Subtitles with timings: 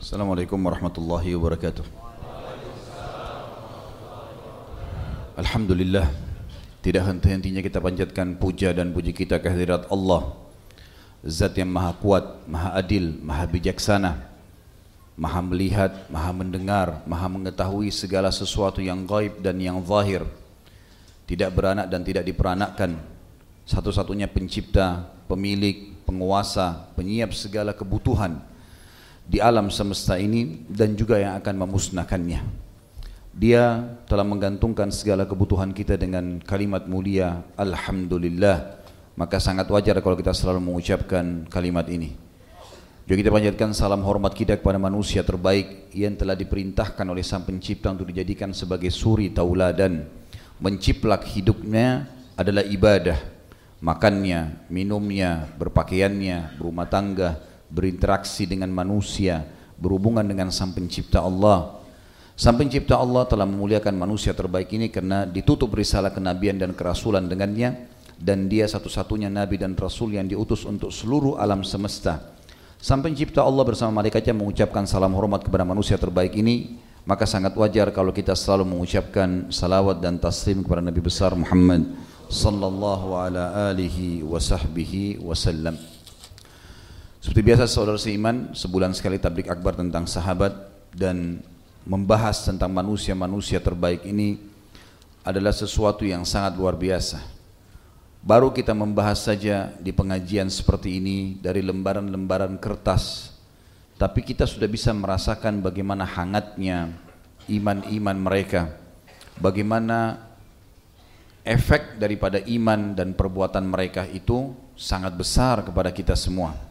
[0.00, 1.84] Assalamualaikum warahmatullahi wabarakatuh.
[5.36, 6.08] Alhamdulillah
[6.80, 10.32] tidak henti-hentinya kita panjatkan puja dan puji kita kehadirat Allah
[11.20, 14.24] Zat yang maha kuat, maha adil, maha bijaksana
[15.20, 20.24] Maha melihat, maha mendengar, maha mengetahui segala sesuatu yang gaib dan yang zahir.
[21.28, 22.96] Tidak beranak dan tidak diperanakkan.
[23.68, 28.48] Satu-satunya pencipta, pemilik, penguasa, penyiap segala kebutuhan
[29.26, 32.40] di alam semesta ini dan juga yang akan memusnahkannya.
[33.30, 38.82] Dia telah menggantungkan segala kebutuhan kita dengan kalimat mulia Alhamdulillah.
[39.14, 42.16] Maka sangat wajar kalau kita selalu mengucapkan kalimat ini.
[43.10, 47.90] Juga kita panjatkan salam hormat kita kepada manusia terbaik yang telah diperintahkan oleh Sang Pencipta
[47.90, 50.06] untuk dijadikan sebagai suri tauladan.
[50.62, 52.06] Menciplak hidupnya
[52.38, 53.18] adalah ibadah.
[53.82, 59.46] Makannya, minumnya, berpakaiannya, berumah tangga, berinteraksi dengan manusia,
[59.78, 61.80] berhubungan dengan Sang Pencipta Allah.
[62.34, 67.88] Sang Pencipta Allah telah memuliakan manusia terbaik ini karena ditutup risalah kenabian dan kerasulan dengannya
[68.20, 72.36] dan dia satu-satunya nabi dan rasul yang diutus untuk seluruh alam semesta.
[72.80, 77.92] Sang Pencipta Allah bersama malaikatnya mengucapkan salam hormat kepada manusia terbaik ini, maka sangat wajar
[77.92, 81.92] kalau kita selalu mengucapkan salawat dan taslim kepada Nabi besar Muhammad
[82.30, 85.89] sallallahu ala alihi wa sahbihi wasallam.
[87.20, 90.56] Seperti biasa saudara seiman, sebulan sekali tablik akbar tentang sahabat
[90.96, 91.44] dan
[91.84, 94.40] membahas tentang manusia-manusia terbaik ini
[95.20, 97.20] adalah sesuatu yang sangat luar biasa.
[98.24, 103.36] Baru kita membahas saja di pengajian seperti ini dari lembaran-lembaran kertas,
[104.00, 106.88] tapi kita sudah bisa merasakan bagaimana hangatnya
[107.52, 108.80] iman-iman mereka,
[109.36, 110.24] bagaimana
[111.44, 116.69] efek daripada iman dan perbuatan mereka itu sangat besar kepada kita semua.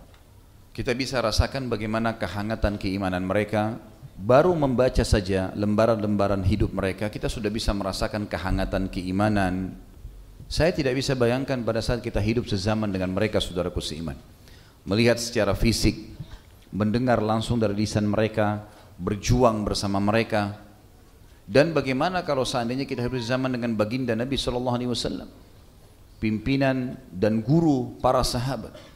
[0.79, 3.75] Kita bisa rasakan bagaimana kehangatan keimanan mereka.
[4.15, 9.75] Baru membaca saja lembaran-lembaran hidup mereka Kita sudah bisa merasakan kehangatan keimanan.
[10.47, 14.15] Saya tidak bisa bayangkan pada saat kita hidup sezaman dengan mereka saudaraku seiman.
[14.87, 16.15] Melihat secara fisik
[16.71, 18.63] Mendengar langsung dari lisan mereka
[18.95, 20.63] Berjuang bersama mereka.
[21.43, 25.27] Dan bagaimana kalau seandainya kita hidup zaman dengan baginda Nabi SAW
[26.23, 28.88] Pimpinan dan guru para sahabat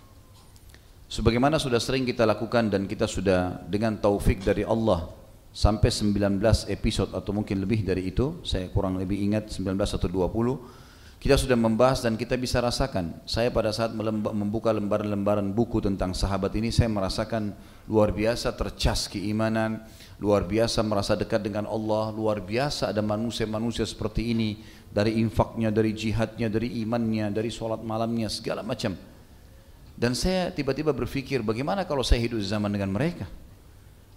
[1.13, 5.13] Sebagaimana sudah sering kita lakukan dan kita sudah dengan taufik dari Allah
[5.53, 6.41] sampai 19
[6.73, 11.53] episode atau mungkin lebih dari itu, saya kurang lebih ingat 19 atau 20, kita sudah
[11.53, 13.21] membahas dan kita bisa rasakan.
[13.29, 17.53] Saya pada saat membuka lembaran-lembaran buku tentang sahabat ini, saya merasakan
[17.85, 19.85] luar biasa tercas keimanan,
[20.17, 25.93] luar biasa merasa dekat dengan Allah, luar biasa ada manusia-manusia seperti ini, dari infaknya, dari
[25.93, 29.12] jihadnya, dari imannya, dari sholat malamnya, segala macam.
[29.93, 33.29] Dan saya tiba-tiba berpikir bagaimana kalau saya hidup zaman dengan mereka?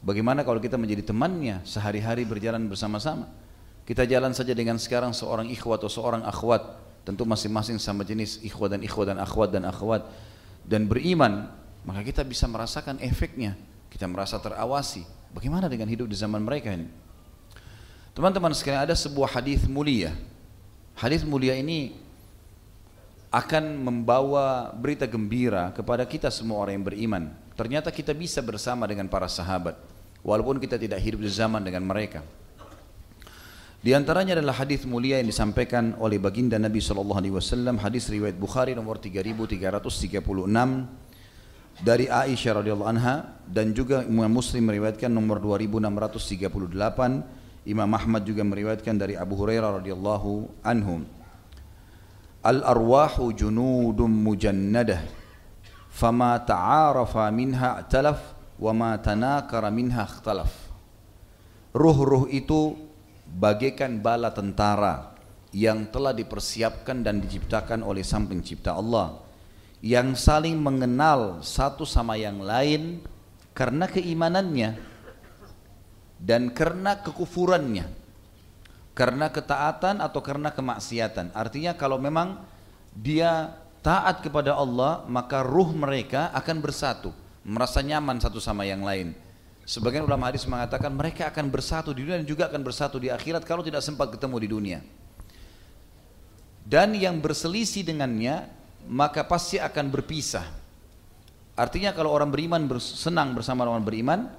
[0.00, 3.28] Bagaimana kalau kita menjadi temannya sehari-hari berjalan bersama-sama?
[3.86, 6.62] Kita jalan saja dengan sekarang seorang ikhwat atau seorang akhwat,
[7.06, 10.02] tentu masing-masing sama jenis ikhwat dan ikhwat dan akhwat dan akhwat
[10.66, 11.46] dan beriman,
[11.86, 13.54] maka kita bisa merasakan efeknya.
[13.86, 15.06] Kita merasa terawasi.
[15.30, 16.90] Bagaimana dengan hidup di zaman mereka ini?
[18.10, 20.10] Teman-teman sekalian ada sebuah hadis mulia.
[20.98, 21.94] Hadis mulia ini
[23.36, 27.28] akan membawa berita gembira kepada kita semua orang yang beriman.
[27.52, 29.76] Ternyata kita bisa bersama dengan para sahabat,
[30.24, 32.24] walaupun kita tidak hidup di zaman dengan mereka.
[33.84, 38.40] Di antaranya adalah hadis mulia yang disampaikan oleh baginda Nabi Shallallahu Alaihi Wasallam, hadis riwayat
[38.40, 46.72] Bukhari nomor 3336 dari Aisyah radhiyallahu anha dan juga Imam Muslim meriwayatkan nomor 2638,
[47.68, 50.64] Imam Ahmad juga meriwayatkan dari Abu Hurairah radhiyallahu
[52.46, 55.02] Al-arwahu junudun mujannadah.
[55.90, 60.52] Fama ta'arafa minha a'talaf Wa ma tanakara minha ikhtalaf.
[61.76, 62.72] Ruh-ruh itu
[63.28, 65.12] bagaikan bala tentara
[65.52, 69.20] yang telah dipersiapkan dan diciptakan oleh sang pencipta Allah
[69.84, 73.04] yang saling mengenal satu sama yang lain
[73.52, 74.80] karena keimanannya
[76.16, 78.05] dan karena kekufurannya
[78.96, 81.36] karena ketaatan atau karena kemaksiatan.
[81.36, 82.40] Artinya kalau memang
[82.96, 83.52] dia
[83.84, 87.12] taat kepada Allah, maka ruh mereka akan bersatu,
[87.44, 89.12] merasa nyaman satu sama yang lain.
[89.68, 93.44] Sebagian ulama hadis mengatakan mereka akan bersatu di dunia dan juga akan bersatu di akhirat
[93.44, 94.80] kalau tidak sempat ketemu di dunia.
[96.66, 98.48] Dan yang berselisih dengannya
[98.88, 100.46] maka pasti akan berpisah.
[101.58, 104.30] Artinya kalau orang beriman senang bersama orang beriman,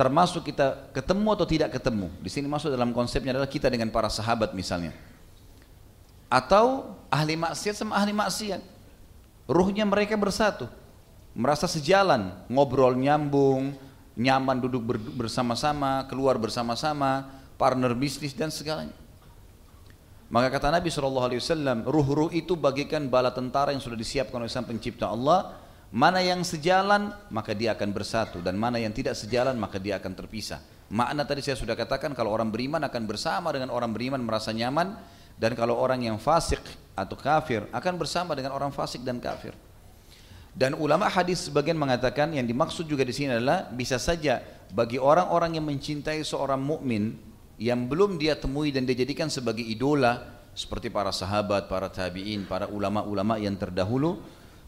[0.00, 2.08] termasuk kita ketemu atau tidak ketemu.
[2.24, 4.96] Di sini masuk dalam konsepnya adalah kita dengan para sahabat misalnya.
[6.32, 8.64] Atau ahli maksiat sama ahli maksiat.
[9.44, 10.64] Ruhnya mereka bersatu.
[11.36, 13.76] Merasa sejalan, ngobrol nyambung,
[14.16, 14.88] nyaman duduk
[15.20, 17.28] bersama-sama, keluar bersama-sama,
[17.60, 18.96] partner bisnis dan segalanya.
[20.32, 25.12] Maka kata Nabi SAW, ruh-ruh itu bagikan bala tentara yang sudah disiapkan oleh sang pencipta
[25.12, 25.60] Allah.
[25.90, 28.38] Mana yang sejalan, maka dia akan bersatu.
[28.38, 30.62] Dan mana yang tidak sejalan, maka dia akan terpisah.
[30.90, 34.94] Makna tadi saya sudah katakan, kalau orang beriman akan bersama dengan orang beriman merasa nyaman.
[35.34, 36.60] Dan kalau orang yang fasik
[36.94, 39.56] atau kafir, akan bersama dengan orang fasik dan kafir.
[40.50, 44.42] Dan ulama hadis sebagian mengatakan yang dimaksud juga di sini adalah bisa saja
[44.74, 47.14] bagi orang-orang yang mencintai seorang mukmin
[47.60, 52.66] yang belum dia temui dan dia jadikan sebagai idola seperti para sahabat, para tabi'in, para
[52.66, 54.18] ulama-ulama yang terdahulu,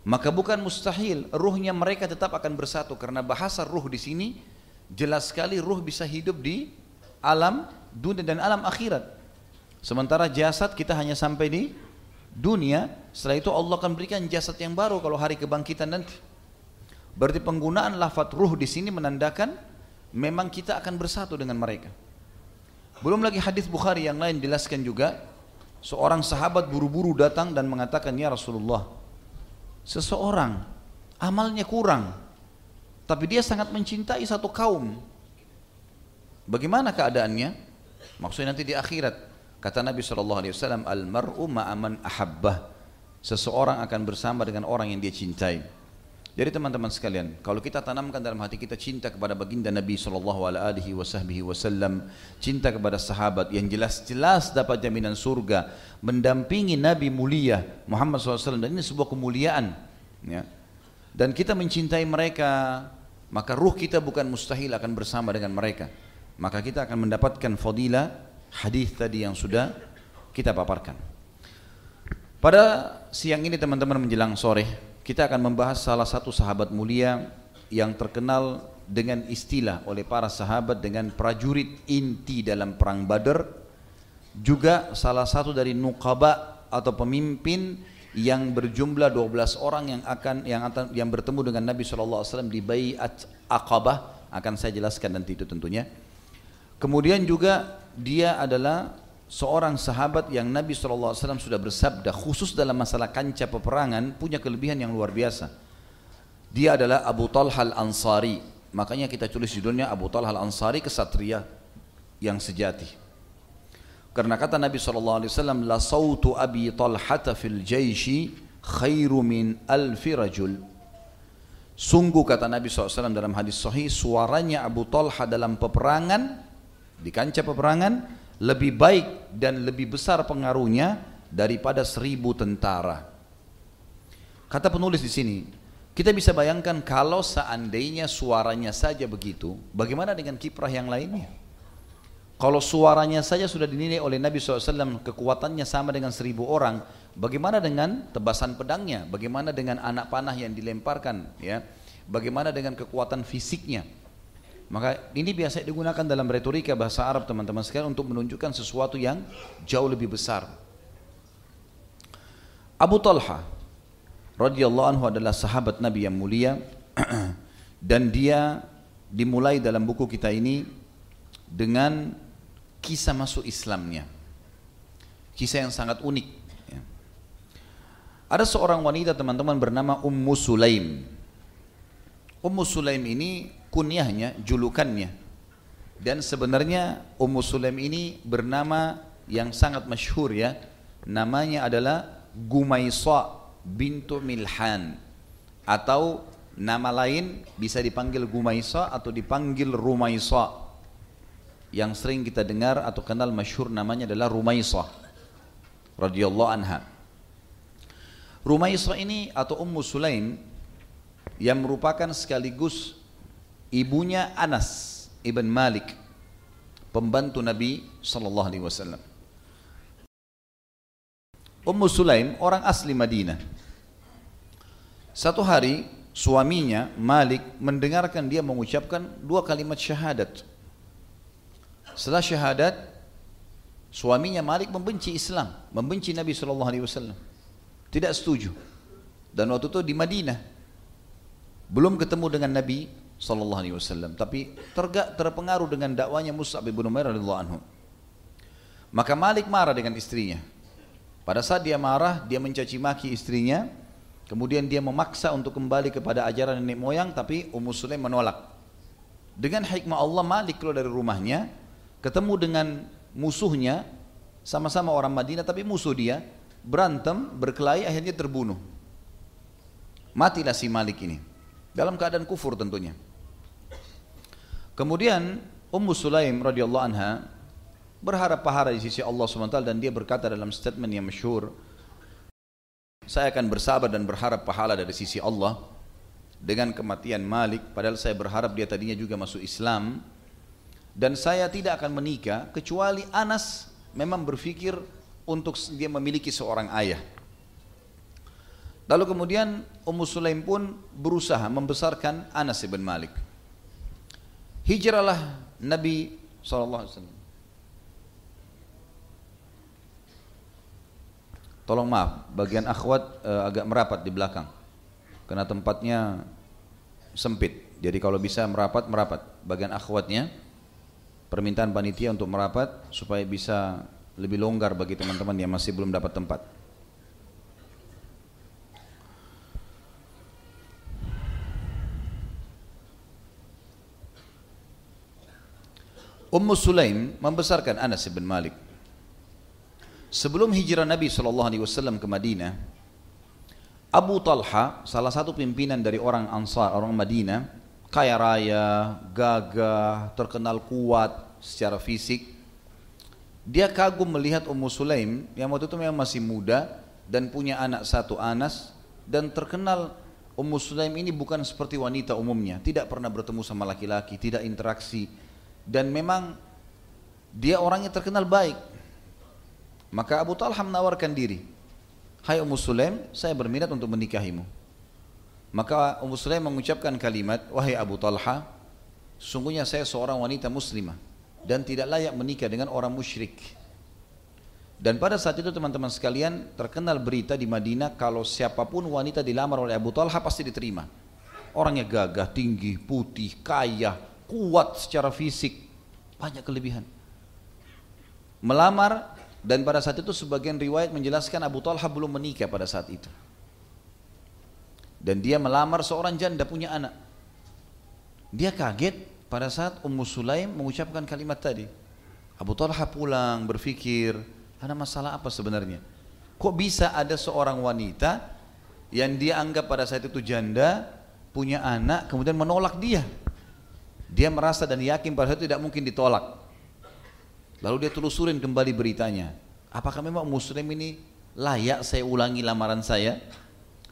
[0.03, 4.29] maka bukan mustahil ruhnya mereka tetap akan bersatu karena bahasa ruh di sini
[4.91, 6.75] jelas sekali ruh bisa hidup di
[7.23, 9.07] alam dunia dan alam akhirat.
[9.79, 11.63] Sementara jasad kita hanya sampai di
[12.35, 16.15] dunia, setelah itu Allah akan berikan jasad yang baru kalau hari kebangkitan nanti.
[17.15, 19.55] Berarti penggunaan lafaz ruh di sini menandakan
[20.11, 21.91] memang kita akan bersatu dengan mereka.
[23.03, 25.19] Belum lagi hadis Bukhari yang lain jelaskan juga
[25.83, 29.02] seorang sahabat buru-buru datang dan mengatakan ya Rasulullah
[29.83, 30.63] seseorang
[31.19, 32.15] amalnya kurang
[33.07, 34.97] tapi dia sangat mencintai satu kaum.
[36.49, 37.55] Bagaimana keadaannya?
[38.19, 39.15] Maksudnya nanti di akhirat
[39.61, 42.73] kata Nabi SAW al mar'u ma'aman ahabbah.
[43.23, 45.82] Seseorang akan bersama dengan orang yang dia cintai
[46.33, 50.97] jadi teman-teman sekalian, kalau kita tanamkan dalam hati kita cinta kepada baginda Nabi sallallahu alaihi
[50.97, 52.09] wasallam,
[52.41, 55.69] cinta kepada sahabat yang jelas-jelas dapat jaminan surga,
[56.01, 59.77] mendampingi Nabi mulia Muhammad SAW dan ini sebuah kemuliaan,
[60.25, 60.41] ya.
[61.13, 62.89] Dan kita mencintai mereka,
[63.29, 65.93] maka ruh kita bukan mustahil akan bersama dengan mereka.
[66.41, 68.09] Maka kita akan mendapatkan fadilah
[68.65, 69.69] hadis tadi yang sudah
[70.33, 70.97] kita paparkan.
[72.41, 77.31] Pada siang ini teman-teman menjelang sore, kita akan membahas salah satu sahabat mulia
[77.75, 83.47] yang terkenal dengan istilah oleh para sahabat dengan prajurit inti dalam perang Badar
[84.39, 87.77] juga salah satu dari nukaba atau pemimpin
[88.13, 93.25] yang berjumlah 12 orang yang akan yang akan yang bertemu dengan Nabi SAW di Baiat
[93.49, 95.85] Aqabah akan saya jelaskan nanti itu tentunya.
[96.81, 99.02] Kemudian juga dia adalah
[99.33, 104.93] seorang sahabat yang Nabi SAW sudah bersabda khusus dalam masalah kancah peperangan punya kelebihan yang
[104.93, 105.49] luar biasa.
[106.53, 108.45] Dia adalah Abu Talha al-Ansari.
[108.77, 111.49] Makanya kita tulis judulnya Abu Talha al-Ansari kesatria
[112.21, 112.85] yang sejati.
[114.13, 115.25] Karena kata Nabi SAW,
[115.65, 120.61] La sawtu abi talhata fil jaishi khairu min alfi rajul.
[121.73, 126.37] Sungguh kata Nabi SAW dalam hadis sahih, suaranya Abu Talha dalam peperangan,
[127.01, 130.99] di kancah peperangan, lebih baik dan lebih besar pengaruhnya
[131.31, 133.07] daripada seribu tentara.
[134.51, 135.37] Kata penulis di sini,
[135.95, 141.31] kita bisa bayangkan kalau seandainya suaranya saja begitu, bagaimana dengan kiprah yang lainnya?
[142.35, 146.83] Kalau suaranya saja sudah dinilai oleh Nabi SAW kekuatannya sama dengan seribu orang,
[147.15, 149.07] bagaimana dengan tebasan pedangnya?
[149.07, 151.31] Bagaimana dengan anak panah yang dilemparkan?
[151.39, 151.63] Ya,
[152.11, 153.87] bagaimana dengan kekuatan fisiknya?
[154.73, 159.21] Maka ini biasa digunakan dalam retorika bahasa Arab teman-teman sekalian untuk menunjukkan sesuatu yang
[159.69, 160.49] jauh lebih besar.
[162.81, 163.45] Abu Talha
[164.41, 166.57] radhiyallahu anhu adalah sahabat Nabi yang mulia
[167.93, 168.65] dan dia
[169.13, 170.65] dimulai dalam buku kita ini
[171.45, 172.17] dengan
[172.81, 174.09] kisah masuk Islamnya.
[175.37, 176.27] Kisah yang sangat unik.
[176.73, 176.81] Ya.
[178.33, 181.05] Ada seorang wanita teman-teman bernama Ummu Sulaim.
[182.41, 185.09] Ummu Sulaim ini kunyahnya, julukannya.
[185.97, 190.55] Dan sebenarnya Ummu Sulaim ini bernama yang sangat masyhur ya.
[191.09, 194.99] Namanya adalah Gumaisa bintu Milhan
[195.65, 196.27] atau
[196.59, 200.63] nama lain bisa dipanggil Gumaisa atau dipanggil Rumaisa.
[201.73, 204.85] Yang sering kita dengar atau kenal masyhur namanya adalah Rumaisa
[205.97, 206.85] radhiyallahu anha.
[208.43, 210.37] Rumaisa ini atau Ummu Sulaim
[211.39, 213.02] yang merupakan sekaligus
[213.73, 215.97] ibunya Anas ibn Malik
[216.93, 219.01] pembantu Nabi sallallahu alaihi wasallam.
[221.65, 223.41] Ummu Sulaim orang asli Madinah.
[225.17, 230.45] Satu hari suaminya Malik mendengarkan dia mengucapkan dua kalimat syahadat.
[231.97, 232.75] Setelah syahadat
[233.89, 237.17] suaminya Malik membenci Islam membenci Nabi sallallahu alaihi wasallam.
[237.89, 238.53] Tidak setuju.
[239.33, 240.39] Dan waktu itu di Madinah.
[241.73, 242.85] Belum ketemu dengan Nabi
[243.23, 247.59] sallallahu alaihi wasallam tapi tergak terpengaruh dengan dakwanya Mus'ab bin Umair radhiyallahu anhu
[248.91, 250.43] maka Malik marah dengan istrinya
[251.23, 253.71] pada saat dia marah dia mencaci maki istrinya
[254.27, 258.53] kemudian dia memaksa untuk kembali kepada ajaran nenek moyang tapi Ummu Sulaim menolak
[259.33, 261.49] Dengan hikmah Allah Malik keluar dari rumahnya,
[262.05, 262.67] ketemu dengan
[263.17, 263.89] musuhnya,
[264.45, 266.21] sama-sama orang Madinah tapi musuh dia,
[266.61, 268.61] berantem, berkelahi, akhirnya terbunuh.
[270.13, 271.17] Matilah si Malik ini.
[271.73, 272.93] Dalam keadaan kufur tentunya.
[274.73, 275.37] Kemudian
[275.69, 277.29] Ummu Sulaim radhiyallahu anha
[278.01, 281.53] berharap pahala di sisi Allah SWT dan dia berkata dalam statement yang masyhur
[283.05, 285.61] saya akan bersabar dan berharap pahala dari sisi Allah
[286.41, 290.01] dengan kematian Malik padahal saya berharap dia tadinya juga masuk Islam
[290.97, 294.73] dan saya tidak akan menikah kecuali Anas memang berpikir
[295.29, 297.01] untuk dia memiliki seorang ayah.
[298.89, 303.32] Lalu kemudian Ummu Sulaim pun berusaha membesarkan Anas ibn Malik
[304.67, 305.19] hijrahlah
[305.63, 306.87] Nabi SAW
[311.63, 314.47] tolong maaf bagian akhwat uh, agak merapat di belakang
[315.31, 316.29] karena tempatnya
[317.17, 317.65] sempit.
[317.83, 319.21] Jadi kalau bisa merapat, merapat.
[319.45, 320.29] Bagian akhwatnya,
[321.29, 323.83] permintaan panitia untuk merapat supaya bisa
[324.17, 326.41] lebih longgar bagi teman-teman yang masih belum dapat tempat.
[336.33, 338.57] Ummu Sulaim membesarkan Anas bin Malik.
[340.09, 342.57] Sebelum hijrah Nabi SAW ke Madinah,
[343.93, 347.53] Abu Talha, salah satu pimpinan dari orang Ansar, orang Madinah,
[347.93, 352.25] kaya raya, gagah, terkenal kuat secara fisik.
[353.45, 356.81] Dia kagum melihat Ummu Sulaim yang waktu itu memang masih muda
[357.13, 358.73] dan punya anak satu Anas
[359.05, 359.93] dan terkenal
[360.33, 365.13] Ummu Sulaim ini bukan seperti wanita umumnya, tidak pernah bertemu sama laki-laki, tidak interaksi
[365.67, 366.37] dan memang
[367.33, 368.57] dia orangnya terkenal baik.
[369.93, 371.45] Maka Abu Talha menawarkan diri,
[372.25, 374.45] Hai Ummu Sulaim, saya berminat untuk menikahimu.
[375.53, 378.47] Maka Ummu Sulaim mengucapkan kalimat, Wahai Abu Talha,
[379.21, 380.97] sungguhnya saya seorang wanita muslimah
[381.45, 383.37] dan tidak layak menikah dengan orang musyrik.
[384.83, 389.63] Dan pada saat itu teman-teman sekalian terkenal berita di Madinah kalau siapa pun wanita dilamar
[389.63, 390.89] oleh Abu Talha pasti diterima.
[391.55, 393.95] Orangnya gagah, tinggi, putih, kaya,
[394.33, 395.69] kuat secara fisik,
[396.17, 396.89] banyak kelebihan.
[398.41, 399.13] Melamar
[399.45, 403.13] dan pada saat itu sebagian riwayat menjelaskan Abu Talha belum menikah pada saat itu.
[404.97, 406.97] Dan dia melamar seorang janda punya anak.
[408.33, 408.97] Dia kaget
[409.29, 411.69] pada saat Ummu Sulaim mengucapkan kalimat tadi.
[412.41, 414.17] Abu Talha pulang berpikir,
[414.57, 415.85] ada masalah apa sebenarnya?
[416.41, 418.33] Kok bisa ada seorang wanita
[418.89, 420.89] yang dia anggap pada saat itu janda,
[421.35, 423.05] punya anak, kemudian menolak dia.
[424.13, 426.37] Dia merasa dan yakin pada itu tidak mungkin ditolak.
[427.65, 429.33] Lalu dia telusurin kembali beritanya.
[429.73, 431.01] Apakah memang muslim ini
[431.33, 433.17] layak saya ulangi lamaran saya?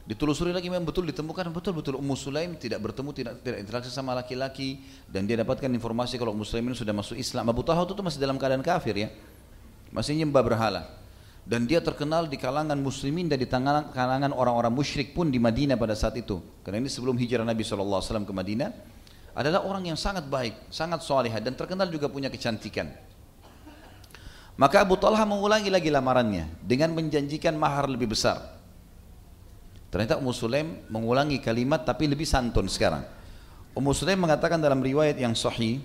[0.05, 4.81] Ditelusuri lagi memang betul ditemukan betul-betul Ummu Sulaim tidak bertemu tidak tidak interaksi sama laki-laki
[5.05, 7.47] dan dia dapatkan informasi kalau Muslim ini sudah masuk Islam.
[7.49, 9.09] Abu Talha itu masih dalam keadaan kafir ya.
[9.93, 11.01] Masih nyembah berhala.
[11.41, 15.97] Dan dia terkenal di kalangan muslimin dan di kalangan orang-orang musyrik pun di Madinah pada
[15.97, 16.37] saat itu.
[16.61, 18.69] Karena ini sebelum hijrah Nabi SAW ke Madinah
[19.31, 22.91] adalah orang yang sangat baik, sangat soleh dan terkenal juga punya kecantikan.
[24.59, 28.61] Maka Abu Talha mengulangi lagi lamarannya dengan menjanjikan mahar lebih besar.
[29.91, 33.03] Ternyata Ummu Sulaim mengulangi kalimat tapi lebih santun sekarang.
[33.75, 35.83] Ummu Sulaim mengatakan dalam riwayat yang sahih,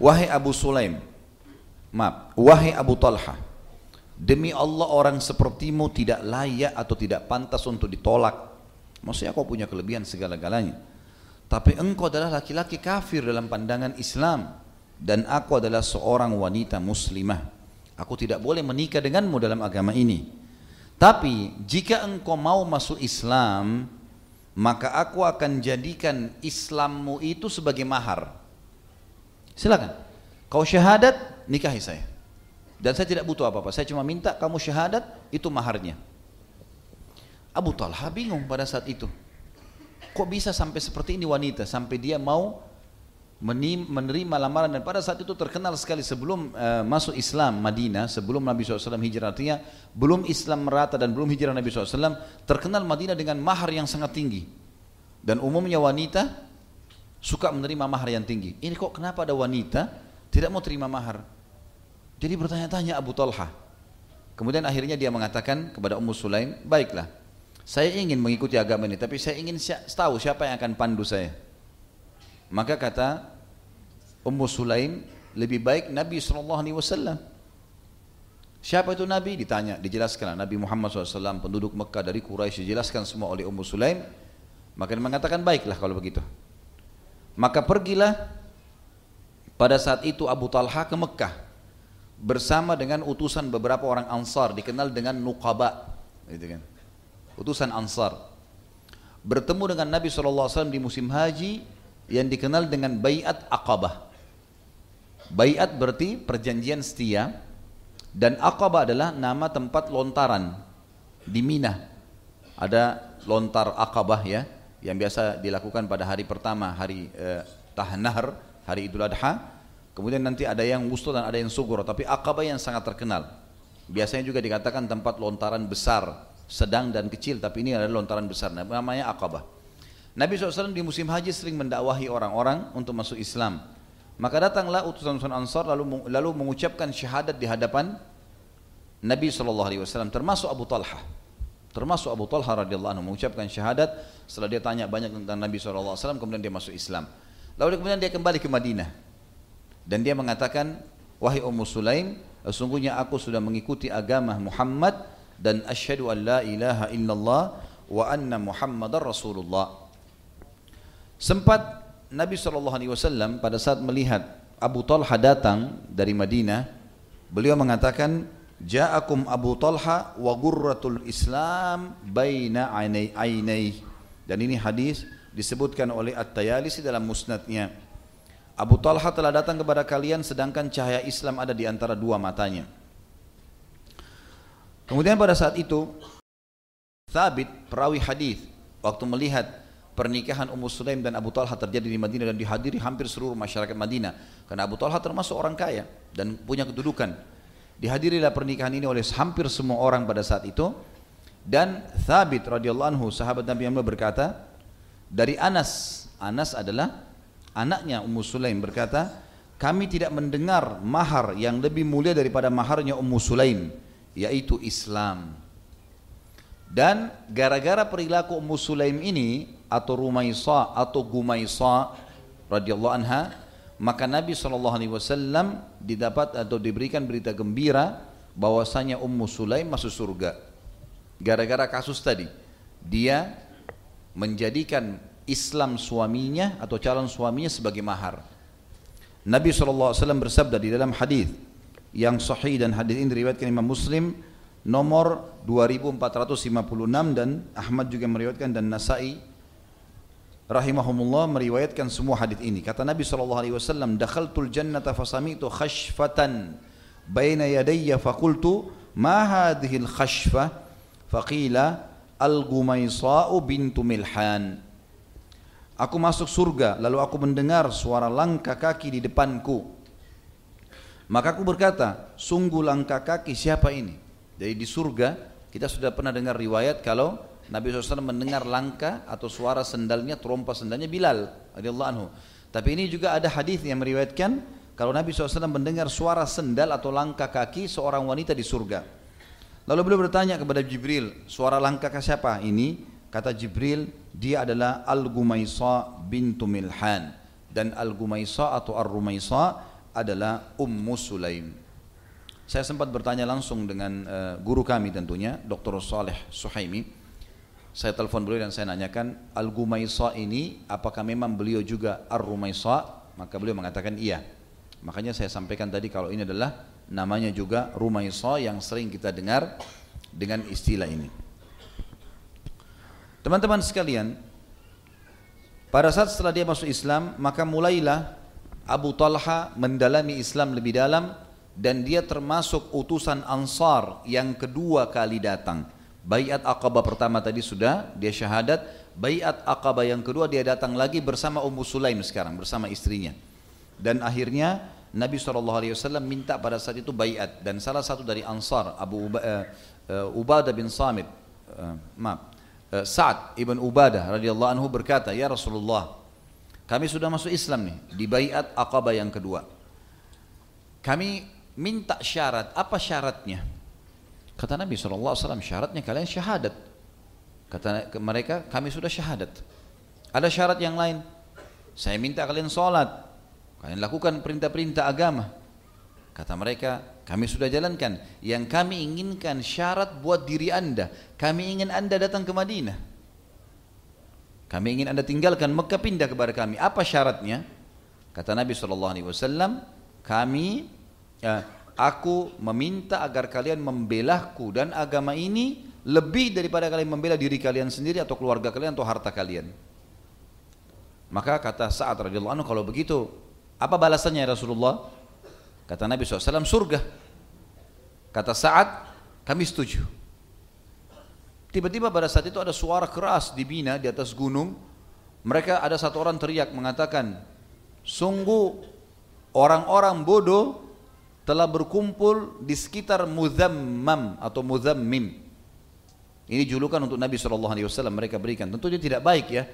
[0.00, 0.96] Wahai Abu Sulaim,
[1.92, 3.36] maaf, wahai Abu Talha,
[4.16, 8.49] demi Allah orang sepertimu tidak layak atau tidak pantas untuk ditolak.
[9.00, 10.76] Maksudnya kau punya kelebihan segala-galanya.
[11.50, 14.54] Tapi engkau adalah laki-laki kafir dalam pandangan Islam
[15.00, 17.42] dan aku adalah seorang wanita muslimah.
[17.98, 20.30] Aku tidak boleh menikah denganmu dalam agama ini.
[21.00, 23.88] Tapi jika engkau mau masuk Islam,
[24.52, 28.36] maka aku akan jadikan Islammu itu sebagai mahar.
[29.56, 29.96] Silakan.
[30.52, 31.16] Kau syahadat,
[31.48, 32.04] nikahi saya.
[32.80, 33.72] Dan saya tidak butuh apa-apa.
[33.72, 35.96] Saya cuma minta kamu syahadat, itu maharnya.
[37.50, 39.10] Abu Talha bingung pada saat itu.
[40.10, 42.62] Kok bisa sampai seperti ini wanita sampai dia mau
[43.40, 44.70] menerima lamaran?
[44.70, 49.34] Dan pada saat itu terkenal sekali sebelum uh, masuk Islam Madinah sebelum Nabi SAW hijrah.
[49.34, 49.62] Artinya
[49.94, 54.46] belum Islam merata dan belum hijrah Nabi SAW terkenal Madinah dengan mahar yang sangat tinggi.
[55.20, 56.48] Dan umumnya wanita
[57.20, 58.56] suka menerima mahar yang tinggi.
[58.62, 59.90] Ini kok kenapa ada wanita
[60.32, 61.22] tidak mau terima mahar?
[62.20, 63.52] Jadi bertanya-tanya Abu Talha.
[64.36, 67.19] Kemudian akhirnya dia mengatakan kepada Ummu Sulaim baiklah
[67.70, 69.54] saya ingin mengikuti agama ini, tapi saya ingin
[69.94, 71.30] tahu siapa yang akan pandu saya.
[72.50, 73.30] Maka kata
[74.26, 75.06] Ummu Sulaim,
[75.38, 76.50] lebih baik Nabi SAW.
[78.58, 79.38] Siapa itu Nabi?
[79.38, 84.02] Ditanya, dijelaskan Nabi Muhammad SAW penduduk Mekah dari Quraisy dijelaskan semua oleh Ummu Sulaim.
[84.74, 86.18] Maka dia mengatakan baiklah kalau begitu.
[87.38, 88.34] Maka pergilah
[89.54, 91.38] pada saat itu Abu Talha ke Mekah
[92.18, 95.86] bersama dengan utusan beberapa orang Ansar dikenal dengan Nuqaba,
[96.26, 96.62] gitu kan.
[97.40, 98.30] Utusan Ansar
[99.24, 101.64] bertemu dengan Nabi SAW di musim haji
[102.08, 104.08] yang dikenal dengan Bayat Aqabah.
[105.30, 107.38] Bayat berarti perjanjian setia
[108.10, 110.58] dan Aqabah adalah nama tempat lontaran
[111.22, 111.86] di Mina.
[112.58, 114.42] Ada lontar Aqabah ya
[114.82, 117.44] yang biasa dilakukan pada hari pertama hari eh,
[117.76, 118.34] Tahnahar,
[118.66, 119.60] hari Idul Adha.
[119.94, 123.30] Kemudian nanti ada yang wusta dan ada yang sugur, tapi Aqabah yang sangat terkenal.
[123.90, 129.06] Biasanya juga dikatakan tempat lontaran besar, sedang dan kecil, tapi ini adalah lontaran besar, namanya
[129.14, 129.46] Aqabah.
[130.18, 133.62] Nabi SAW di musim haji sering mendakwahi orang-orang untuk masuk Islam.
[134.18, 137.96] Maka datanglah utusan-utusan Ansar lalu lalu mengucapkan syahadat di hadapan
[139.00, 141.00] Nabi SAW termasuk Abu Talha.
[141.70, 143.94] Termasuk Abu Talha radhiyallahu anhu mengucapkan syahadat
[144.26, 147.06] setelah dia tanya banyak tentang Nabi SAW kemudian dia masuk Islam.
[147.56, 148.90] Lalu kemudian dia kembali ke Madinah.
[149.86, 150.82] Dan dia mengatakan,
[151.16, 154.98] wahai Ummu Sulaim, sesungguhnya aku sudah mengikuti agama Muhammad
[155.40, 157.42] dan asyhadu an la ilaha illallah
[157.88, 159.88] wa anna Muhammadar Rasulullah.
[161.16, 161.80] Sempat
[162.12, 166.68] Nabi SAW pada saat melihat Abu Talha datang dari Madinah,
[167.32, 168.28] beliau mengatakan,
[168.60, 173.80] Ja'akum Abu Talha wa gurratul Islam baina ainai
[174.28, 177.72] Dan ini hadis disebutkan oleh At-Tayalisi dalam musnadnya.
[178.60, 182.68] Abu Talha telah datang kepada kalian sedangkan cahaya Islam ada di antara dua matanya.
[184.90, 185.86] Kemudian pada saat itu
[187.10, 188.42] Thabit perawi hadis
[188.82, 189.46] waktu melihat
[189.94, 194.14] pernikahan Ummu Sulaim dan Abu Talha terjadi di Madinah dan dihadiri hampir seluruh masyarakat Madinah.
[194.50, 197.14] Karena Abu Talha termasuk orang kaya dan punya kedudukan.
[197.78, 200.74] Dihadirilah pernikahan ini oleh hampir semua orang pada saat itu.
[201.46, 204.50] Dan Thabit radhiyallahu anhu sahabat Nabi Muhammad berkata
[205.06, 207.10] dari Anas Anas adalah
[207.56, 209.08] anaknya Ummu Sulaim berkata
[209.56, 213.72] kami tidak mendengar mahar yang lebih mulia daripada maharnya Ummu Sulaim
[214.20, 215.32] yaitu Islam
[216.70, 221.98] dan gara-gara perilaku Ummu Sulaim ini atau Rumaisa atau Gumaisa
[222.46, 223.34] radhiyallahu anha,
[223.82, 227.98] maka Nabi sallallahu alaihi wasallam didapat atau diberikan berita gembira
[228.38, 230.38] bahwasanya Ummu Sulaim masuk surga.
[231.18, 232.30] Gara-gara kasus tadi,
[232.78, 233.34] dia
[234.14, 238.22] menjadikan Islam suaminya atau calon suaminya sebagai mahar.
[239.26, 241.28] Nabi SAW bersabda di dalam hadis
[241.90, 244.14] yang sahih dan hadis ini diriwayatkan Imam Muslim
[244.62, 249.18] nomor 2456 dan Ahmad juga meriwayatkan dan Nasai
[250.50, 252.58] rahimahumullah meriwayatkan semua hadis ini.
[252.62, 256.58] Kata Nabi sallallahu alaihi wasallam, "Dakhaltul jannata fasami'tu khashfatan
[257.06, 260.70] baina yadayya faqultu ma hadhihi al-khashfa?"
[261.10, 261.90] Faqila
[262.22, 264.62] al-Gumaisa'u bintu Milhan.
[265.74, 269.79] Aku masuk surga, lalu aku mendengar suara langkah kaki di depanku.
[271.10, 273.98] Maka aku berkata, sungguh langkah kaki siapa ini?
[274.38, 275.18] Jadi di surga
[275.50, 277.18] kita sudah pernah dengar riwayat kalau
[277.50, 282.06] Nabi SAW mendengar langkah atau suara sendalnya, trompa sendalnya Bilal radhiyallahu anhu.
[282.54, 284.38] Tapi ini juga ada hadis yang meriwayatkan
[284.78, 288.86] kalau Nabi SAW mendengar suara sendal atau langkah kaki seorang wanita di surga.
[289.66, 292.86] Lalu beliau bertanya kepada Jibril, suara langkah siapa ini?
[293.10, 297.18] Kata Jibril, dia adalah Al-Gumaisa bintu Milhan.
[297.50, 299.69] Dan Al-Gumaisa atau Ar-Rumaisa
[300.00, 301.52] adalah Ummu Sulaim.
[302.50, 305.78] Saya sempat bertanya langsung dengan uh, guru kami tentunya, Dr.
[305.78, 306.82] Saleh Suhaimi.
[307.70, 313.06] Saya telepon beliau dan saya nanyakan, Al-Gumaisa ini apakah memang beliau juga Ar-Rumaisa?
[313.14, 314.26] Maka beliau mengatakan iya.
[314.82, 319.54] Makanya saya sampaikan tadi kalau ini adalah namanya juga Rumaisa yang sering kita dengar
[320.10, 321.06] dengan istilah ini.
[323.22, 324.18] Teman-teman sekalian,
[325.70, 328.19] pada saat setelah dia masuk Islam, maka mulailah
[328.70, 331.10] Abu Talha mendalami Islam lebih dalam
[331.58, 335.66] dan dia termasuk utusan Ansar yang kedua kali datang.
[336.06, 338.62] Bayat Aqabah pertama tadi sudah dia syahadat,
[338.94, 343.10] Bayat Aqabah yang kedua dia datang lagi bersama Ummu Sulaim sekarang bersama istrinya.
[343.74, 349.06] Dan akhirnya Nabi SAW minta pada saat itu bayat dan salah satu dari Ansar Abu
[349.06, 349.44] Uba, uh,
[349.86, 351.06] uh, Ubadah bin Samit
[351.54, 352.26] uh, maaf
[352.74, 355.99] uh, Sa'ad ibn Ubadah radhiyallahu anhu berkata ya Rasulullah
[356.70, 359.42] kami sudah masuk Islam nih di bayat Aqabah yang kedua
[360.80, 361.28] kami
[361.60, 363.44] minta syarat, apa syaratnya?
[364.36, 365.12] Kata Nabi SAW,
[365.44, 366.56] syaratnya kalian syahadat.
[367.52, 369.28] Kata mereka, kami sudah syahadat.
[370.10, 371.04] Ada syarat yang lain.
[371.76, 372.88] Saya minta kalian sholat.
[373.60, 375.28] Kalian lakukan perintah-perintah agama.
[376.16, 378.00] Kata mereka, kami sudah jalankan.
[378.24, 380.88] Yang kami inginkan syarat buat diri anda.
[381.20, 382.89] Kami ingin anda datang ke Madinah.
[384.50, 386.58] Kami ingin anda tinggalkan Mekah pindah kepada kami.
[386.58, 387.46] Apa syaratnya?
[388.10, 389.06] Kata Nabi SAW,
[390.02, 390.66] kami,
[391.22, 391.46] ya,
[391.78, 398.02] aku meminta agar kalian membelahku dan agama ini lebih daripada kalian membela diri kalian sendiri
[398.02, 399.48] atau keluarga kalian atau harta kalian.
[401.14, 403.06] Maka kata Sa'ad radhiyallahu anhu kalau begitu
[403.54, 404.90] apa balasannya ya Rasulullah?
[405.70, 406.82] Kata Nabi SAW surga.
[408.10, 408.68] Kata Sa'ad
[409.22, 409.99] kami setuju.
[411.50, 414.54] Tiba-tiba pada saat itu ada suara keras di Bina di atas gunung.
[415.26, 417.20] Mereka ada satu orang teriak mengatakan,
[417.82, 418.62] sungguh
[419.34, 420.70] orang-orang bodoh
[421.26, 425.20] telah berkumpul di sekitar muzammam atau muzammim.
[426.30, 428.46] Ini julukan untuk Nabi SAW mereka berikan.
[428.46, 429.44] Tentu dia tidak baik ya.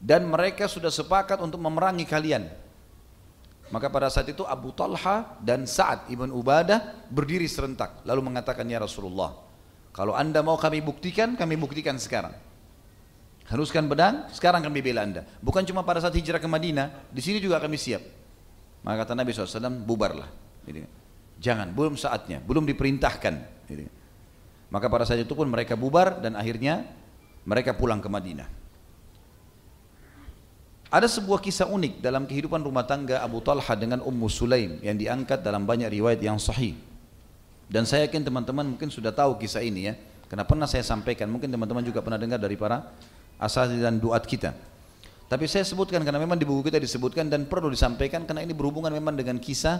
[0.00, 2.48] Dan mereka sudah sepakat untuk memerangi kalian.
[3.68, 8.00] Maka pada saat itu Abu Talha dan Sa'ad ibn Ubadah berdiri serentak.
[8.08, 9.49] Lalu mengatakan ya Rasulullah.
[9.90, 12.32] Kalau anda mau kami buktikan, kami buktikan sekarang.
[13.50, 15.26] Haruskan pedang, sekarang kami bela anda.
[15.42, 17.98] Bukan cuma pada saat hijrah ke Madinah, di sini juga kami siap.
[18.86, 20.30] Maka kata Nabi SAW, bubarlah.
[21.42, 23.34] Jangan, belum saatnya, belum diperintahkan.
[24.70, 26.86] Maka pada saat itu pun mereka bubar dan akhirnya
[27.42, 28.46] mereka pulang ke Madinah.
[30.90, 35.42] Ada sebuah kisah unik dalam kehidupan rumah tangga Abu Talha dengan Ummu Sulaim yang diangkat
[35.42, 36.74] dalam banyak riwayat yang sahih.
[37.70, 39.94] Dan saya yakin teman-teman mungkin sudah tahu kisah ini ya.
[40.26, 42.90] Karena pernah saya sampaikan, mungkin teman-teman juga pernah dengar dari para
[43.38, 44.52] asal dan duat kita.
[45.30, 48.90] Tapi saya sebutkan karena memang di buku kita disebutkan dan perlu disampaikan karena ini berhubungan
[48.90, 49.78] memang dengan kisah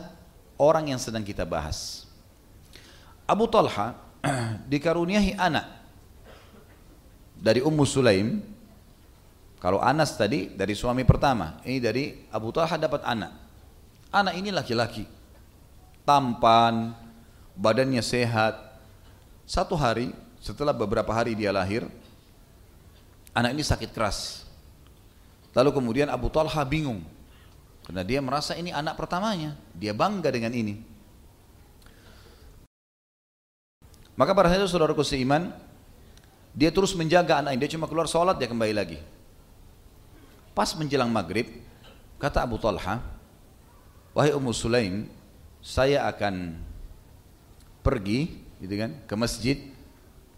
[0.55, 2.07] orang yang sedang kita bahas.
[3.27, 3.99] Abu Talha
[4.71, 5.67] dikaruniai anak
[7.35, 8.39] dari Ummu Sulaim
[9.59, 13.33] kalau Anas tadi dari suami pertama ini dari Abu Talha dapat anak
[14.13, 15.09] anak ini laki-laki
[16.05, 16.95] tampan
[17.57, 18.59] badannya sehat.
[19.47, 21.87] Satu hari setelah beberapa hari dia lahir
[23.35, 24.47] anak ini sakit keras.
[25.55, 27.03] Lalu kemudian Abu Talha bingung.
[27.83, 29.59] Karena dia merasa ini anak pertamanya.
[29.75, 30.79] Dia bangga dengan ini.
[34.15, 35.51] Maka pada saat itu saudaraku seiman,
[36.55, 37.61] dia terus menjaga anak ini.
[37.67, 38.99] Dia cuma keluar sholat, dia kembali lagi.
[40.55, 41.51] Pas menjelang maghrib,
[42.21, 43.01] kata Abu Talha,
[44.13, 45.09] Wahai Ummu Sulaim,
[45.65, 46.59] saya akan
[47.91, 48.31] pergi
[48.63, 49.59] gitu kan, ke masjid,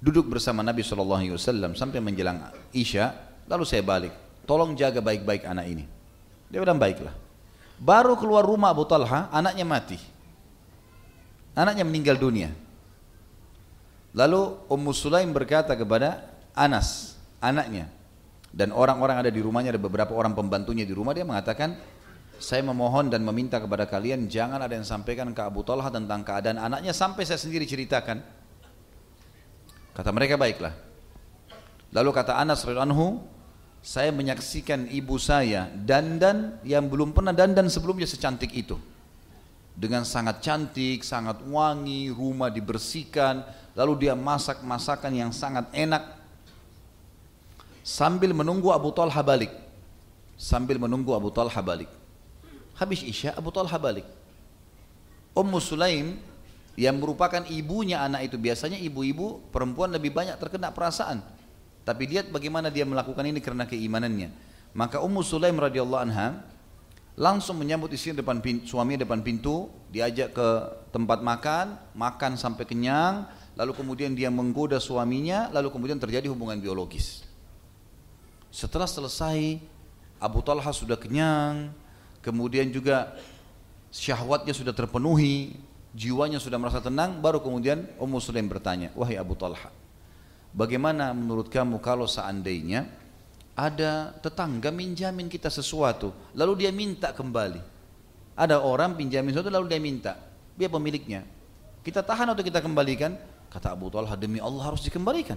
[0.01, 2.41] duduk bersama Nabi SAW sampai menjelang
[2.73, 3.13] Isya,
[3.45, 4.17] lalu saya balik.
[4.49, 5.85] Tolong jaga baik-baik anak ini.
[6.49, 7.13] Dia bilang baiklah.
[7.77, 10.01] Baru keluar rumah Abu Talha, anaknya mati.
[11.53, 12.49] Anaknya meninggal dunia.
[14.17, 17.89] Lalu Ummu Sulaim berkata kepada Anas, anaknya,
[18.53, 21.81] dan orang-orang ada di rumahnya, ada beberapa orang pembantunya di rumah, dia mengatakan,
[22.43, 26.59] saya memohon dan meminta kepada kalian jangan ada yang sampaikan ke Abu Talha tentang keadaan
[26.59, 28.19] anaknya sampai saya sendiri ceritakan.
[29.95, 30.75] Kata mereka baiklah.
[31.95, 33.23] Lalu kata Anas anhu,
[33.79, 38.75] saya menyaksikan ibu saya dandan yang belum pernah dandan sebelumnya secantik itu.
[39.73, 43.47] Dengan sangat cantik, sangat wangi, rumah dibersihkan,
[43.79, 46.03] lalu dia masak masakan yang sangat enak
[47.87, 49.51] sambil menunggu Abu Talha balik
[50.39, 52.02] sambil menunggu Abu Talha balik
[52.77, 54.07] habis Isya Abu Talha balik.
[55.33, 56.21] Ummu Sulaim
[56.77, 61.25] yang merupakan ibunya anak itu biasanya ibu-ibu perempuan lebih banyak terkena perasaan.
[61.83, 64.33] Tapi lihat bagaimana dia melakukan ini karena keimanannya.
[64.73, 66.45] Maka Ummu Sulaim radhiyallahu anha
[67.17, 70.49] langsung menyambut istri depan pintu, suami depan pintu diajak ke
[70.93, 77.25] tempat makan makan sampai kenyang lalu kemudian dia menggoda suaminya, lalu kemudian terjadi hubungan biologis.
[78.53, 79.61] Setelah selesai,
[80.21, 81.73] Abu Talha sudah kenyang,
[82.23, 83.13] kemudian juga
[83.93, 85.53] syahwatnya sudah terpenuhi,
[85.93, 89.69] jiwanya sudah merasa tenang, baru kemudian Ummu Sulaim bertanya, wahai Abu Talha,
[90.57, 92.89] bagaimana menurut kamu kalau seandainya
[93.53, 97.75] ada tetangga minjamin kita sesuatu, lalu dia minta kembali.
[98.33, 100.13] Ada orang pinjamin sesuatu lalu dia minta,
[100.57, 101.29] dia pemiliknya.
[101.85, 103.13] Kita tahan atau kita kembalikan?
[103.53, 105.37] Kata Abu Talha demi Allah harus dikembalikan.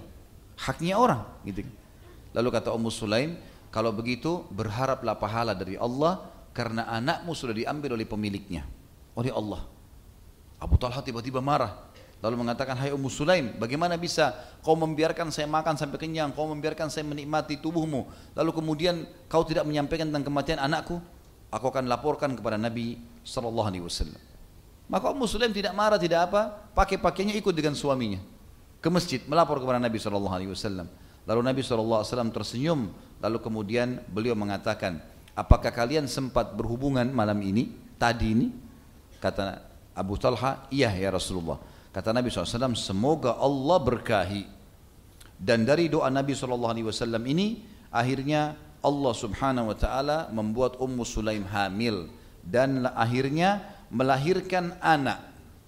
[0.56, 1.67] Haknya orang gitu.
[2.32, 3.36] Lalu kata Ummu Sulaim,
[3.67, 6.24] kalau begitu berharaplah pahala dari Allah
[6.55, 8.63] karena anakmu sudah diambil oleh pemiliknya,
[9.11, 9.67] oleh Allah.
[10.55, 11.91] Abu Talha tiba-tiba marah.
[12.23, 16.87] Lalu mengatakan, hai Ummu Sulaim, bagaimana bisa kau membiarkan saya makan sampai kenyang, kau membiarkan
[16.87, 20.97] saya menikmati tubuhmu, lalu kemudian kau tidak menyampaikan tentang kematian anakku?
[21.51, 24.17] Aku akan laporkan kepada Nabi Sallallahu Alaihi Wasallam.
[24.87, 28.17] Maka Ummu Sulaim tidak marah, tidak apa, pakai pakainya ikut dengan suaminya
[28.79, 30.87] ke masjid melapor kepada Nabi Wasallam.
[31.29, 32.89] Lalu Nabi Wasallam tersenyum,
[33.21, 35.03] lalu kemudian beliau mengatakan,
[35.36, 37.69] apakah kalian sempat berhubungan malam ini,
[38.00, 38.48] tadi ini?
[39.19, 39.62] Kata
[39.93, 41.60] Abu Talha, iya ya Rasulullah.
[41.91, 44.43] Kata Nabi SAW, semoga Allah berkahi.
[45.36, 46.76] Dan dari doa Nabi SAW
[47.28, 52.12] ini, akhirnya Allah Subhanahu wa taala membuat Ummu Sulaim hamil
[52.45, 55.24] dan akhirnya melahirkan anak,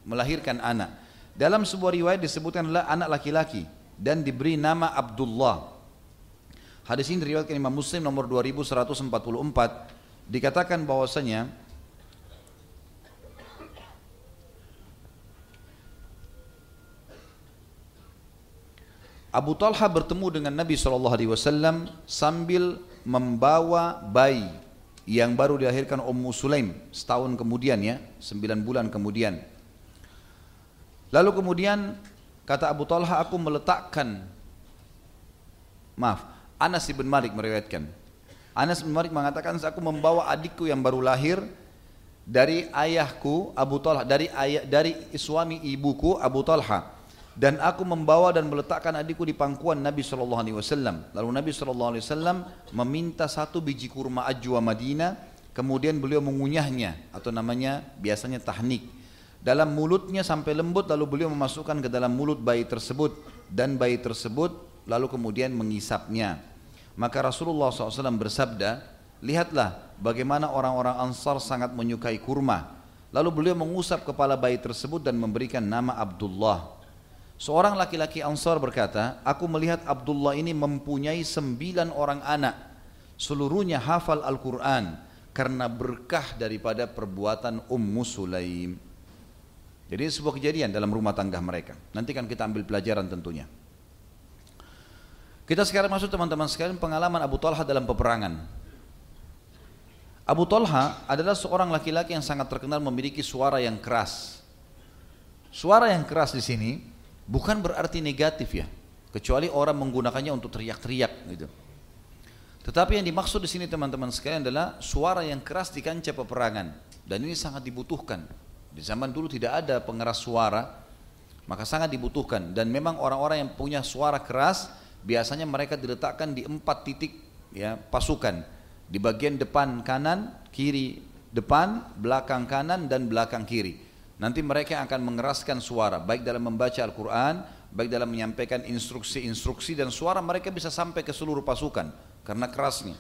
[0.05, 0.93] melahirkan anak.
[1.33, 3.65] Dalam sebuah riwayat disebutkan adalah anak laki-laki
[3.97, 5.76] dan diberi nama Abdullah.
[6.87, 9.11] Hadis ini diriwayatkan Imam Muslim nomor 2144
[10.31, 11.51] dikatakan bahwasanya
[19.35, 24.47] Abu Talha bertemu dengan Nabi SAW sambil membawa bayi
[25.03, 29.43] yang baru dilahirkan Ummu Sulaim setahun kemudian ya, sembilan bulan kemudian.
[31.11, 31.99] Lalu kemudian
[32.47, 34.23] kata Abu Talha aku meletakkan
[35.99, 37.85] maaf Anas bin Malik meriwayatkan.
[38.57, 41.37] Anas bin Malik mengatakan aku membawa adikku yang baru lahir
[42.25, 46.97] dari ayahku Abu Talha dari ayah dari suami ibuku Abu Talha.
[47.37, 51.05] Dan aku membawa dan meletakkan adikku di pangkuan Nabi Shallallahu Alaihi Wasallam.
[51.13, 52.37] Lalu Nabi Shallallahu Alaihi Wasallam
[52.73, 55.13] meminta satu biji kurma ajwa Madinah,
[55.53, 58.89] kemudian beliau mengunyahnya atau namanya biasanya tahnik
[59.37, 63.37] dalam mulutnya sampai lembut lalu beliau memasukkan ke dalam mulut bayi tersebut.
[63.47, 66.41] Dan bayi tersebut lalu kemudian mengisapnya.
[66.97, 68.81] Maka Rasulullah SAW bersabda,
[69.21, 72.73] lihatlah bagaimana orang-orang Ansar sangat menyukai kurma.
[73.13, 76.73] Lalu beliau mengusap kepala bayi tersebut dan memberikan nama Abdullah.
[77.37, 82.55] Seorang laki-laki Ansar berkata, aku melihat Abdullah ini mempunyai sembilan orang anak.
[83.13, 84.97] Seluruhnya hafal Al-Quran
[85.37, 88.73] karena berkah daripada perbuatan Ummu Sulaim.
[89.87, 91.77] Jadi sebuah kejadian dalam rumah tangga mereka.
[91.93, 93.45] Nanti kan kita ambil pelajaran tentunya.
[95.47, 98.35] Kita sekarang masuk teman-teman sekalian pengalaman Abu Talha dalam peperangan.
[100.27, 104.43] Abu Talha adalah seorang laki-laki yang sangat terkenal memiliki suara yang keras.
[105.47, 106.83] Suara yang keras di sini
[107.23, 108.67] bukan berarti negatif ya,
[109.15, 111.47] kecuali orang menggunakannya untuk teriak-teriak gitu.
[112.67, 116.75] Tetapi yang dimaksud di sini teman-teman sekalian adalah suara yang keras di kancah peperangan
[117.07, 118.27] dan ini sangat dibutuhkan.
[118.75, 120.83] Di zaman dulu tidak ada pengeras suara,
[121.47, 126.83] maka sangat dibutuhkan dan memang orang-orang yang punya suara keras biasanya mereka diletakkan di empat
[126.83, 127.15] titik
[127.55, 128.43] ya pasukan
[128.91, 130.99] di bagian depan kanan, kiri
[131.31, 133.79] depan, belakang kanan dan belakang kiri.
[134.17, 140.19] Nanti mereka akan mengeraskan suara baik dalam membaca Al-Quran, baik dalam menyampaikan instruksi-instruksi dan suara
[140.19, 141.93] mereka bisa sampai ke seluruh pasukan
[142.25, 142.97] karena kerasnya.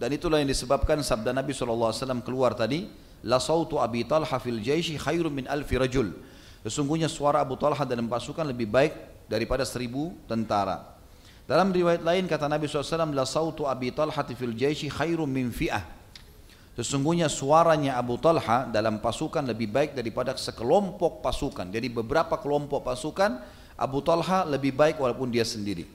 [0.00, 2.88] Dan itulah yang disebabkan sabda Nabi SAW keluar tadi,
[3.20, 6.16] La sautu Abi Talha fil jaishi khairun min alfi rajul.
[6.64, 10.98] Sesungguhnya suara Abu Talha dalam pasukan lebih baik daripada seribu tentara.
[11.46, 15.86] Dalam riwayat lain kata Nabi SAW, La sautu Abi Talha fil jaishi khairun min fi'ah.
[16.74, 21.70] Sesungguhnya suaranya Abu Talha dalam pasukan lebih baik daripada sekelompok pasukan.
[21.70, 23.38] Jadi beberapa kelompok pasukan
[23.78, 25.86] Abu Talha lebih baik walaupun dia sendiri.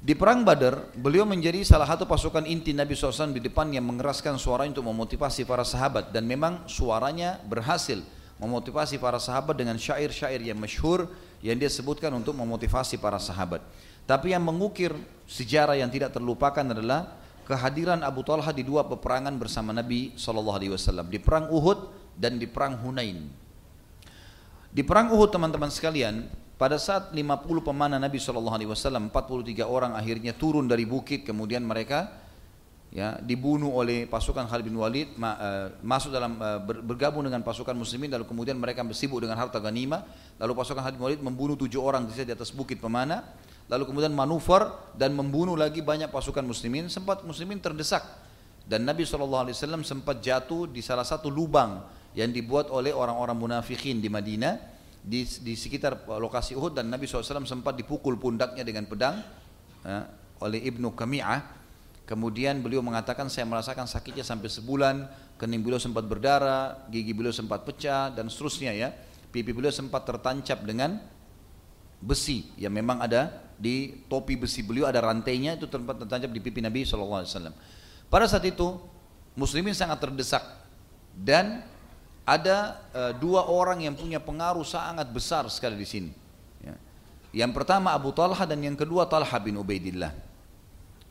[0.00, 4.40] Di perang Badar, beliau menjadi salah satu pasukan inti Nabi SAW di depan yang mengeraskan
[4.40, 8.00] suara untuk memotivasi para sahabat dan memang suaranya berhasil
[8.40, 13.64] memotivasi para sahabat dengan syair-syair yang masyhur yang dia sebutkan untuk memotivasi para sahabat.
[14.04, 14.92] Tapi yang mengukir
[15.24, 21.18] sejarah yang tidak terlupakan adalah kehadiran Abu Talha di dua peperangan bersama Nabi SAW di
[21.18, 21.78] perang Uhud
[22.14, 23.26] dan di perang Hunain.
[24.70, 27.16] Di perang Uhud teman-teman sekalian, pada saat 50
[27.64, 29.10] pemanah Nabi SAW, 43
[29.66, 32.12] orang akhirnya turun dari bukit, kemudian mereka
[32.90, 37.72] ya dibunuh oleh pasukan Khalid bin Walid, ma, uh, masuk dalam uh, bergabung dengan pasukan
[37.72, 40.02] muslimin, lalu kemudian mereka sibuk dengan harta ganima,
[40.42, 43.22] lalu pasukan Khalid bin Walid membunuh tujuh orang di atas bukit pemanah,
[43.70, 44.66] lalu kemudian manuver
[44.98, 46.90] dan membunuh lagi banyak pasukan muslimin.
[46.90, 48.02] Sempat muslimin terdesak.
[48.66, 49.50] Dan Nabi SAW
[49.82, 51.82] sempat jatuh di salah satu lubang
[52.14, 54.62] yang dibuat oleh orang-orang munafikin di Madinah
[55.02, 56.78] di, di sekitar lokasi Uhud.
[56.78, 59.26] Dan Nabi SAW sempat dipukul pundaknya dengan pedang
[59.82, 60.06] ya,
[60.38, 61.59] oleh Ibnu Kami'ah
[62.10, 65.06] kemudian beliau mengatakan saya merasakan sakitnya sampai sebulan
[65.38, 68.90] kening beliau sempat berdarah gigi beliau sempat pecah dan seterusnya ya
[69.30, 70.98] pipi beliau sempat tertancap dengan
[72.02, 76.64] besi yang memang ada di topi besi beliau ada rantainya itu tempat tertancap di pipi
[76.64, 77.52] Nabi SAW.
[78.08, 78.80] Pada saat itu
[79.36, 80.42] muslimin sangat terdesak
[81.12, 81.62] dan
[82.24, 86.10] ada uh, dua orang yang punya pengaruh sangat besar sekali di sini.
[86.64, 86.74] Ya.
[87.44, 90.29] Yang pertama Abu Talha dan yang kedua Talha bin Ubaidillah.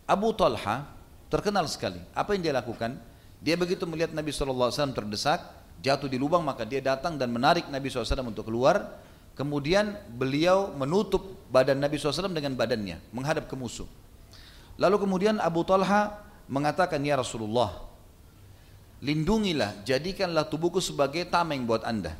[0.09, 0.89] Abu Talha
[1.29, 2.01] terkenal sekali.
[2.17, 2.97] Apa yang dia lakukan?
[3.37, 5.45] Dia begitu melihat Nabi SAW terdesak,
[5.85, 8.99] jatuh di lubang maka dia datang dan menarik Nabi SAW untuk keluar
[9.39, 13.87] Kemudian beliau menutup badan Nabi SAW dengan badannya, menghadap ke musuh.
[14.75, 17.71] Lalu kemudian Abu Talha mengatakan, Ya Rasulullah,
[18.99, 22.19] lindungilah, jadikanlah tubuhku sebagai tameng buat anda.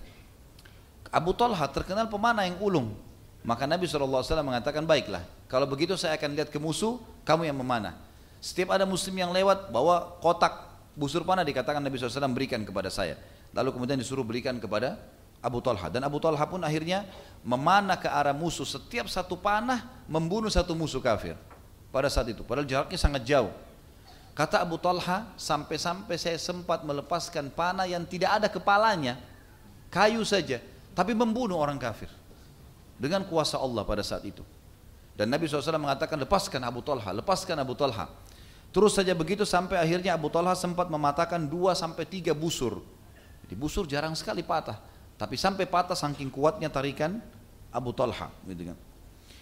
[1.11, 2.95] Abu Talha terkenal pemanah yang ulung.
[3.43, 7.97] Maka Nabi SAW mengatakan, baiklah, Kalau begitu saya akan lihat ke musuh, kamu yang memanah.
[8.37, 13.17] Setiap ada muslim yang lewat, bawa kotak busur panah dikatakan Nabi SAW berikan kepada saya.
[13.51, 15.01] Lalu kemudian disuruh berikan kepada
[15.41, 15.89] Abu Talha.
[15.89, 17.09] Dan Abu Talha pun akhirnya
[17.41, 18.67] memanah ke arah musuh.
[18.67, 21.33] Setiap satu panah membunuh satu musuh kafir.
[21.89, 22.45] Pada saat itu.
[22.45, 23.49] Padahal jaraknya sangat jauh.
[24.37, 29.17] Kata Abu Talha, sampai-sampai saya sempat melepaskan panah yang tidak ada kepalanya.
[29.89, 30.61] Kayu saja.
[30.93, 32.07] Tapi membunuh orang kafir.
[33.01, 34.45] Dengan kuasa Allah pada saat itu.
[35.19, 38.07] Dan Nabi SAW mengatakan lepaskan Abu Talha, lepaskan Abu Talha.
[38.71, 42.79] Terus saja begitu sampai akhirnya Abu Talha sempat mematahkan dua sampai tiga busur.
[43.43, 44.79] Jadi busur jarang sekali patah.
[45.19, 47.19] Tapi sampai patah saking kuatnya tarikan
[47.67, 48.31] Abu Talha.
[48.47, 48.79] Gitu kan.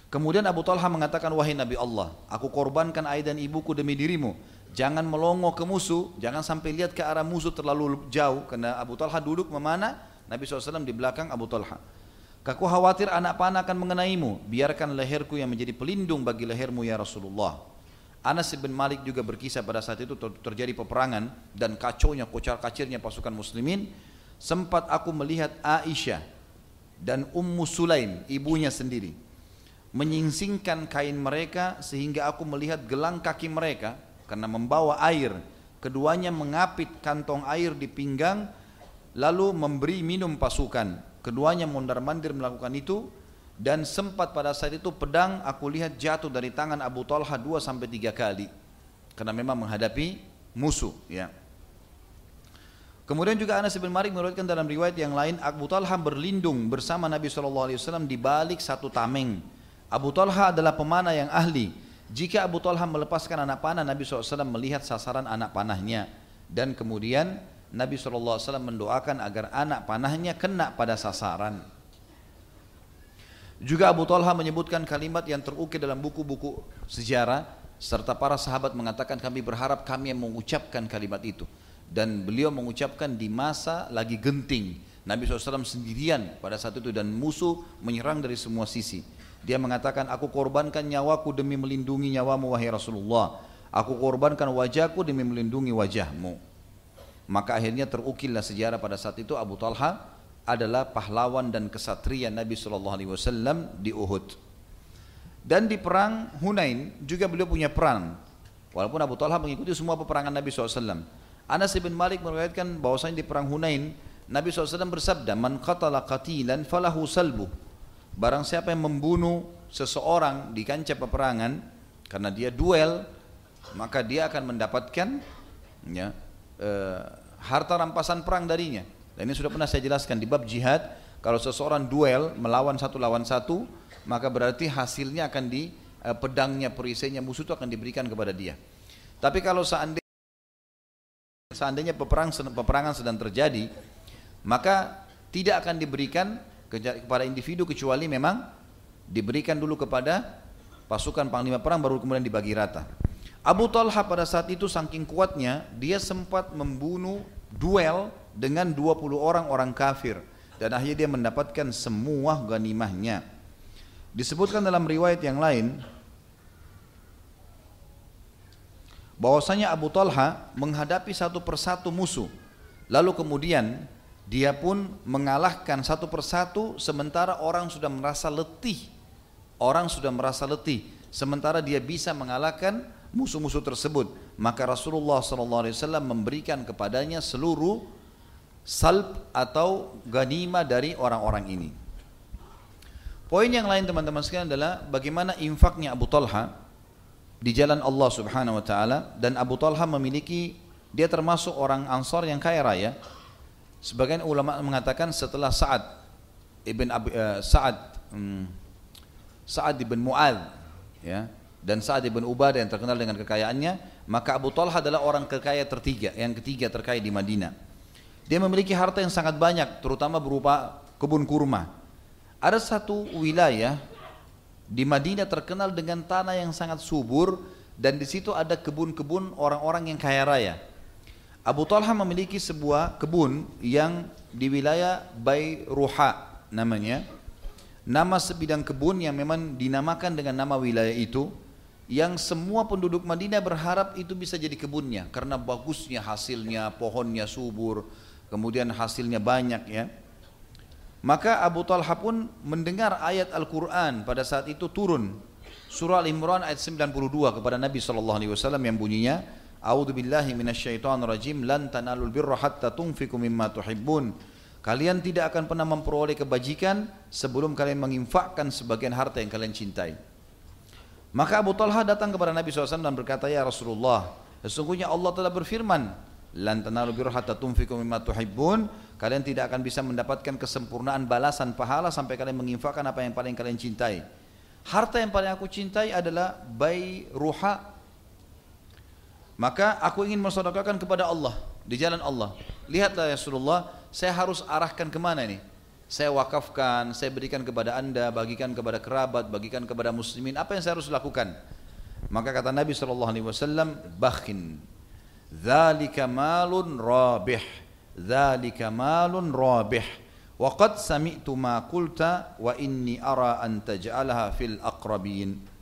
[0.10, 4.34] Kemudian Abu Talha mengatakan, wahai Nabi Allah, aku korbankan ayah dan ibuku demi dirimu.
[4.74, 8.50] Jangan melongo ke musuh, jangan sampai lihat ke arah musuh terlalu jauh.
[8.50, 11.78] Karena Abu Talha duduk memana, Nabi SAW di belakang Abu Talha.
[12.48, 14.40] Aku khawatir anak panah akan mengenaimu.
[14.48, 17.60] Biarkan leherku yang menjadi pelindung bagi lehermu ya Rasulullah.
[18.24, 23.36] Anas bin Malik juga berkisah pada saat itu terjadi peperangan dan kacaunya kocar kacirnya pasukan
[23.36, 23.92] muslimin.
[24.40, 26.24] Sempat aku melihat Aisyah
[27.04, 29.28] dan Ummu Sulaim ibunya sendiri
[29.96, 33.96] menyingsingkan kain mereka sehingga aku melihat gelang kaki mereka
[34.28, 35.34] karena membawa air.
[35.78, 38.50] Keduanya mengapit kantong air di pinggang
[39.14, 41.00] lalu memberi minum pasukan.
[41.28, 43.12] Keduanya mondar mandir melakukan itu
[43.60, 47.92] dan sempat pada saat itu pedang aku lihat jatuh dari tangan Abu Talha dua sampai
[47.92, 48.48] tiga kali
[49.12, 50.24] karena memang menghadapi
[50.56, 51.28] musuh ya.
[53.04, 57.28] Kemudian juga Anas bin Malik meriwayatkan dalam riwayat yang lain Abu Talha berlindung bersama Nabi
[57.28, 57.76] SAW
[58.08, 59.44] di balik satu tameng.
[59.92, 61.76] Abu Talha adalah pemanah yang ahli.
[62.08, 66.08] Jika Abu Talha melepaskan anak panah, Nabi SAW melihat sasaran anak panahnya
[66.48, 71.60] dan kemudian Nabi SAW mendoakan agar anak panahnya kena pada sasaran.
[73.58, 77.44] Juga Abu Talha menyebutkan kalimat yang terukir dalam buku-buku sejarah
[77.82, 81.44] serta para sahabat mengatakan kami berharap kami yang mengucapkan kalimat itu.
[81.88, 84.78] Dan beliau mengucapkan di masa lagi genting.
[85.08, 89.02] Nabi SAW sendirian pada saat itu dan musuh menyerang dari semua sisi.
[89.40, 93.40] Dia mengatakan aku korbankan nyawaku demi melindungi nyawamu wahai Rasulullah.
[93.72, 96.57] Aku korbankan wajahku demi melindungi wajahmu
[97.28, 102.96] maka akhirnya terukirlah sejarah pada saat itu Abu Talha adalah pahlawan dan kesatria Nabi Shallallahu
[102.96, 104.40] Alaihi Wasallam di Uhud.
[105.48, 108.16] Dan di perang Hunain juga beliau punya peran.
[108.76, 111.08] Walaupun Abu Talha mengikuti semua peperangan Nabi SAW.
[111.48, 113.96] Anas bin Malik meriwayatkan bahwasanya di perang Hunain
[114.28, 117.48] Nabi SAW bersabda, "Man qatala qatilan falahu salbu."
[118.12, 121.64] Barang siapa yang membunuh seseorang di kancah peperangan
[122.12, 123.08] karena dia duel,
[123.80, 125.24] maka dia akan mendapatkan
[125.88, 126.12] ya,
[126.62, 127.02] uh,
[127.42, 128.84] harta rampasan perang darinya.
[129.18, 130.94] Dan ini sudah pernah saya jelaskan di bab jihad,
[131.26, 133.66] kalau seseorang duel melawan satu lawan satu,
[134.06, 135.74] maka berarti hasilnya akan di
[136.06, 138.54] uh, pedangnya perisainya musuh itu akan diberikan kepada dia.
[139.18, 140.06] Tapi kalau seandainya
[141.50, 143.72] seandainya peperang, peperangan sedang terjadi,
[144.46, 146.38] maka tidak akan diberikan
[146.70, 148.44] kepada individu kecuali memang
[149.08, 150.44] diberikan dulu kepada
[150.92, 152.84] pasukan panglima perang baru kemudian dibagi rata.
[153.48, 159.72] Abu Talha pada saat itu saking kuatnya dia sempat membunuh duel dengan 20 orang orang
[159.72, 160.20] kafir
[160.60, 163.24] dan akhirnya dia mendapatkan semua ganimahnya.
[164.12, 165.80] Disebutkan dalam riwayat yang lain
[169.16, 172.28] bahwasanya Abu Talha menghadapi satu persatu musuh.
[172.92, 173.88] Lalu kemudian
[174.28, 178.92] dia pun mengalahkan satu persatu sementara orang sudah merasa letih.
[179.56, 182.84] Orang sudah merasa letih sementara dia bisa mengalahkan
[183.16, 184.12] musuh-musuh tersebut.
[184.36, 187.84] Maka Rasulullah SAW memberikan kepadanya seluruh
[188.68, 191.70] salb atau ganima dari orang-orang ini.
[193.28, 196.56] Poin yang lain teman-teman sekalian adalah bagaimana infaknya Abu Talha
[197.44, 199.16] di jalan Allah Subhanahu wa taala.
[199.20, 200.56] Dan Abu Talha memiliki
[200.96, 202.92] dia termasuk orang Ansar yang kaya raya.
[203.84, 205.84] Sebagian ulama mengatakan setelah Sa'ad
[206.64, 207.78] ibn Abi, uh, Sa'ad
[208.16, 208.48] um,
[209.48, 210.44] Sa'ad ibn Mu'ad
[211.06, 211.32] ya
[211.68, 216.16] dan Sa'ad ibn Ubadah yang terkenal dengan kekayaannya, maka Abu Talha adalah orang kekaya tertiga,
[216.16, 217.52] yang ketiga terkaya di Madinah.
[218.24, 221.68] Dia memiliki harta yang sangat banyak, terutama berupa kebun kurma.
[222.40, 223.76] Ada satu wilayah
[224.64, 227.44] di Madinah terkenal dengan tanah yang sangat subur
[227.76, 230.56] dan di situ ada kebun-kebun orang-orang yang kaya raya.
[231.44, 237.04] Abu Talha memiliki sebuah kebun yang di wilayah Bayruha namanya.
[237.88, 241.32] Nama sebidang kebun yang memang dinamakan dengan nama wilayah itu
[241.88, 247.88] yang semua penduduk Madinah berharap itu bisa jadi kebunnya karena bagusnya hasilnya, pohonnya subur,
[248.28, 249.88] kemudian hasilnya banyak ya.
[251.00, 255.24] Maka Abu Talha pun mendengar ayat Al-Quran pada saat itu turun.
[255.68, 259.24] surah Al-Imran ayat 92 kepada Nabi sallallahu alaihi wasallam yang bunyinya
[259.58, 264.14] A'udzu billahi minasyaitonir rajim lan tanalul birra hatta tunfiqu mimma tuhibbun.
[264.62, 270.07] Kalian tidak akan pernah memperoleh kebajikan sebelum kalian menginfakkan sebagian harta yang kalian cintai.
[271.16, 274.12] Maka Abu Talha datang kepada Nabi SAW dan berkata, Ya Rasulullah,
[274.44, 275.94] sesungguhnya Allah telah berfirman,
[276.38, 278.70] Lan tanalu hatta tunfiqu mimma tuhibbun.
[278.98, 283.58] Kalian tidak akan bisa mendapatkan kesempurnaan balasan pahala sampai kalian menginfakkan apa yang paling kalian
[283.58, 284.02] cintai.
[284.68, 287.78] Harta yang paling aku cintai adalah bay ruha
[289.38, 292.34] maka aku ingin mensedekahkan kepada Allah di jalan Allah.
[292.66, 295.38] Lihatlah ya Rasulullah, saya harus arahkan ke mana ini?
[295.88, 300.36] Saya wakafkan, saya berikan kepada anda, bagikan kepada kerabat, bagikan kepada muslimin.
[300.36, 301.32] Apa yang saya harus lakukan?
[302.12, 304.60] Maka kata Nabi Wasallam, bakhin.
[306.12, 307.44] Malun rabih.
[307.96, 309.84] Zalika malun rabih.
[310.38, 315.58] Waqad sami'tu ma qulta wa inni ara an taj'alaha fil aqrabin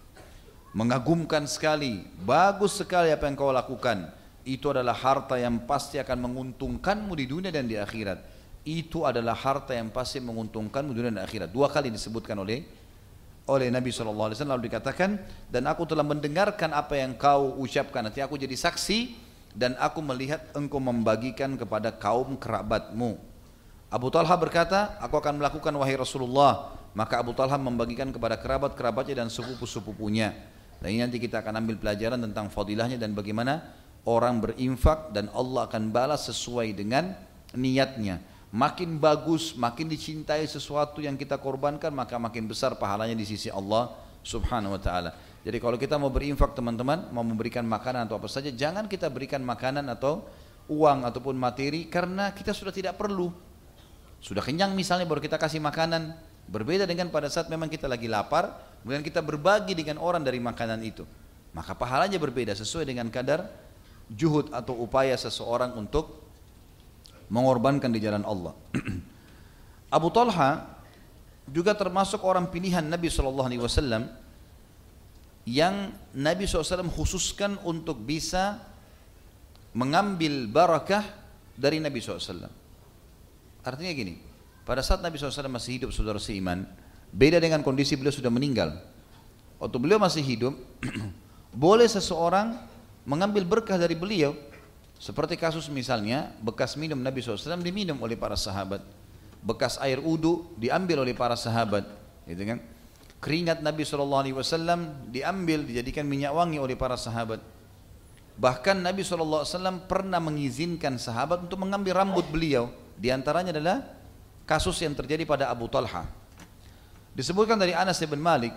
[0.75, 4.11] mengagumkan sekali, bagus sekali apa yang kau lakukan.
[4.43, 8.34] Itu adalah harta yang pasti akan menguntungkanmu di dunia dan di akhirat.
[8.65, 11.53] Itu adalah harta yang pasti menguntungkanmu di dunia dan akhirat.
[11.53, 12.65] Dua kali disebutkan oleh
[13.45, 15.21] oleh Nabi SAW lalu dikatakan
[15.53, 18.09] dan aku telah mendengarkan apa yang kau ucapkan.
[18.09, 19.13] Nanti aku jadi saksi
[19.53, 23.21] dan aku melihat engkau membagikan kepada kaum kerabatmu.
[23.93, 26.73] Abu Talha berkata aku akan melakukan wahai Rasulullah.
[26.95, 30.31] Maka Abu Talha membagikan kepada kerabat-kerabatnya dan sepupu-sepupunya.
[30.79, 33.61] Dan ini nanti kita akan ambil pelajaran tentang fadilahnya dan bagaimana
[34.07, 37.13] orang berinfak dan Allah akan balas sesuai dengan
[37.51, 38.23] niatnya.
[38.55, 43.91] Makin bagus, makin dicintai sesuatu yang kita korbankan, maka makin besar pahalanya di sisi Allah
[44.23, 45.11] subhanahu wa ta'ala.
[45.43, 49.43] Jadi kalau kita mau berinfak teman-teman, mau memberikan makanan atau apa saja, jangan kita berikan
[49.43, 50.23] makanan atau
[50.71, 53.27] uang ataupun materi karena kita sudah tidak perlu.
[54.23, 56.15] Sudah kenyang misalnya baru kita kasih makanan.
[56.47, 60.79] Berbeda dengan pada saat memang kita lagi lapar, kemudian kita berbagi dengan orang dari makanan
[60.79, 61.03] itu.
[61.51, 63.51] Maka pahalanya berbeda sesuai dengan kadar
[64.07, 66.24] juhud atau upaya seseorang untuk
[67.31, 68.53] mengorbankan di jalan Allah.
[69.97, 70.81] Abu Talha
[71.49, 73.45] juga termasuk orang pilihan Nabi SAW
[75.45, 78.61] yang Nabi SAW khususkan untuk bisa
[79.77, 81.05] mengambil barakah
[81.53, 82.49] dari Nabi SAW.
[83.61, 84.17] Artinya gini,
[84.65, 86.65] pada saat Nabi SAW masih hidup saudara seiman,
[87.15, 88.75] Beda dengan kondisi beliau sudah meninggal.
[89.55, 90.51] Waktu beliau masih hidup,
[91.55, 92.59] boleh seseorang
[93.07, 94.35] mengambil berkah dari beliau.
[94.95, 98.79] Seperti kasus misalnya, bekas minum Nabi SAW diminum oleh para sahabat.
[99.45, 101.85] Bekas air udu diambil oleh para sahabat.
[102.25, 102.59] Gitu kan?
[103.21, 104.25] Keringat Nabi SAW
[105.11, 107.43] diambil, dijadikan minyak wangi oleh para sahabat.
[108.35, 109.47] Bahkan Nabi SAW
[109.87, 112.67] pernah mengizinkan sahabat untuk mengambil rambut beliau.
[112.95, 113.83] Di antaranya adalah
[114.47, 116.07] kasus yang terjadi pada Abu Talha.
[117.15, 118.51] Disebutkan dari Anas bin Malik,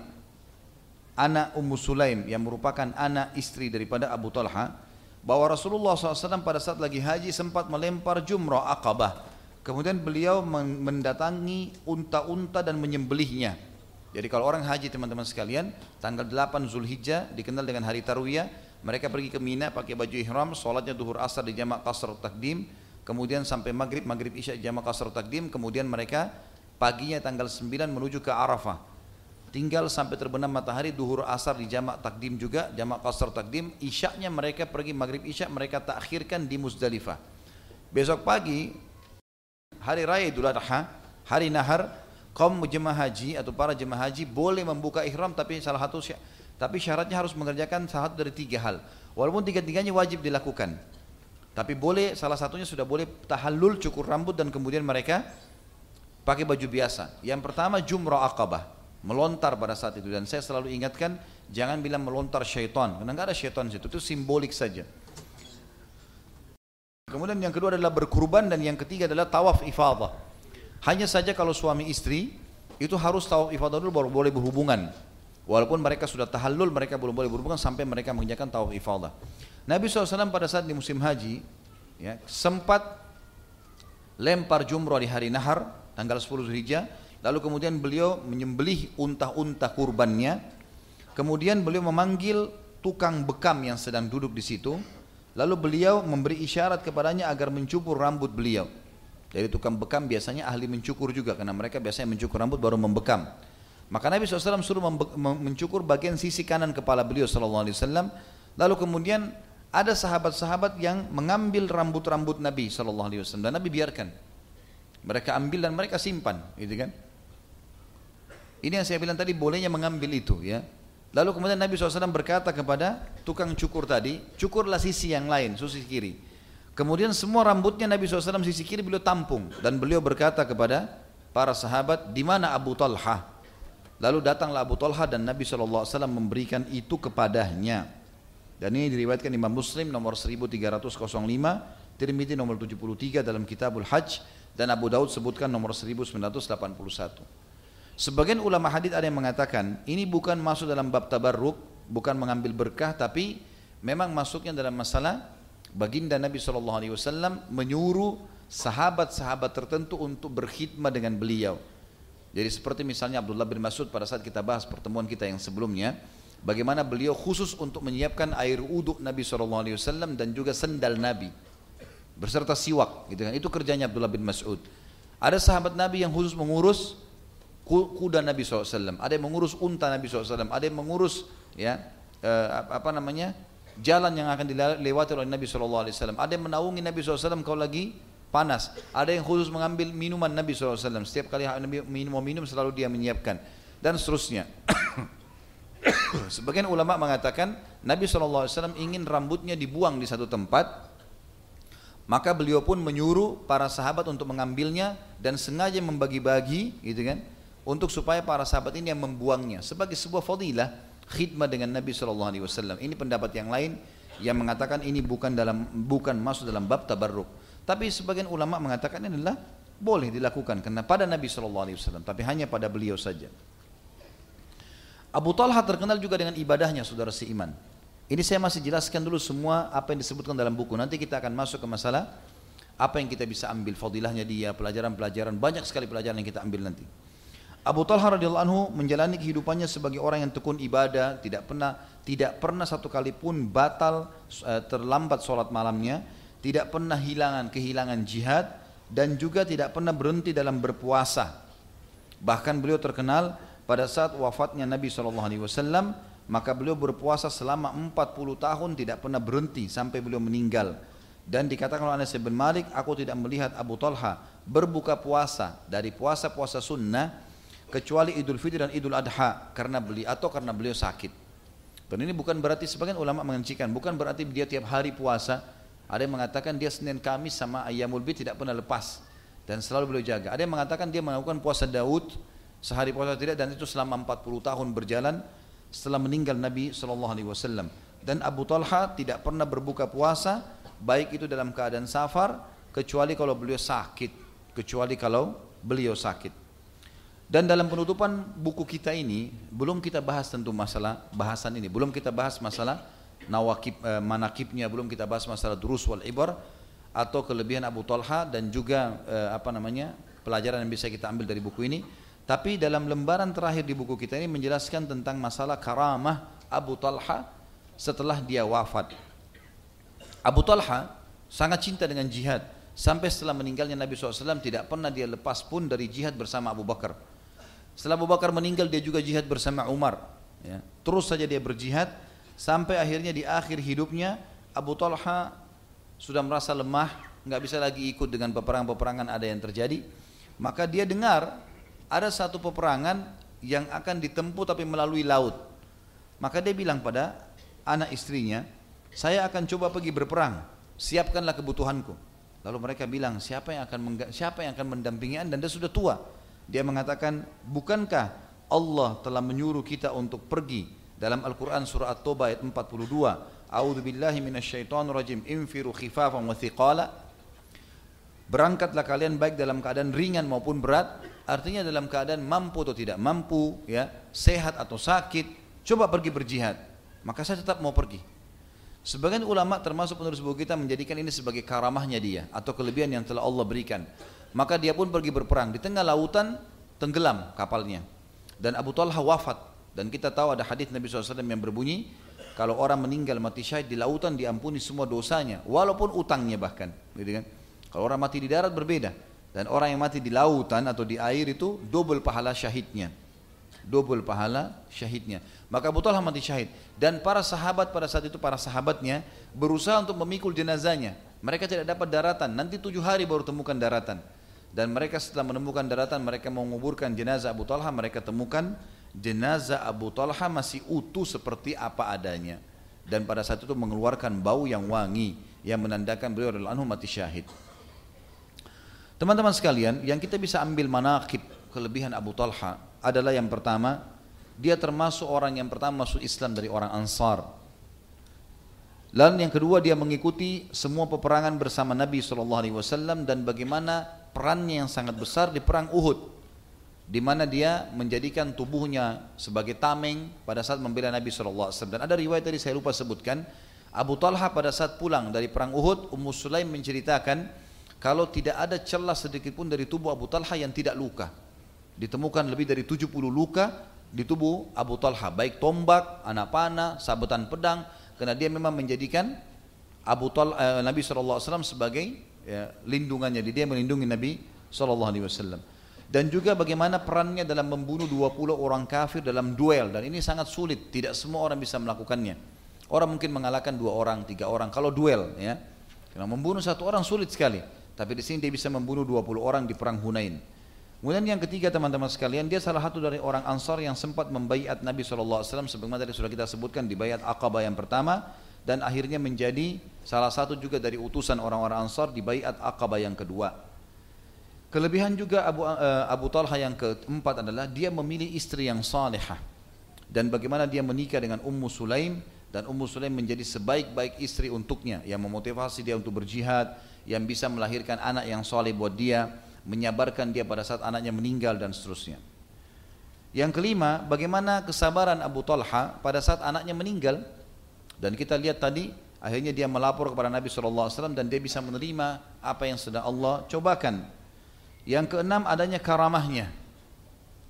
[1.15, 4.88] anak Ummu Sulaim yang merupakan anak istri daripada Abu Talha,
[5.29, 9.29] bahwa Rasulullah SAW pada saat lagi haji sempat melempar jumrah akabah.
[9.61, 13.61] Kemudian beliau mendatangi unta-unta dan menyembelihnya.
[14.17, 15.69] Jadi kalau orang haji teman-teman sekalian,
[16.01, 18.49] tanggal 8 Zulhijjah dikenal dengan hari Tarwiyah,
[18.81, 22.65] mereka pergi ke Mina pakai baju ihram, sholatnya duhur asar di jamak kasar takdim,
[23.05, 26.33] kemudian sampai maghrib, maghrib isya jamak kasar takdim, kemudian mereka
[26.81, 28.81] paginya tanggal 9 menuju ke Arafah
[29.49, 34.69] tinggal sampai terbenam matahari duhur asar di jamak takdim juga jamak qasar takdim isyaknya mereka
[34.69, 37.17] pergi maghrib isyak mereka takhirkan di Muzdalifah.
[37.89, 38.77] Besok pagi
[39.81, 40.89] hari raya Idul Adha
[41.25, 41.89] hari nahar
[42.37, 46.01] kaum jemaah haji atau para jemaah haji boleh membuka ihram tapi salah satu
[46.61, 48.77] tapi syaratnya harus mengerjakan salah satu dari tiga hal.
[49.19, 50.79] Walaupun tiga-tiganya wajib dilakukan
[51.59, 55.27] tapi boleh salah satunya sudah boleh tahallul cukur rambut dan kemudian mereka
[56.23, 57.19] pakai baju biasa.
[57.27, 61.15] Yang pertama jumrah akabah, melontar pada saat itu dan saya selalu ingatkan
[61.49, 64.83] jangan bilang melontar syaitan karena nggak ada syaitan situ itu simbolik saja.
[67.09, 70.13] Kemudian yang kedua adalah berkurban dan yang ketiga adalah tawaf ifadah.
[70.85, 72.37] Hanya saja kalau suami istri
[72.77, 74.93] itu harus tawaf ifadah dulu baru boleh berhubungan.
[75.49, 79.17] Walaupun mereka sudah tahallul mereka belum boleh berhubungan sampai mereka mengerjakan tawaf ifadah.
[79.65, 81.41] Nabi SAW pada saat di musim haji
[81.97, 82.85] ya, sempat
[84.21, 85.65] lempar jumrah di hari nahar
[85.97, 86.85] tanggal 10 Zulhijjah
[87.29, 90.41] lalu kemudian beliau menyembelih unta-unta kurbannya.
[91.13, 92.49] Kemudian beliau memanggil
[92.81, 94.81] tukang bekam yang sedang duduk di situ.
[95.37, 98.65] Lalu beliau memberi isyarat kepadanya agar mencukur rambut beliau.
[99.29, 103.29] Jadi tukang bekam biasanya ahli mencukur juga karena mereka biasanya mencukur rambut baru membekam.
[103.93, 104.81] Maka Nabi SAW suruh
[105.21, 107.69] mencukur bagian sisi kanan kepala beliau SAW
[108.59, 109.33] lalu kemudian
[109.69, 113.13] ada sahabat-sahabat yang mengambil rambut-rambut Nabi SAW
[113.45, 114.09] dan Nabi biarkan.
[115.05, 116.91] Mereka ambil dan mereka simpan, gitu kan?
[118.59, 120.67] Ini yang saya bilang tadi bolehnya mengambil itu ya.
[121.15, 126.21] Lalu kemudian Nabi SAW berkata kepada tukang cukur tadi, cukurlah sisi yang lain, sisi kiri.
[126.77, 130.87] Kemudian semua rambutnya Nabi SAW sisi kiri beliau tampung dan beliau berkata kepada
[131.33, 133.25] para sahabat, di mana Abu Talha?
[133.99, 137.89] Lalu datanglah Abu Talha dan Nabi SAW memberikan itu kepadanya.
[138.59, 140.99] Dan ini diriwayatkan Imam Muslim nomor 1305,
[141.99, 144.23] Tirmidzi nomor 73 dalam Kitabul Hajj
[144.55, 147.48] dan Abu Daud sebutkan nomor 1981.
[147.99, 151.59] Sebagian ulama hadis ada yang mengatakan ini bukan masuk dalam bab tabarruk,
[151.91, 153.43] bukan mengambil berkah tapi
[153.83, 155.27] memang masuknya dalam masalah
[155.75, 161.59] baginda Nabi SAW menyuruh sahabat-sahabat tertentu untuk berkhidmat dengan beliau.
[162.31, 165.99] Jadi seperti misalnya Abdullah bin Mas'ud pada saat kita bahas pertemuan kita yang sebelumnya,
[166.47, 169.67] bagaimana beliau khusus untuk menyiapkan air uduk Nabi SAW
[170.15, 171.35] dan juga sendal Nabi
[172.15, 173.35] berserta siwak gitu kan.
[173.35, 174.63] Itu kerjanya Abdullah bin Mas'ud.
[175.19, 177.08] Ada sahabat Nabi yang khusus mengurus
[177.69, 181.77] kuda Nabi SAW, ada yang mengurus unta Nabi SAW, ada yang mengurus ya
[182.25, 183.37] eh, apa namanya
[183.79, 185.85] jalan yang akan dilewati oleh Nabi SAW,
[186.17, 187.93] ada yang menaungi Nabi SAW kalau lagi
[188.33, 192.89] panas, ada yang khusus mengambil minuman Nabi SAW, setiap kali Nabi minum minum selalu dia
[192.89, 193.37] menyiapkan.
[193.79, 194.43] Dan seterusnya.
[196.35, 197.55] Sebagian ulama mengatakan
[197.87, 200.91] Nabi SAW ingin rambutnya dibuang di satu tempat.
[202.09, 207.21] Maka beliau pun menyuruh para sahabat untuk mengambilnya dan sengaja membagi-bagi gitu kan
[207.69, 210.73] untuk supaya para sahabat ini yang membuangnya sebagai sebuah fadilah
[211.05, 212.81] khidmat dengan Nabi Shallallahu Alaihi Wasallam.
[212.81, 213.77] Ini pendapat yang lain
[214.25, 217.29] yang mengatakan ini bukan dalam bukan masuk dalam bab tabarruk.
[217.69, 219.37] Tapi sebagian ulama mengatakan ini adalah
[219.77, 223.29] boleh dilakukan karena pada Nabi Shallallahu Alaihi Wasallam, tapi hanya pada beliau saja.
[225.13, 227.53] Abu Talha terkenal juga dengan ibadahnya, saudara seiman.
[228.09, 230.73] Ini saya masih jelaskan dulu semua apa yang disebutkan dalam buku.
[230.73, 232.17] Nanti kita akan masuk ke masalah
[232.81, 237.08] apa yang kita bisa ambil fadilahnya dia, pelajaran-pelajaran banyak sekali pelajaran yang kita ambil nanti.
[237.69, 242.65] Abu Talha radhiyallahu anhu menjalani kehidupannya sebagai orang yang tekun ibadah, tidak pernah tidak pernah
[242.65, 244.09] satu kali pun batal
[244.41, 246.01] eh, terlambat sholat malamnya,
[246.41, 248.49] tidak pernah hilangan kehilangan jihad
[248.89, 251.45] dan juga tidak pernah berhenti dalam berpuasa.
[252.25, 253.37] Bahkan beliau terkenal
[253.69, 255.29] pada saat wafatnya Nabi SAW
[256.25, 257.93] maka beliau berpuasa selama 40
[258.41, 260.81] tahun tidak pernah berhenti sampai beliau meninggal.
[261.29, 266.65] Dan dikatakan oleh Anas bin Malik, aku tidak melihat Abu Talha berbuka puasa dari puasa-puasa
[266.65, 267.28] sunnah
[267.69, 271.29] kecuali Idul Fitri dan Idul Adha karena beli atau karena beliau sakit.
[271.89, 275.41] Dan ini bukan berarti sebagian ulama mengencikan, bukan berarti dia tiap hari puasa.
[275.89, 279.01] Ada yang mengatakan dia Senin Kamis sama Ayyamul Bid tidak pernah lepas
[279.49, 280.37] dan selalu beliau jaga.
[280.37, 282.13] Ada yang mengatakan dia melakukan puasa Daud
[282.61, 285.25] sehari puasa tidak dan itu selama 40 tahun berjalan
[285.73, 287.73] setelah meninggal Nabi Shallallahu Alaihi Wasallam.
[288.05, 290.45] Dan Abu Talha tidak pernah berbuka puasa
[290.77, 292.37] baik itu dalam keadaan safar
[292.69, 294.13] kecuali kalau beliau sakit,
[294.53, 296.48] kecuali kalau beliau sakit.
[297.29, 302.09] Dan dalam penutupan buku kita ini belum kita bahas tentu masalah bahasan ini, belum kita
[302.09, 302.89] bahas masalah
[303.29, 306.41] nawakib eh, manakibnya, belum kita bahas masalah durus wal ibar
[306.97, 309.93] atau kelebihan Abu Talha dan juga eh, apa namanya
[310.25, 311.85] pelajaran yang bisa kita ambil dari buku ini.
[312.25, 317.29] Tapi dalam lembaran terakhir di buku kita ini menjelaskan tentang masalah karamah Abu Talha
[317.77, 318.97] setelah dia wafat.
[320.25, 320.97] Abu Talha
[321.29, 322.41] sangat cinta dengan jihad
[322.73, 326.97] sampai setelah meninggalnya Nabi SAW tidak pernah dia lepas pun dari jihad bersama Abu Bakar.
[327.79, 330.03] Setelah Abu Bakar meninggal dia juga jihad bersama Umar.
[330.43, 330.59] Ya.
[330.83, 331.87] Terus saja dia berjihad
[332.35, 334.19] sampai akhirnya di akhir hidupnya
[334.51, 335.39] Abu Talha
[335.95, 336.91] sudah merasa lemah,
[337.23, 339.87] nggak bisa lagi ikut dengan peperangan-peperangan ada yang terjadi.
[340.43, 341.39] Maka dia dengar
[341.87, 343.15] ada satu peperangan
[343.47, 345.39] yang akan ditempuh tapi melalui laut.
[346.19, 347.15] Maka dia bilang pada
[347.63, 348.43] anak istrinya,
[348.91, 350.43] saya akan coba pergi berperang,
[350.75, 351.95] siapkanlah kebutuhanku.
[352.43, 355.39] Lalu mereka bilang, siapa yang akan siapa yang akan mendampingi anda?
[355.39, 356.18] Dan dia sudah tua.
[356.49, 358.09] Dia mengatakan, bukankah
[358.49, 360.65] Allah telah menyuruh kita untuk pergi?
[360.99, 366.91] Dalam Al-Quran surah At-Taubah ayat 42 A'udzu billahi minasyaitonir rajim infiru khifafan wa thiqala.
[368.29, 373.57] Berangkatlah kalian baik dalam keadaan ringan maupun berat artinya dalam keadaan mampu atau tidak mampu
[373.65, 375.25] ya sehat atau sakit
[375.65, 376.57] coba pergi berjihad
[377.09, 378.05] maka saya tetap mau pergi.
[378.85, 383.25] Sebagian ulama termasuk penulis buku kita menjadikan ini sebagai karamahnya dia atau kelebihan yang telah
[383.25, 383.89] Allah berikan.
[384.37, 385.53] Maka dia pun pergi berperang.
[385.55, 386.37] Di tengah lautan
[386.77, 387.81] tenggelam kapalnya.
[388.39, 389.37] Dan Abu Talha wafat.
[389.75, 391.91] Dan kita tahu ada hadis Nabi SAW yang berbunyi,
[392.35, 396.71] kalau orang meninggal mati syahid di lautan diampuni semua dosanya, walaupun utangnya bahkan.
[396.95, 397.25] Gitu kan?
[397.71, 398.91] Kalau orang mati di darat berbeda.
[399.29, 402.91] Dan orang yang mati di lautan atau di air itu double pahala syahidnya.
[403.63, 405.21] Double pahala syahidnya.
[405.53, 406.49] Maka Abu Talha mati syahid.
[406.75, 409.05] Dan para sahabat pada saat itu, para sahabatnya
[409.37, 410.97] berusaha untuk memikul jenazahnya.
[411.21, 412.33] Mereka tidak dapat daratan.
[412.33, 414.01] Nanti tujuh hari baru temukan daratan.
[414.49, 418.57] Dan mereka setelah menemukan daratan mereka menguburkan jenazah Abu Talha mereka temukan
[418.97, 422.41] jenazah Abu Talha masih utuh seperti apa adanya
[422.89, 427.29] dan pada saat itu mengeluarkan bau yang wangi yang menandakan beliau adalah anhu mati syahid.
[428.99, 431.23] Teman-teman sekalian, yang kita bisa ambil manakib
[431.55, 433.87] kelebihan Abu Talha adalah yang pertama,
[434.35, 437.23] dia termasuk orang yang pertama masuk Islam dari orang Ansar.
[438.97, 444.97] Lalu yang kedua dia mengikuti semua peperangan bersama Nabi SAW dan bagaimana perannya yang sangat
[444.97, 446.19] besar di perang Uhud
[446.89, 451.53] di mana dia menjadikan tubuhnya sebagai tameng pada saat membela Nabi SAW.
[451.53, 453.29] Dan ada riwayat tadi saya lupa sebutkan,
[453.69, 457.29] Abu Talha pada saat pulang dari perang Uhud, Ummu Sulaim menceritakan
[457.77, 461.13] kalau tidak ada celah sedikit pun dari tubuh Abu Talha yang tidak luka.
[461.77, 467.69] Ditemukan lebih dari 70 luka di tubuh Abu Talha, baik tombak, anak panah, sabetan pedang,
[468.01, 469.13] karena dia memang menjadikan
[469.85, 474.21] Abu Talha, eh, Nabi SAW sebagai ya, lindungannya, dia melindungi Nabi
[474.53, 475.57] SAW
[475.89, 479.73] dan juga bagaimana perannya dalam membunuh 20 orang kafir dalam duel.
[479.73, 482.13] Dan ini sangat sulit tidak semua orang bisa melakukannya.
[482.69, 485.41] Orang mungkin mengalahkan dua orang tiga orang kalau duel ya.
[485.89, 487.41] Karena membunuh satu orang sulit sekali
[487.73, 490.21] tapi di sini dia bisa membunuh 20 orang di perang Hunain.
[490.83, 494.83] Kemudian yang ketiga teman-teman sekalian dia salah satu dari orang Ansar yang sempat membaiat Nabi
[494.83, 498.13] SAW sebagaimana tadi sudah kita sebutkan di bayat Aqabah yang pertama
[498.47, 503.33] dan akhirnya menjadi salah satu juga dari utusan orang-orang Ansar di bayat Aqabah yang kedua.
[504.49, 509.21] Kelebihan juga Abu, uh, Abu Talha yang keempat adalah dia memilih istri yang salihah.
[509.89, 515.01] Dan bagaimana dia menikah dengan Ummu Sulaim dan Ummu Sulaim menjadi sebaik-baik istri untuknya yang
[515.01, 519.09] memotivasi dia untuk berjihad, yang bisa melahirkan anak yang soleh buat dia,
[519.49, 521.97] menyabarkan dia pada saat anaknya meninggal dan seterusnya.
[523.17, 527.01] Yang kelima, bagaimana kesabaran Abu Talha pada saat anaknya meninggal
[527.79, 532.45] dan kita lihat tadi akhirnya dia melapor kepada Nabi SAW dan dia bisa menerima apa
[532.47, 533.99] yang sedang Allah cobakan
[534.69, 536.29] yang keenam adanya karamahnya.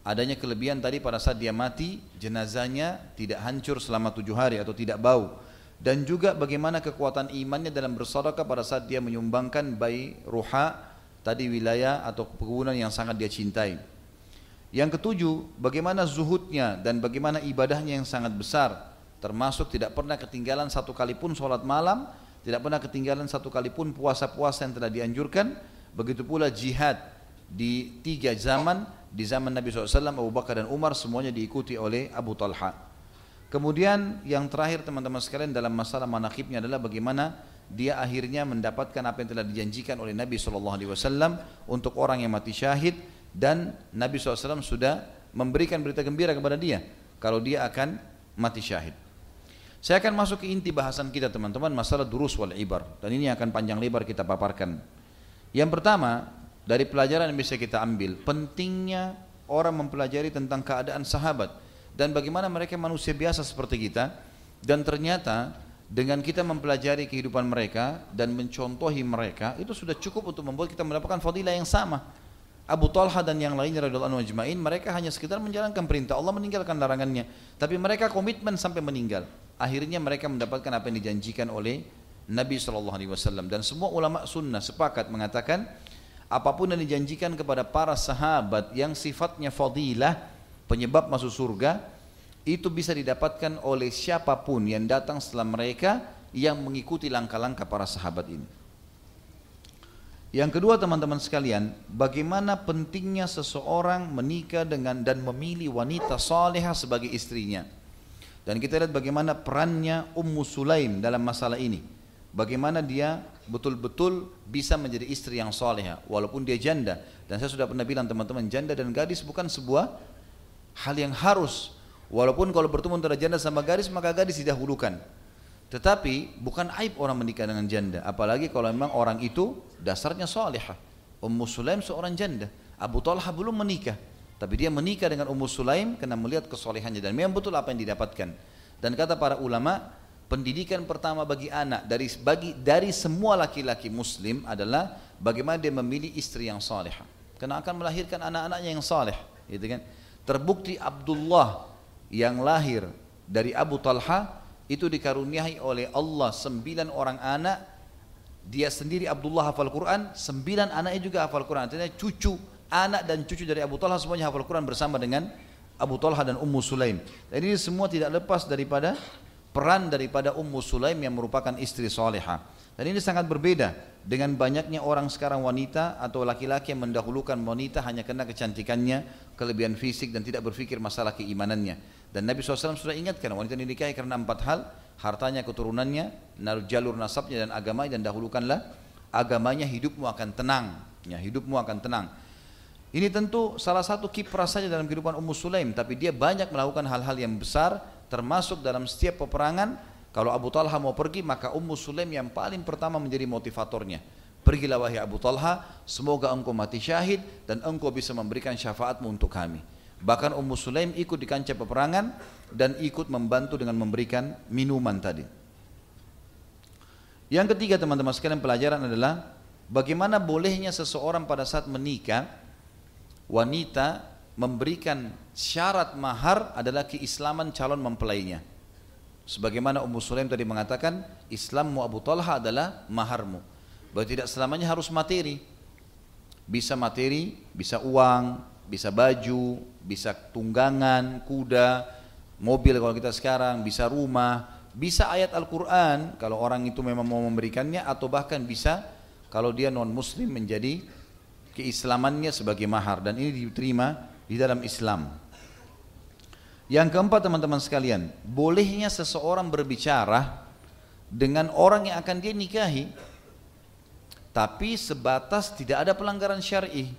[0.02, 4.98] Adanya kelebihan tadi pada saat dia mati, jenazahnya tidak hancur selama tujuh hari atau tidak
[4.98, 5.38] bau.
[5.78, 10.74] Dan juga bagaimana kekuatan imannya dalam bersedekah pada saat dia menyumbangkan bayi ruha
[11.22, 13.78] tadi wilayah atau perkebunan yang sangat dia cintai.
[14.74, 18.87] Yang ketujuh, bagaimana zuhudnya dan bagaimana ibadahnya yang sangat besar.
[19.18, 22.06] Termasuk tidak pernah ketinggalan satu kali pun sholat malam,
[22.46, 25.58] tidak pernah ketinggalan satu kali pun puasa-puasa yang telah dianjurkan.
[25.94, 27.00] Begitu pula jihad,
[27.48, 32.36] di tiga zaman di zaman Nabi SAW Abu Bakar dan Umar semuanya diikuti oleh Abu
[32.36, 32.76] Talha
[33.48, 37.40] kemudian yang terakhir teman-teman sekalian dalam masalah manakibnya adalah bagaimana
[37.72, 42.96] dia akhirnya mendapatkan apa yang telah dijanjikan oleh Nabi SAW untuk orang yang mati syahid
[43.32, 46.84] dan Nabi SAW sudah memberikan berita gembira kepada dia
[47.16, 47.96] kalau dia akan
[48.36, 48.92] mati syahid
[49.78, 52.82] saya akan masuk ke inti bahasan kita teman-teman masalah durus wal ibar.
[52.98, 54.82] Dan ini akan panjang lebar kita paparkan.
[55.54, 56.34] Yang pertama
[56.66, 59.14] dari pelajaran yang bisa kita ambil, pentingnya
[59.46, 61.54] orang mempelajari tentang keadaan sahabat
[61.94, 64.10] dan bagaimana mereka manusia biasa seperti kita.
[64.58, 65.54] Dan ternyata
[65.86, 71.22] dengan kita mempelajari kehidupan mereka dan mencontohi mereka itu sudah cukup untuk membuat kita mendapatkan
[71.22, 72.02] fadilah yang sama.
[72.66, 76.18] Abu Talha dan yang lainnya radhiyallahu anhu ajmain mereka hanya sekedar menjalankan perintah.
[76.18, 77.24] Allah meninggalkan larangannya.
[77.56, 79.24] Tapi mereka komitmen sampai meninggal
[79.58, 81.82] akhirnya mereka mendapatkan apa yang dijanjikan oleh
[82.30, 85.66] Nabi SAW dan semua ulama sunnah sepakat mengatakan
[86.28, 90.16] apa pun yang dijanjikan kepada para sahabat yang sifatnya fadilah
[90.68, 91.80] penyebab masuk surga
[92.44, 98.28] itu bisa didapatkan oleh siapa pun yang datang setelah mereka yang mengikuti langkah-langkah para sahabat
[98.28, 98.46] ini.
[100.28, 107.64] Yang kedua teman-teman sekalian, bagaimana pentingnya seseorang menikah dengan dan memilih wanita salehah sebagai istrinya.
[108.48, 111.84] Dan kita lihat bagaimana perannya Ummu Sulaim dalam masalah ini.
[112.32, 116.96] Bagaimana dia betul-betul bisa menjadi istri yang soleha walaupun dia janda.
[117.28, 120.00] Dan saya sudah pernah bilang teman-teman janda dan gadis bukan sebuah
[120.80, 121.76] hal yang harus.
[122.08, 124.96] Walaupun kalau bertemu antara janda sama gadis maka gadis didahulukan.
[125.68, 128.00] Tetapi bukan aib orang menikah dengan janda.
[128.00, 130.72] Apalagi kalau memang orang itu dasarnya soleha
[131.20, 132.48] Ummu Sulaim seorang janda.
[132.80, 134.00] Abu Talha belum menikah
[134.38, 138.30] tapi dia menikah dengan Ummu Sulaim karena melihat kesolehannya dan memang betul apa yang didapatkan.
[138.78, 139.90] Dan kata para ulama
[140.30, 146.46] pendidikan pertama bagi anak dari bagi dari semua laki-laki muslim adalah bagaimana dia memilih istri
[146.46, 147.02] yang salehah
[147.42, 149.18] karena akan melahirkan anak-anaknya yang saleh
[149.50, 149.82] gitu kan?
[150.22, 151.66] Terbukti Abdullah
[152.06, 152.86] yang lahir
[153.26, 154.38] dari Abu Talha
[154.70, 157.58] itu dikaruniai oleh Allah sembilan orang anak.
[158.48, 161.66] Dia sendiri Abdullah hafal Quran sembilan anaknya juga hafal Quran.
[161.66, 165.28] Artinya cucu anak dan cucu dari Abu Talha semuanya hafal Quran bersama dengan
[165.80, 167.00] Abu Talha dan Ummu Sulaim
[167.32, 168.96] dan ini semua tidak lepas daripada
[169.58, 172.38] peran daripada Ummu Sulaim yang merupakan istri soleha.
[172.78, 173.74] Dan ini sangat berbeda
[174.06, 179.02] dengan banyaknya orang sekarang wanita atau laki-laki yang mendahulukan wanita hanya karena kecantikannya,
[179.34, 181.74] kelebihan fisik dan tidak berpikir masalah keimanannya.
[182.14, 184.58] Dan Nabi SAW sudah ingatkan wanita dinikahi karena empat hal,
[185.02, 186.38] hartanya, keturunannya,
[186.70, 188.62] jalur nasabnya dan agamanya dan dahulukanlah
[189.10, 190.78] agamanya hidupmu akan tenang.
[191.02, 192.14] Ya, hidupmu akan tenang.
[192.88, 197.16] Ini tentu salah satu kiprah saja dalam kehidupan Ummu Sulaim, tapi dia banyak melakukan hal-hal
[197.20, 199.76] yang besar termasuk dalam setiap peperangan.
[200.08, 204.00] Kalau Abu Talha mau pergi maka Ummu Sulaim yang paling pertama menjadi motivatornya.
[204.40, 209.60] Pergilah wahai Abu Talha semoga engkau mati syahid dan engkau bisa memberikan syafaatmu untuk kami.
[210.00, 212.16] Bahkan Ummu Sulaim ikut di kancah peperangan
[212.48, 215.28] dan ikut membantu dengan memberikan minuman tadi.
[217.28, 219.36] Yang ketiga teman-teman sekalian pelajaran adalah
[219.68, 222.47] bagaimana bolehnya seseorang pada saat menikah
[223.28, 224.02] wanita
[224.34, 228.40] memberikan syarat mahar adalah keislaman calon mempelainya.
[229.28, 233.44] Sebagaimana Ummu Sulaim tadi mengatakan, Islammu Abu Talha adalah maharmu.
[233.92, 235.36] Berarti tidak selamanya harus materi.
[236.48, 241.84] Bisa materi, bisa uang, bisa baju, bisa tunggangan, kuda,
[242.40, 247.84] mobil kalau kita sekarang, bisa rumah, bisa ayat Al-Quran kalau orang itu memang mau memberikannya
[247.84, 248.86] atau bahkan bisa
[249.28, 250.86] kalau dia non muslim menjadi
[251.58, 255.10] keislamannya sebagai mahar dan ini diterima di dalam Islam.
[256.70, 260.46] Yang keempat teman-teman sekalian, bolehnya seseorang berbicara
[261.10, 262.92] dengan orang yang akan dia nikahi
[264.30, 266.94] tapi sebatas tidak ada pelanggaran syar'i.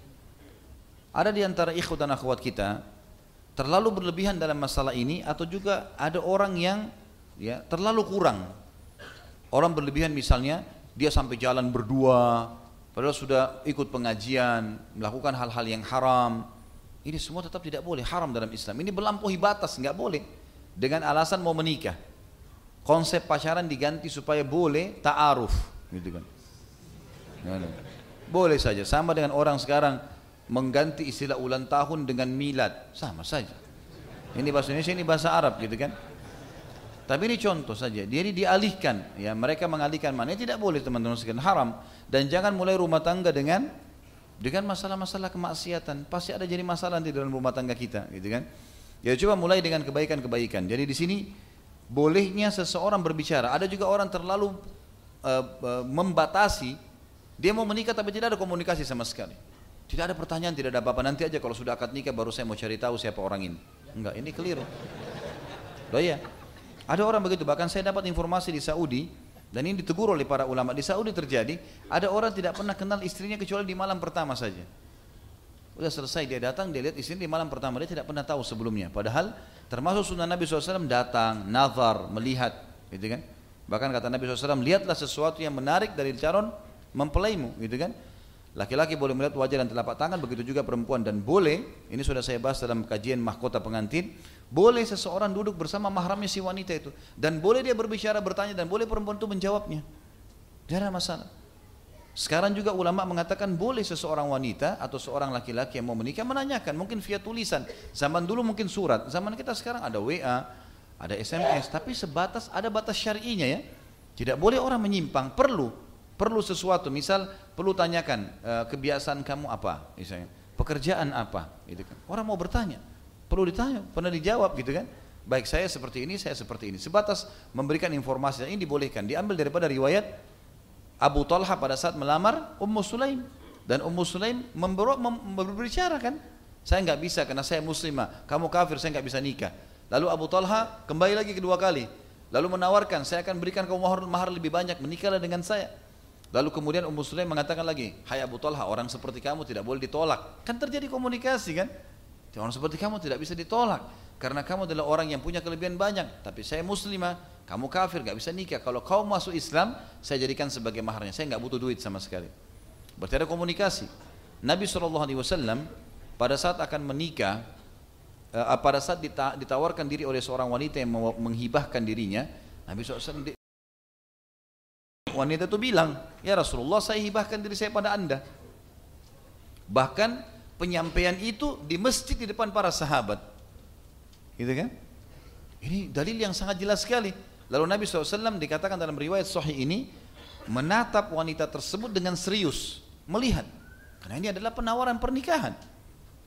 [1.16, 2.84] Ada di antara ikhwat dan akhwat kita
[3.56, 6.80] terlalu berlebihan dalam masalah ini atau juga ada orang yang
[7.40, 8.44] ya terlalu kurang.
[9.50, 12.52] Orang berlebihan misalnya dia sampai jalan berdua
[13.00, 16.44] padahal sudah ikut pengajian, melakukan hal-hal yang haram,
[17.08, 18.76] ini semua tetap tidak boleh, haram dalam Islam.
[18.76, 20.20] Ini melampaui batas, nggak boleh.
[20.76, 21.96] Dengan alasan mau menikah.
[22.84, 25.56] Konsep pacaran diganti supaya boleh ta'aruf,
[25.96, 26.28] gitu kan.
[28.28, 30.04] Boleh saja, sama dengan orang sekarang
[30.52, 33.56] mengganti istilah ulang tahun dengan milad, sama saja.
[34.36, 35.96] Ini bahasa Indonesia, ini bahasa Arab gitu kan.
[37.08, 38.04] Tapi ini contoh saja.
[38.04, 41.80] Jadi dialihkan, ya mereka mengalihkan mana tidak boleh teman-teman sekalian haram
[42.10, 43.70] dan jangan mulai rumah tangga dengan
[44.42, 46.10] dengan masalah-masalah kemaksiatan.
[46.10, 48.44] Pasti ada jadi masalah di dalam rumah tangga kita gitu kan?
[49.06, 50.66] Ya coba mulai dengan kebaikan-kebaikan.
[50.66, 51.18] Jadi di sini
[51.88, 53.54] bolehnya seseorang berbicara.
[53.54, 54.52] Ada juga orang terlalu
[55.22, 56.76] uh, uh, membatasi.
[57.40, 59.38] Dia mau menikah tapi tidak ada komunikasi sama sekali.
[59.88, 61.02] Tidak ada pertanyaan tidak ada apa-apa.
[61.06, 63.60] Nanti aja kalau sudah akad nikah baru saya mau cari tahu siapa orang ini.
[63.96, 64.66] Enggak ini keliru.
[65.94, 66.20] Loh ya
[66.90, 67.46] ada orang begitu.
[67.46, 69.10] Bahkan saya dapat informasi di Saudi
[69.50, 71.58] dan ini ditegur oleh para ulama di Saudi terjadi,
[71.90, 74.62] ada orang tidak pernah kenal istrinya kecuali di malam pertama saja.
[75.74, 78.94] Udah selesai dia datang, dia lihat istrinya di malam pertama, dia tidak pernah tahu sebelumnya.
[78.94, 79.34] Padahal
[79.66, 82.52] termasuk sunnah Nabi SAW datang, nazar, melihat,
[82.94, 83.26] gitu kan.
[83.66, 86.54] Bahkan kata Nabi SAW, lihatlah sesuatu yang menarik dari calon
[86.94, 87.96] mempelaimu, gitu kan.
[88.58, 92.42] Laki-laki boleh melihat wajah dan telapak tangan, begitu juga perempuan dan boleh, ini sudah saya
[92.42, 94.18] bahas dalam kajian mahkota pengantin,
[94.50, 98.90] boleh seseorang duduk bersama mahramnya si wanita itu dan boleh dia berbicara bertanya dan boleh
[98.90, 99.86] perempuan itu menjawabnya.
[100.66, 101.30] Tidak ada masalah.
[102.18, 107.06] Sekarang juga ulama mengatakan boleh seseorang wanita atau seorang laki-laki yang mau menikah menanyakan mungkin
[107.06, 107.70] via tulisan.
[107.94, 110.50] Zaman dulu mungkin surat, zaman kita sekarang ada WA,
[110.98, 113.62] ada SMS, tapi sebatas ada batas syar'inya ya.
[114.18, 115.70] Tidak boleh orang menyimpang, perlu
[116.20, 119.92] perlu sesuatu misal perlu tanyakan e, kebiasaan kamu apa?
[120.00, 121.60] Misalnya pekerjaan apa?
[121.68, 122.00] Gitu kan.
[122.08, 122.80] Orang mau bertanya.
[123.28, 124.88] Perlu ditanya pernah dijawab gitu kan.
[125.28, 126.80] Baik saya seperti ini saya seperti ini.
[126.80, 129.04] Sebatas memberikan informasi ini dibolehkan.
[129.04, 130.08] Diambil daripada riwayat
[131.04, 133.28] Abu Talha pada saat melamar Ummu Sulaim.
[133.68, 134.40] Dan Ummu Sulaim
[135.36, 136.16] berbicara kan.
[136.64, 138.24] Saya nggak bisa karena saya muslimah.
[138.24, 139.52] Kamu kafir saya nggak bisa nikah.
[139.92, 141.92] Lalu Abu Talha kembali lagi kedua kali.
[142.32, 144.80] Lalu menawarkan saya akan berikan kamu mahar lebih banyak.
[144.80, 145.70] Menikahlah dengan saya
[146.30, 150.46] Lalu kemudian Ummu Sulaim mengatakan lagi, Hai Abu Talha, orang seperti kamu tidak boleh ditolak.
[150.46, 151.68] Kan terjadi komunikasi kan?
[152.38, 153.82] Orang seperti kamu tidak bisa ditolak.
[154.22, 156.22] Karena kamu adalah orang yang punya kelebihan banyak.
[156.22, 157.18] Tapi saya muslimah,
[157.50, 158.62] kamu kafir, gak bisa nikah.
[158.62, 159.74] Kalau kau masuk Islam,
[160.06, 161.10] saya jadikan sebagai maharnya.
[161.10, 162.30] Saya nggak butuh duit sama sekali.
[162.94, 163.90] Berarti ada komunikasi.
[164.46, 165.66] Nabi SAW
[166.20, 167.42] pada saat akan menikah,
[168.36, 169.02] eh, pada saat
[169.40, 172.28] ditawarkan diri oleh seorang wanita yang menghibahkan dirinya,
[172.70, 173.39] Nabi SAW
[175.16, 178.22] Wanita itu bilang, ya Rasulullah saya hibahkan diri saya pada anda.
[179.70, 180.26] Bahkan
[180.60, 183.22] penyampaian itu di masjid di depan para sahabat.
[184.36, 184.70] Gitu kan?
[185.60, 187.12] Ini dalil yang sangat jelas sekali.
[187.50, 189.90] Lalu Nabi SAW dikatakan dalam riwayat sahih ini,
[190.48, 193.44] menatap wanita tersebut dengan serius, melihat.
[194.00, 195.58] Karena ini adalah penawaran pernikahan.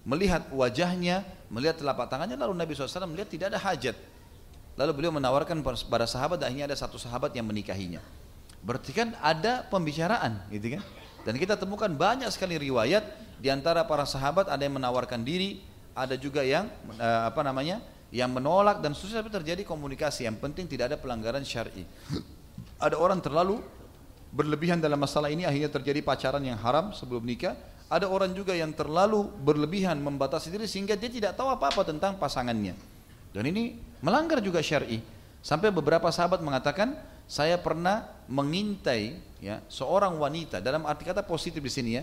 [0.02, 3.96] Melihat wajahnya, melihat telapak tangannya, lalu Nabi SAW melihat tidak ada hajat.
[4.72, 8.00] lalu beliau menawarkan pada sahabat akhirnya ada satu sahabat yang menikahinya.
[8.62, 10.82] Berarti kan ada pembicaraan, gitu kan?
[11.22, 13.02] Dan kita temukan banyak sekali riwayat
[13.42, 15.62] di antara para sahabat ada yang menawarkan diri,
[15.94, 17.82] ada juga yang uh, apa namanya?
[18.12, 20.28] yang menolak dan susah tapi terjadi komunikasi.
[20.28, 21.88] Yang penting tidak ada pelanggaran syar'i.
[22.76, 23.64] Ada orang terlalu
[24.28, 27.56] berlebihan dalam masalah ini akhirnya terjadi pacaran yang haram sebelum nikah.
[27.88, 32.76] Ada orang juga yang terlalu berlebihan membatasi diri sehingga dia tidak tahu apa-apa tentang pasangannya.
[33.32, 35.00] Dan ini melanggar juga syar'i.
[35.40, 36.92] Sampai beberapa sahabat mengatakan,
[37.26, 42.02] saya pernah mengintai ya seorang wanita dalam arti kata positif di sini ya.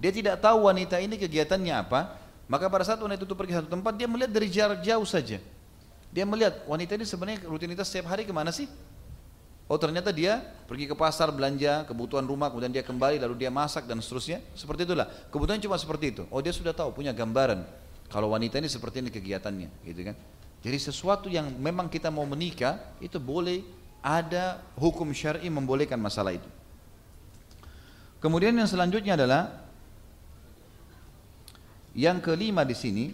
[0.00, 2.16] Dia tidak tahu wanita ini kegiatannya apa,
[2.48, 5.36] maka pada saat wanita itu pergi satu tempat, dia melihat dari jarak jauh saja.
[6.10, 8.66] Dia melihat wanita ini sebenarnya rutinitas setiap hari ke mana sih?
[9.70, 13.86] Oh ternyata dia pergi ke pasar belanja kebutuhan rumah, kemudian dia kembali lalu dia masak
[13.86, 14.42] dan seterusnya.
[14.58, 15.06] Seperti itulah.
[15.30, 16.22] Kebutuhan cuma seperti itu.
[16.26, 17.62] Oh dia sudah tahu punya gambaran.
[18.10, 20.18] Kalau wanita ini seperti ini kegiatannya, gitu kan?
[20.66, 23.62] Jadi sesuatu yang memang kita mau menikah itu boleh
[24.00, 26.48] ada hukum syar'i membolehkan masalah itu.
[28.20, 29.64] Kemudian yang selanjutnya adalah
[31.96, 33.06] yang kelima di sini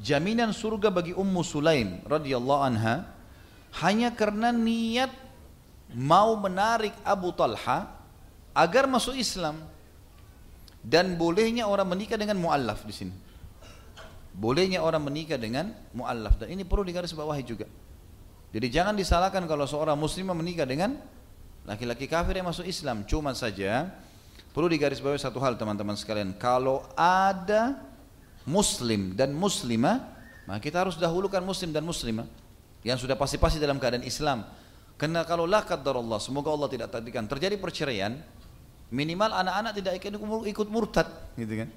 [0.00, 3.06] jaminan surga bagi Ummu Sulaim radhiyallahu anha
[3.84, 5.12] hanya karena niat
[5.92, 7.92] mau menarik Abu Talha
[8.56, 9.60] agar masuk Islam
[10.80, 13.14] dan bolehnya orang menikah dengan muallaf di sini.
[14.32, 17.66] Bolehnya orang menikah dengan muallaf dan ini perlu digarisbawahi juga.
[18.48, 20.96] Jadi jangan disalahkan kalau seorang muslimah menikah dengan
[21.68, 23.04] laki-laki kafir yang masuk Islam.
[23.04, 23.92] Cuma saja
[24.58, 26.34] Perlu digarisbawahi satu hal teman-teman sekalian.
[26.34, 27.78] Kalau ada
[28.48, 30.02] muslim dan muslimah,
[30.50, 32.26] maka kita harus dahulukan muslim dan muslimah
[32.82, 34.42] yang sudah pasti-pasti dalam keadaan Islam.
[34.98, 38.18] Karena kalau la Allah, semoga Allah tidak takdirkan terjadi perceraian,
[38.90, 39.92] minimal anak-anak tidak
[40.42, 41.06] ikut murtad,
[41.38, 41.70] gitu kan?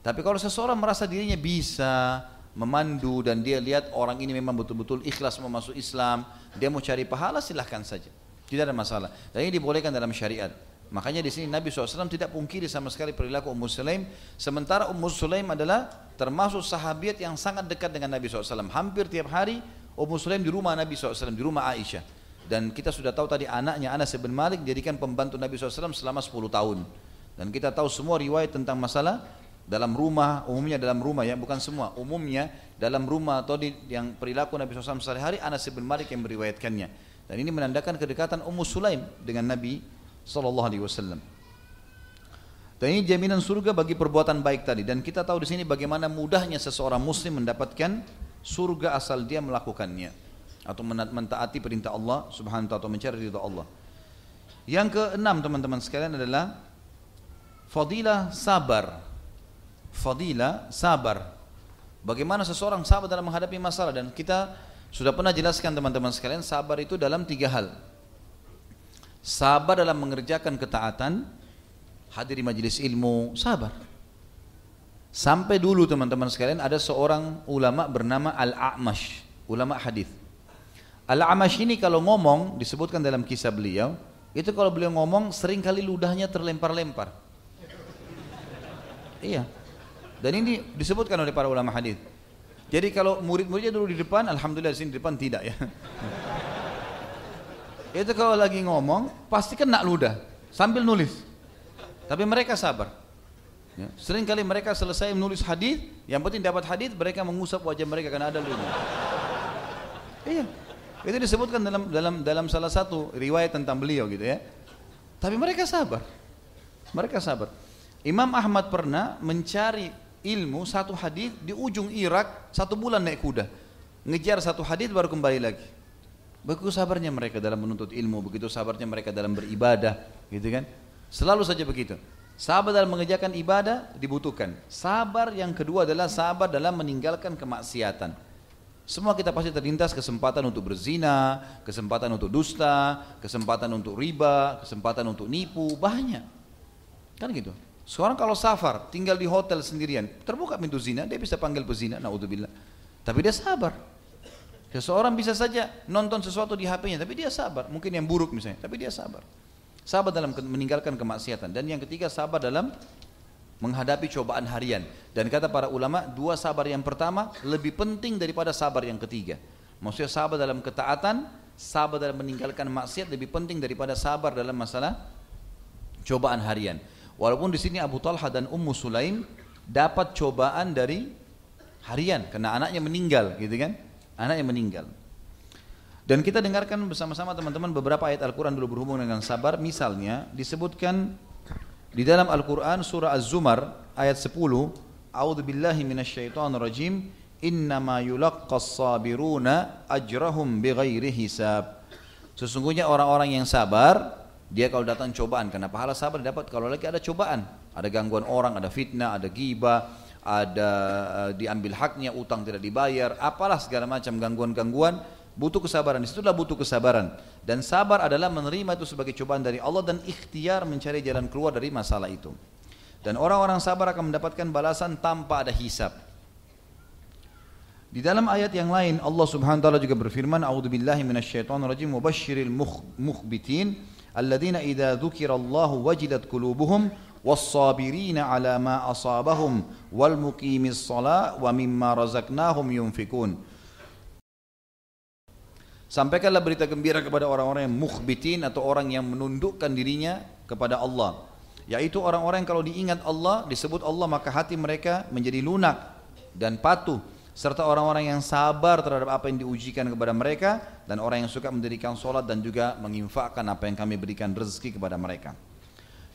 [0.00, 5.38] Tapi kalau seseorang merasa dirinya bisa memandu dan dia lihat orang ini memang betul-betul ikhlas
[5.38, 6.26] mau masuk Islam,
[6.58, 8.10] dia mau cari pahala silahkan saja.
[8.50, 9.14] Tidak ada masalah.
[9.30, 10.50] Dan ini dibolehkan dalam syariat.
[10.90, 14.10] Makanya di sini Nabi SAW tidak pungkiri sama sekali perilaku Ummu Sulaim.
[14.34, 15.86] Sementara Ummu Sulaim adalah
[16.18, 18.66] termasuk sahabat yang sangat dekat dengan Nabi SAW.
[18.74, 19.62] Hampir tiap hari
[19.94, 22.02] Ummu Sulaim di rumah Nabi SAW, di rumah Aisyah.
[22.50, 26.50] Dan kita sudah tahu tadi anaknya Anas bin Malik jadikan pembantu Nabi SAW selama 10
[26.50, 26.82] tahun.
[27.38, 29.22] Dan kita tahu semua riwayat tentang masalah
[29.70, 34.58] dalam rumah, umumnya dalam rumah ya, bukan semua, umumnya dalam rumah atau di, yang perilaku
[34.58, 36.88] Nabi SAW sehari-hari Anas bin Malik yang meriwayatkannya.
[37.30, 39.78] Dan ini menandakan kedekatan Ummu Sulaim dengan Nabi
[40.26, 41.22] wasallam.
[42.80, 46.56] Dan ini jaminan surga bagi perbuatan baik tadi dan kita tahu di sini bagaimana mudahnya
[46.56, 48.00] seseorang muslim mendapatkan
[48.40, 50.08] surga asal dia melakukannya
[50.64, 53.68] atau mentaati perintah Allah Subhanahu wa taala atau mencari ridha Allah.
[54.64, 56.56] Yang keenam teman-teman sekalian adalah
[57.68, 59.09] fadilah sabar.
[59.90, 61.36] Fadilah sabar.
[62.00, 64.56] Bagaimana seseorang sabar dalam menghadapi masalah dan kita
[64.88, 67.70] sudah pernah jelaskan teman-teman sekalian sabar itu dalam tiga hal
[69.20, 71.28] sabar dalam mengerjakan ketaatan,
[72.12, 73.72] hadir di majelis ilmu, sabar.
[75.10, 80.08] Sampai dulu teman-teman sekalian ada seorang ulama bernama Al-A'mash, ulama hadis.
[81.04, 83.98] Al-A'mash ini kalau ngomong disebutkan dalam kisah beliau,
[84.30, 87.10] itu kalau beliau ngomong sering kali ludahnya terlempar-lempar.
[89.20, 89.44] Iya.
[90.20, 91.96] Dan ini disebutkan oleh para ulama hadis.
[92.70, 95.54] Jadi kalau murid-muridnya dulu di depan, alhamdulillah di sini di depan tidak ya.
[98.04, 100.14] Itu kalau lagi ngomong pasti kena ludah
[100.54, 101.10] sambil nulis.
[102.06, 102.94] Tapi mereka sabar.
[103.74, 103.90] Ya.
[103.98, 108.30] Sering kali mereka selesai menulis hadis, yang penting dapat hadis, mereka mengusap wajah mereka karena
[108.30, 108.70] ada ludah.
[110.26, 110.44] Iya.
[111.00, 114.38] Itu disebutkan dalam dalam dalam salah satu riwayat tentang beliau gitu ya.
[115.16, 116.04] Tapi mereka sabar.
[116.92, 117.48] Mereka sabar.
[118.04, 123.48] Imam Ahmad pernah mencari ilmu satu hadis di ujung Irak satu bulan naik kuda.
[124.04, 125.66] Ngejar satu hadis baru kembali lagi.
[126.40, 130.00] Begitu sabarnya mereka dalam menuntut ilmu, begitu sabarnya mereka dalam beribadah,
[130.32, 130.64] gitu kan?
[131.12, 132.00] Selalu saja begitu.
[132.40, 134.56] Sabar dalam mengerjakan ibadah dibutuhkan.
[134.64, 138.16] Sabar yang kedua adalah sabar dalam meninggalkan kemaksiatan.
[138.88, 145.28] Semua kita pasti terlintas kesempatan untuk berzina, kesempatan untuk dusta, kesempatan untuk riba, kesempatan untuk
[145.28, 146.24] nipu, banyak.
[147.20, 147.52] Kan gitu.
[147.90, 152.46] Seorang kalau safar, tinggal di hotel sendirian, terbuka pintu zina, dia bisa panggil pezina, naudzubillah.
[153.02, 153.74] Tapi dia sabar.
[154.70, 157.66] Seseorang bisa saja nonton sesuatu di HP-nya, tapi dia sabar.
[157.66, 159.26] Mungkin yang buruk misalnya, tapi dia sabar.
[159.82, 161.50] Sabar dalam meninggalkan kemaksiatan.
[161.50, 162.70] Dan yang ketiga, sabar dalam
[163.58, 164.86] menghadapi cobaan harian.
[165.10, 169.34] Dan kata para ulama, dua sabar yang pertama lebih penting daripada sabar yang ketiga.
[169.82, 171.26] Maksudnya sabar dalam ketaatan,
[171.58, 174.94] sabar dalam meninggalkan maksiat lebih penting daripada sabar dalam masalah
[176.06, 176.78] cobaan harian.
[177.20, 179.28] Walaupun di sini Abu Talha dan Ummu Sulaim
[179.68, 181.12] dapat cobaan dari
[181.84, 183.76] harian karena anaknya meninggal gitu kan
[184.16, 184.88] anak yang meninggal.
[186.08, 189.60] Dan kita dengarkan bersama-sama teman-teman beberapa ayat Al-Quran dulu berhubungan dengan sabar.
[189.60, 191.14] Misalnya disebutkan
[191.92, 194.34] di dalam Al-Quran surah Az-Zumar ayat 10.
[195.12, 197.14] A'udhu billahi minasyaitonir rajim.
[197.40, 201.84] Innama yulaqqas sabiruna ajrahum bighairi hisab.
[202.34, 204.19] Sesungguhnya orang-orang yang sabar,
[204.50, 207.46] dia kalau datang cobaan, karena pahala sabar dapat kalau lagi ada cobaan.
[207.70, 209.94] Ada gangguan orang, ada fitnah, ada gibah,
[210.26, 210.70] ada
[211.06, 215.06] uh, diambil haknya, utang tidak dibayar, apalah segala macam gangguan-gangguan,
[215.38, 216.02] butuh kesabaran.
[216.02, 217.14] Di situlah butuh kesabaran.
[217.46, 221.70] Dan sabar adalah menerima itu sebagai cobaan dari Allah dan ikhtiar mencari jalan keluar dari
[221.70, 222.34] masalah itu.
[223.00, 225.94] Dan orang-orang sabar akan mendapatkan balasan tanpa ada hisab.
[227.90, 232.52] Di dalam ayat yang lain Allah Subhanahu wa taala juga berfirman, "A'udzubillahi minasyaitonirrajim wa basyiril
[232.98, 239.52] mukhbitin alladzina idza dzukirallahu wajilat qulubuhum kulubuhum, والصابرين على ما أصابهم
[239.92, 243.30] والمقيم الصلاة ومما رزقناهم mimma.
[245.90, 251.26] Sampaikanlah berita gembira kepada orang-orang yang mukhbitin atau orang yang menundukkan dirinya kepada Allah.
[251.66, 255.76] Yaitu orang-orang yang kalau diingat Allah, disebut Allah maka hati mereka menjadi lunak
[256.30, 261.30] dan patuh serta orang-orang yang sabar terhadap apa yang diujikan kepada mereka dan orang yang
[261.30, 265.32] suka mendirikan sholat dan juga menginfakkan apa yang kami berikan rezeki kepada mereka.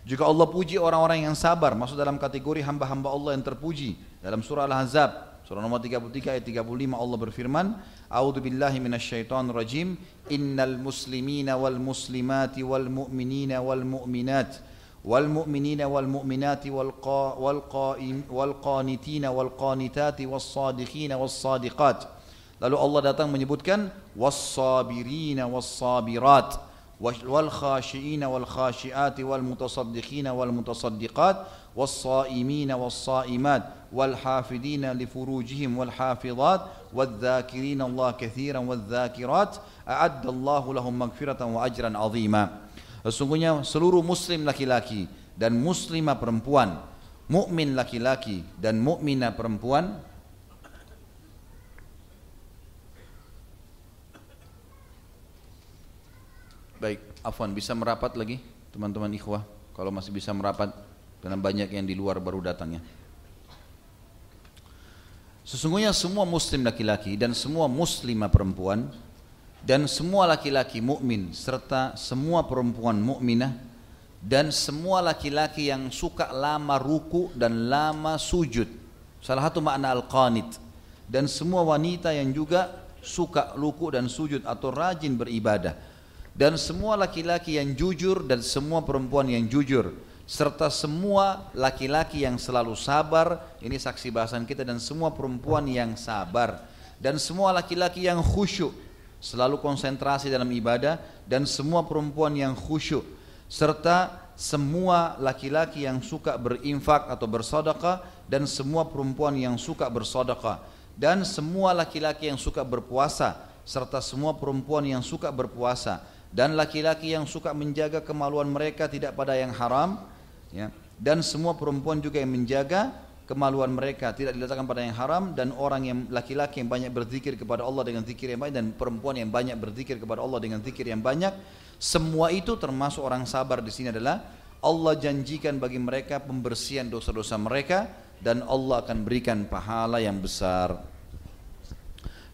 [0.05, 3.97] Juga Allah puji orang-orang yang sabar masuk dalam kategori hamba-hamba Allah yang terpuji.
[4.22, 6.61] Dalam surah Al-Ahzab surah nomor 33 ayat 35
[6.93, 7.68] Allah berfirman
[8.09, 9.97] A'udzu billahi minasyaitonir rajim.
[10.30, 14.74] Innal muslimina wal muslimati wal mu'minina wal mu'minat
[15.06, 21.99] والمؤمنين والمؤمنات والقا والقائم والقانتين والقانتات والصادقين والصادقات.
[22.56, 26.58] Lalu Allah datang menyebutkan was-sabirina was-sabirat
[27.03, 31.38] والخاشعين والخاشعات والمتصدقين والمتصدقات
[31.76, 36.62] والصائمين والصائمات والحافظين لفروجهم والحافظات
[36.93, 39.56] والذاكرين الله كثيرا والذاكرات
[39.89, 42.64] أعد الله لهم مغفرة وأجرا عظيما.
[43.06, 45.06] Sesungguhnya seluruh muslim laki-laki
[45.38, 46.82] dan muslimah perempuan,
[47.30, 50.01] mukmin laki-laki dan mukminah perempuan
[56.76, 58.38] Baik, Afwan bisa merapat lagi
[58.70, 60.76] teman-teman ikhwah kalau masih bisa merapat
[61.24, 62.84] karena banyak yang di luar baru datangnya.
[65.47, 68.91] Sesungguhnya semua muslim laki-laki dan semua muslimah perempuan
[69.66, 73.57] dan semua laki-laki mukmin serta semua perempuan mukminah
[74.22, 78.66] dan semua laki-laki yang suka lama ruku dan lama sujud.
[79.22, 80.61] Salah satu makna al-qanit.
[81.05, 82.74] Dan semua wanita yang juga
[83.05, 85.78] suka ruku dan sujud atau rajin beribadah.
[86.34, 89.93] Dan semua laki-laki yang jujur dan semua perempuan yang jujur.
[90.26, 93.41] Serta semua laki-laki yang selalu sabar.
[93.61, 94.66] Ini saksi bahasan kita.
[94.66, 96.66] Dan semua perempuan yang sabar.
[96.97, 98.84] Dan semua laki-laki yang khusyuk
[99.22, 103.03] selalu konsentrasi dalam ibadah dan semua perempuan yang khusyuk
[103.49, 110.59] serta semua laki-laki yang suka berinfak atau bersedekah dan semua perempuan yang suka bersedekah
[110.95, 116.05] dan semua laki-laki yang suka berpuasa serta semua perempuan yang suka berpuasa
[116.36, 120.03] dan laki-laki yang suka menjaga kemaluan mereka tidak pada yang haram
[120.51, 120.68] ya.
[120.95, 122.91] Dan semua perempuan juga yang menjaga
[123.26, 127.65] kemaluan mereka tidak diletakkan pada yang haram dan orang yang laki-laki yang banyak berzikir kepada
[127.65, 131.01] Allah dengan zikir yang banyak dan perempuan yang banyak berzikir kepada Allah dengan zikir yang
[131.01, 131.34] banyak
[131.82, 134.21] semua itu termasuk orang sabar di sini adalah
[134.61, 137.89] Allah janjikan bagi mereka pembersihan dosa-dosa mereka
[138.21, 140.78] dan Allah akan berikan pahala yang besar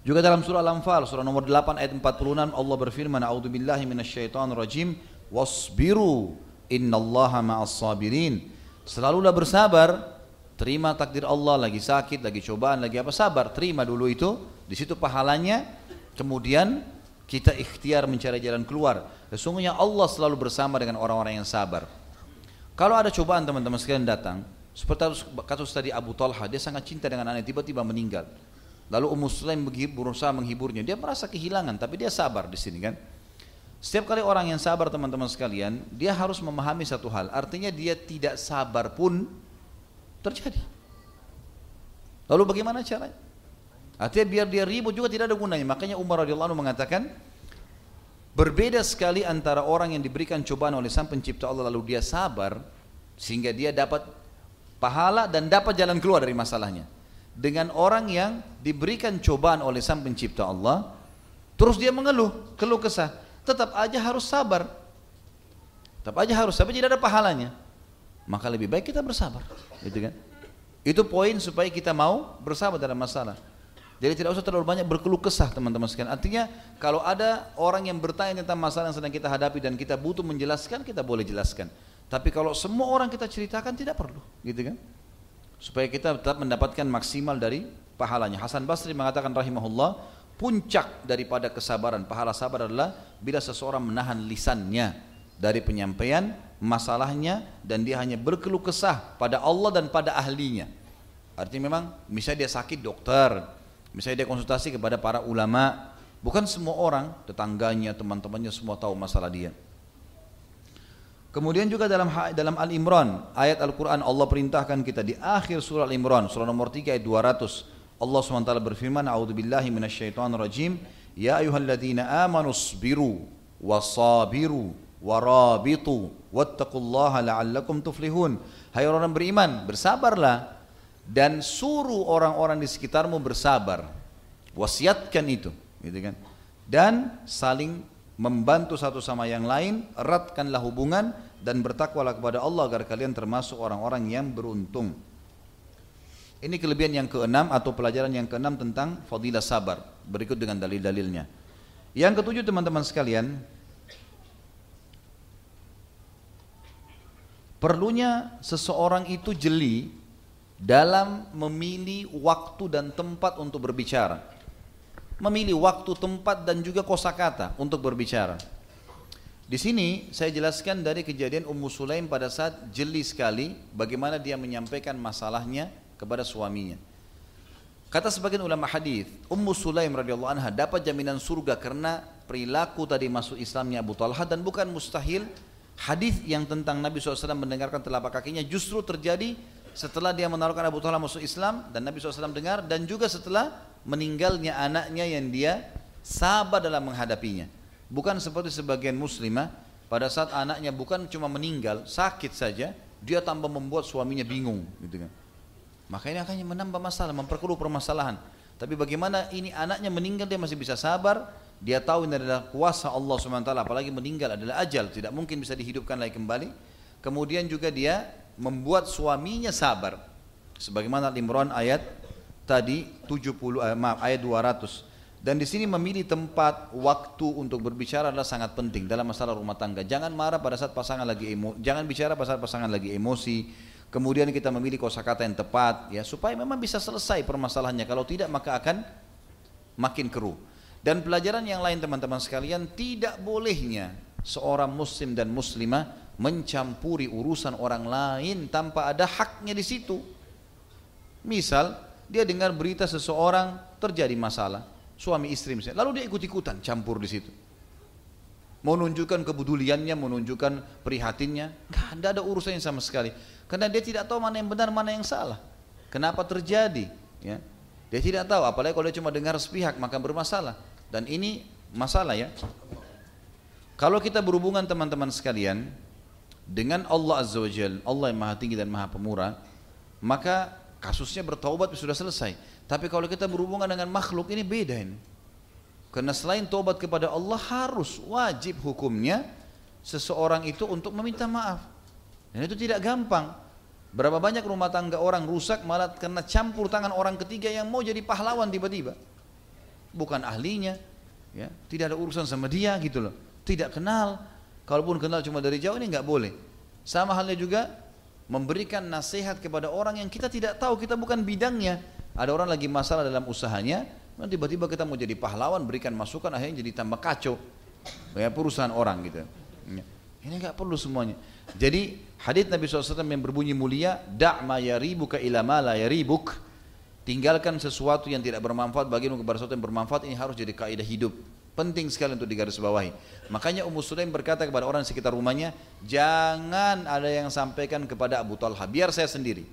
[0.03, 4.99] juga dalam surah Al-Anfal surah nomor 8 ayat 46 Allah berfirman A'udzubillahi minasyaitonir rajim
[5.31, 6.35] wasbiru
[6.71, 8.47] innallaha ma'as sabirin.
[8.87, 10.10] Selalulah bersabar,
[10.61, 14.37] terima takdir Allah lagi sakit, lagi cobaan, lagi apa sabar, terima dulu itu,
[14.69, 15.65] di situ pahalanya.
[16.13, 16.85] Kemudian
[17.25, 19.09] kita ikhtiar mencari jalan keluar.
[19.33, 21.89] Sesungguhnya Allah selalu bersama dengan orang-orang yang sabar.
[22.77, 24.45] Kalau ada cobaan teman-teman sekalian datang,
[24.77, 28.29] seperti kasus tadi Abu Talha, dia sangat cinta dengan anak, tiba-tiba meninggal.
[28.93, 30.85] Lalu Ummu Sulaim berusaha menghiburnya.
[30.85, 32.93] Dia merasa kehilangan, tapi dia sabar di sini kan.
[33.81, 37.33] Setiap kali orang yang sabar teman-teman sekalian, dia harus memahami satu hal.
[37.33, 39.25] Artinya dia tidak sabar pun
[40.21, 40.61] terjadi.
[42.31, 43.17] Lalu bagaimana caranya?
[44.01, 45.65] Artinya biar dia ribut juga tidak ada gunanya.
[45.67, 47.11] Makanya Umar radhiyallahu anhu mengatakan,
[48.33, 52.57] berbeda sekali antara orang yang diberikan cobaan oleh Sang Pencipta Allah lalu dia sabar
[53.21, 54.01] sehingga dia dapat
[54.81, 56.89] pahala dan dapat jalan keluar dari masalahnya
[57.37, 58.31] dengan orang yang
[58.65, 60.89] diberikan cobaan oleh sang pencipta Allah
[61.53, 63.13] terus dia mengeluh, keluh kesah
[63.45, 64.65] tetap aja harus sabar
[66.01, 67.53] tetap aja harus sabar tidak ada pahalanya
[68.25, 69.45] maka lebih baik kita bersabar
[69.85, 70.13] gitu kan
[70.81, 73.37] itu poin supaya kita mau bersabar dalam masalah
[74.01, 76.09] Jadi tidak usah terlalu banyak berkeluh kesah teman-teman sekalian.
[76.09, 76.49] Artinya
[76.81, 80.81] kalau ada orang yang bertanya tentang masalah yang sedang kita hadapi dan kita butuh menjelaskan,
[80.81, 81.69] kita boleh jelaskan.
[82.09, 84.75] Tapi kalau semua orang kita ceritakan tidak perlu, gitu kan?
[85.61, 88.41] Supaya kita tetap mendapatkan maksimal dari pahalanya.
[88.41, 90.01] Hasan Basri mengatakan rahimahullah,
[90.33, 94.97] puncak daripada kesabaran, pahala sabar adalah bila seseorang menahan lisannya
[95.37, 100.69] dari penyampaian masalahnya dan dia hanya berkeluh kesah pada Allah dan pada ahlinya.
[101.35, 103.41] Artinya memang misalnya dia sakit dokter,
[103.91, 105.91] Misalnya dia konsultasi kepada para ulama,
[106.23, 109.51] bukan semua orang, tetangganya, teman-temannya semua tahu masalah dia.
[111.31, 115.87] Kemudian juga dalam dalam Al Imran ayat Al Quran Allah perintahkan kita di akhir surah
[115.87, 119.71] Al Imran surah nomor 3 ayat 200 Allah swt berfirman A'udzubillahi
[120.35, 120.75] rajim
[121.15, 123.31] Ya ayuhalladzina amanu sabiru
[123.63, 128.39] wasabiru warabitu wattaqullaha la'allakum tuflihun
[128.71, 130.61] Hai orang beriman bersabarlah
[131.03, 133.91] dan suruh orang-orang di sekitarmu bersabar.
[134.55, 135.51] Wasiatkan itu,
[135.83, 136.15] gitu kan?
[136.67, 137.83] Dan saling
[138.15, 141.11] membantu satu sama yang lain, eratkanlah hubungan
[141.41, 144.93] dan bertakwalah kepada Allah agar kalian termasuk orang-orang yang beruntung.
[146.41, 149.83] Ini kelebihan yang keenam atau pelajaran yang keenam tentang fadilah sabar.
[150.07, 151.29] Berikut dengan dalil-dalilnya.
[151.93, 153.41] Yang ketujuh teman-teman sekalian,
[157.61, 159.93] perlunya seseorang itu jeli
[160.57, 164.25] dalam memilih waktu dan tempat untuk berbicara.
[165.21, 168.41] Memilih waktu, tempat dan juga kosakata untuk berbicara.
[169.45, 174.97] Di sini saya jelaskan dari kejadian Ummu Sulaim pada saat jeli sekali bagaimana dia menyampaikan
[174.97, 175.69] masalahnya
[176.01, 176.79] kepada suaminya.
[177.91, 183.35] Kata sebagian ulama hadis, Ummu Sulaim radhiyallahu anha dapat jaminan surga karena perilaku tadi masuk
[183.35, 185.27] Islamnya Abu Talha dan bukan mustahil
[185.79, 189.35] hadis yang tentang Nabi SAW mendengarkan telapak kakinya justru terjadi
[189.71, 193.55] setelah dia menaruhkan Abu Talha masuk Islam dan Nabi SAW dengar dan juga setelah
[193.87, 195.53] meninggalnya anaknya yang dia
[196.03, 197.47] sabar dalam menghadapinya.
[197.91, 199.51] Bukan seperti sebagian muslimah
[199.91, 202.71] pada saat anaknya bukan cuma meninggal, sakit saja,
[203.03, 205.11] dia tambah membuat suaminya bingung gitu kan.
[205.91, 208.15] Maka ini akan menambah masalah, memperkeruh permasalahan.
[208.55, 211.27] Tapi bagaimana ini anaknya meninggal dia masih bisa sabar,
[211.61, 215.93] dia tahu ini adalah kuasa Allah SWT, apalagi meninggal adalah ajal, tidak mungkin bisa dihidupkan
[215.93, 216.49] lagi kembali.
[217.05, 220.01] Kemudian juga dia membuat suaminya sabar.
[220.57, 221.85] Sebagaimana Al-Imran ayat
[222.49, 225.21] tadi 70 eh, maaf ayat 200.
[225.21, 229.85] Dan di sini memilih tempat, waktu untuk berbicara adalah sangat penting dalam masalah rumah tangga.
[229.85, 233.69] Jangan marah pada saat pasangan lagi emo, jangan bicara pada saat pasangan lagi emosi.
[233.93, 237.85] Kemudian kita memilih kosakata yang tepat ya supaya memang bisa selesai permasalahannya.
[237.85, 238.81] Kalau tidak maka akan
[239.77, 240.33] makin keruh.
[240.81, 243.93] Dan pelajaran yang lain teman-teman sekalian tidak bolehnya
[244.25, 250.01] seorang muslim dan muslimah mencampuri urusan orang lain tanpa ada haknya di situ.
[251.21, 251.77] Misal,
[252.09, 254.65] dia dengar berita seseorang terjadi masalah,
[254.97, 257.31] suami istri misalnya, lalu dia ikut-ikutan campur di situ.
[258.61, 261.49] Menunjukkan kepeduliannya, menunjukkan prihatinnya,
[261.97, 263.09] nggak ada urusannya sama sekali.
[263.49, 265.41] Karena dia tidak tahu mana yang benar, mana yang salah.
[265.89, 266.85] Kenapa terjadi?
[267.21, 267.41] Ya.
[267.89, 270.55] Dia tidak tahu, apalagi kalau dia cuma dengar sepihak, maka bermasalah.
[270.91, 272.27] Dan ini masalah ya.
[273.79, 275.71] Kalau kita berhubungan teman-teman sekalian,
[276.45, 279.39] dengan Allah Azza wa Jal, Allah yang maha tinggi dan maha pemurah,
[280.03, 280.51] maka
[280.83, 282.35] kasusnya bertaubat sudah selesai.
[282.67, 284.97] Tapi kalau kita berhubungan dengan makhluk ini beda ini.
[285.91, 289.27] Karena selain taubat kepada Allah harus wajib hukumnya
[289.83, 291.67] seseorang itu untuk meminta maaf.
[292.31, 293.35] Dan itu tidak gampang.
[293.91, 297.99] Berapa banyak rumah tangga orang rusak malah karena campur tangan orang ketiga yang mau jadi
[297.99, 298.95] pahlawan tiba-tiba.
[299.91, 300.79] Bukan ahlinya,
[301.35, 303.13] ya, tidak ada urusan sama dia gitu loh.
[303.43, 304.21] Tidak kenal,
[304.71, 306.31] Kalaupun kenal cuma dari jauh ini nggak boleh.
[306.87, 307.67] Sama halnya juga
[308.31, 311.83] memberikan nasihat kepada orang yang kita tidak tahu, kita bukan bidangnya.
[312.15, 313.83] Ada orang lagi masalah dalam usahanya,
[314.31, 317.35] tiba-tiba kita mau jadi pahlawan, berikan masukan, akhirnya jadi tambah kacau.
[318.15, 319.27] Ya, perusahaan orang gitu.
[319.67, 319.83] Ya.
[320.23, 321.19] Ini nggak perlu semuanya.
[321.57, 326.31] Jadi hadits Nabi SAW yang berbunyi mulia, dak ma yaribuka ila ma la yaribuk.
[327.01, 331.09] Tinggalkan sesuatu yang tidak bermanfaat bagimu kepada sesuatu yang bermanfaat ini harus jadi kaidah hidup.
[331.51, 332.93] Penting sekali untuk digarisbawahi.
[333.27, 335.51] Makanya Ummu Sulaim berkata kepada orang di sekitar rumahnya,
[335.83, 339.43] jangan ada yang sampaikan kepada Abu Talha, biar saya sendiri.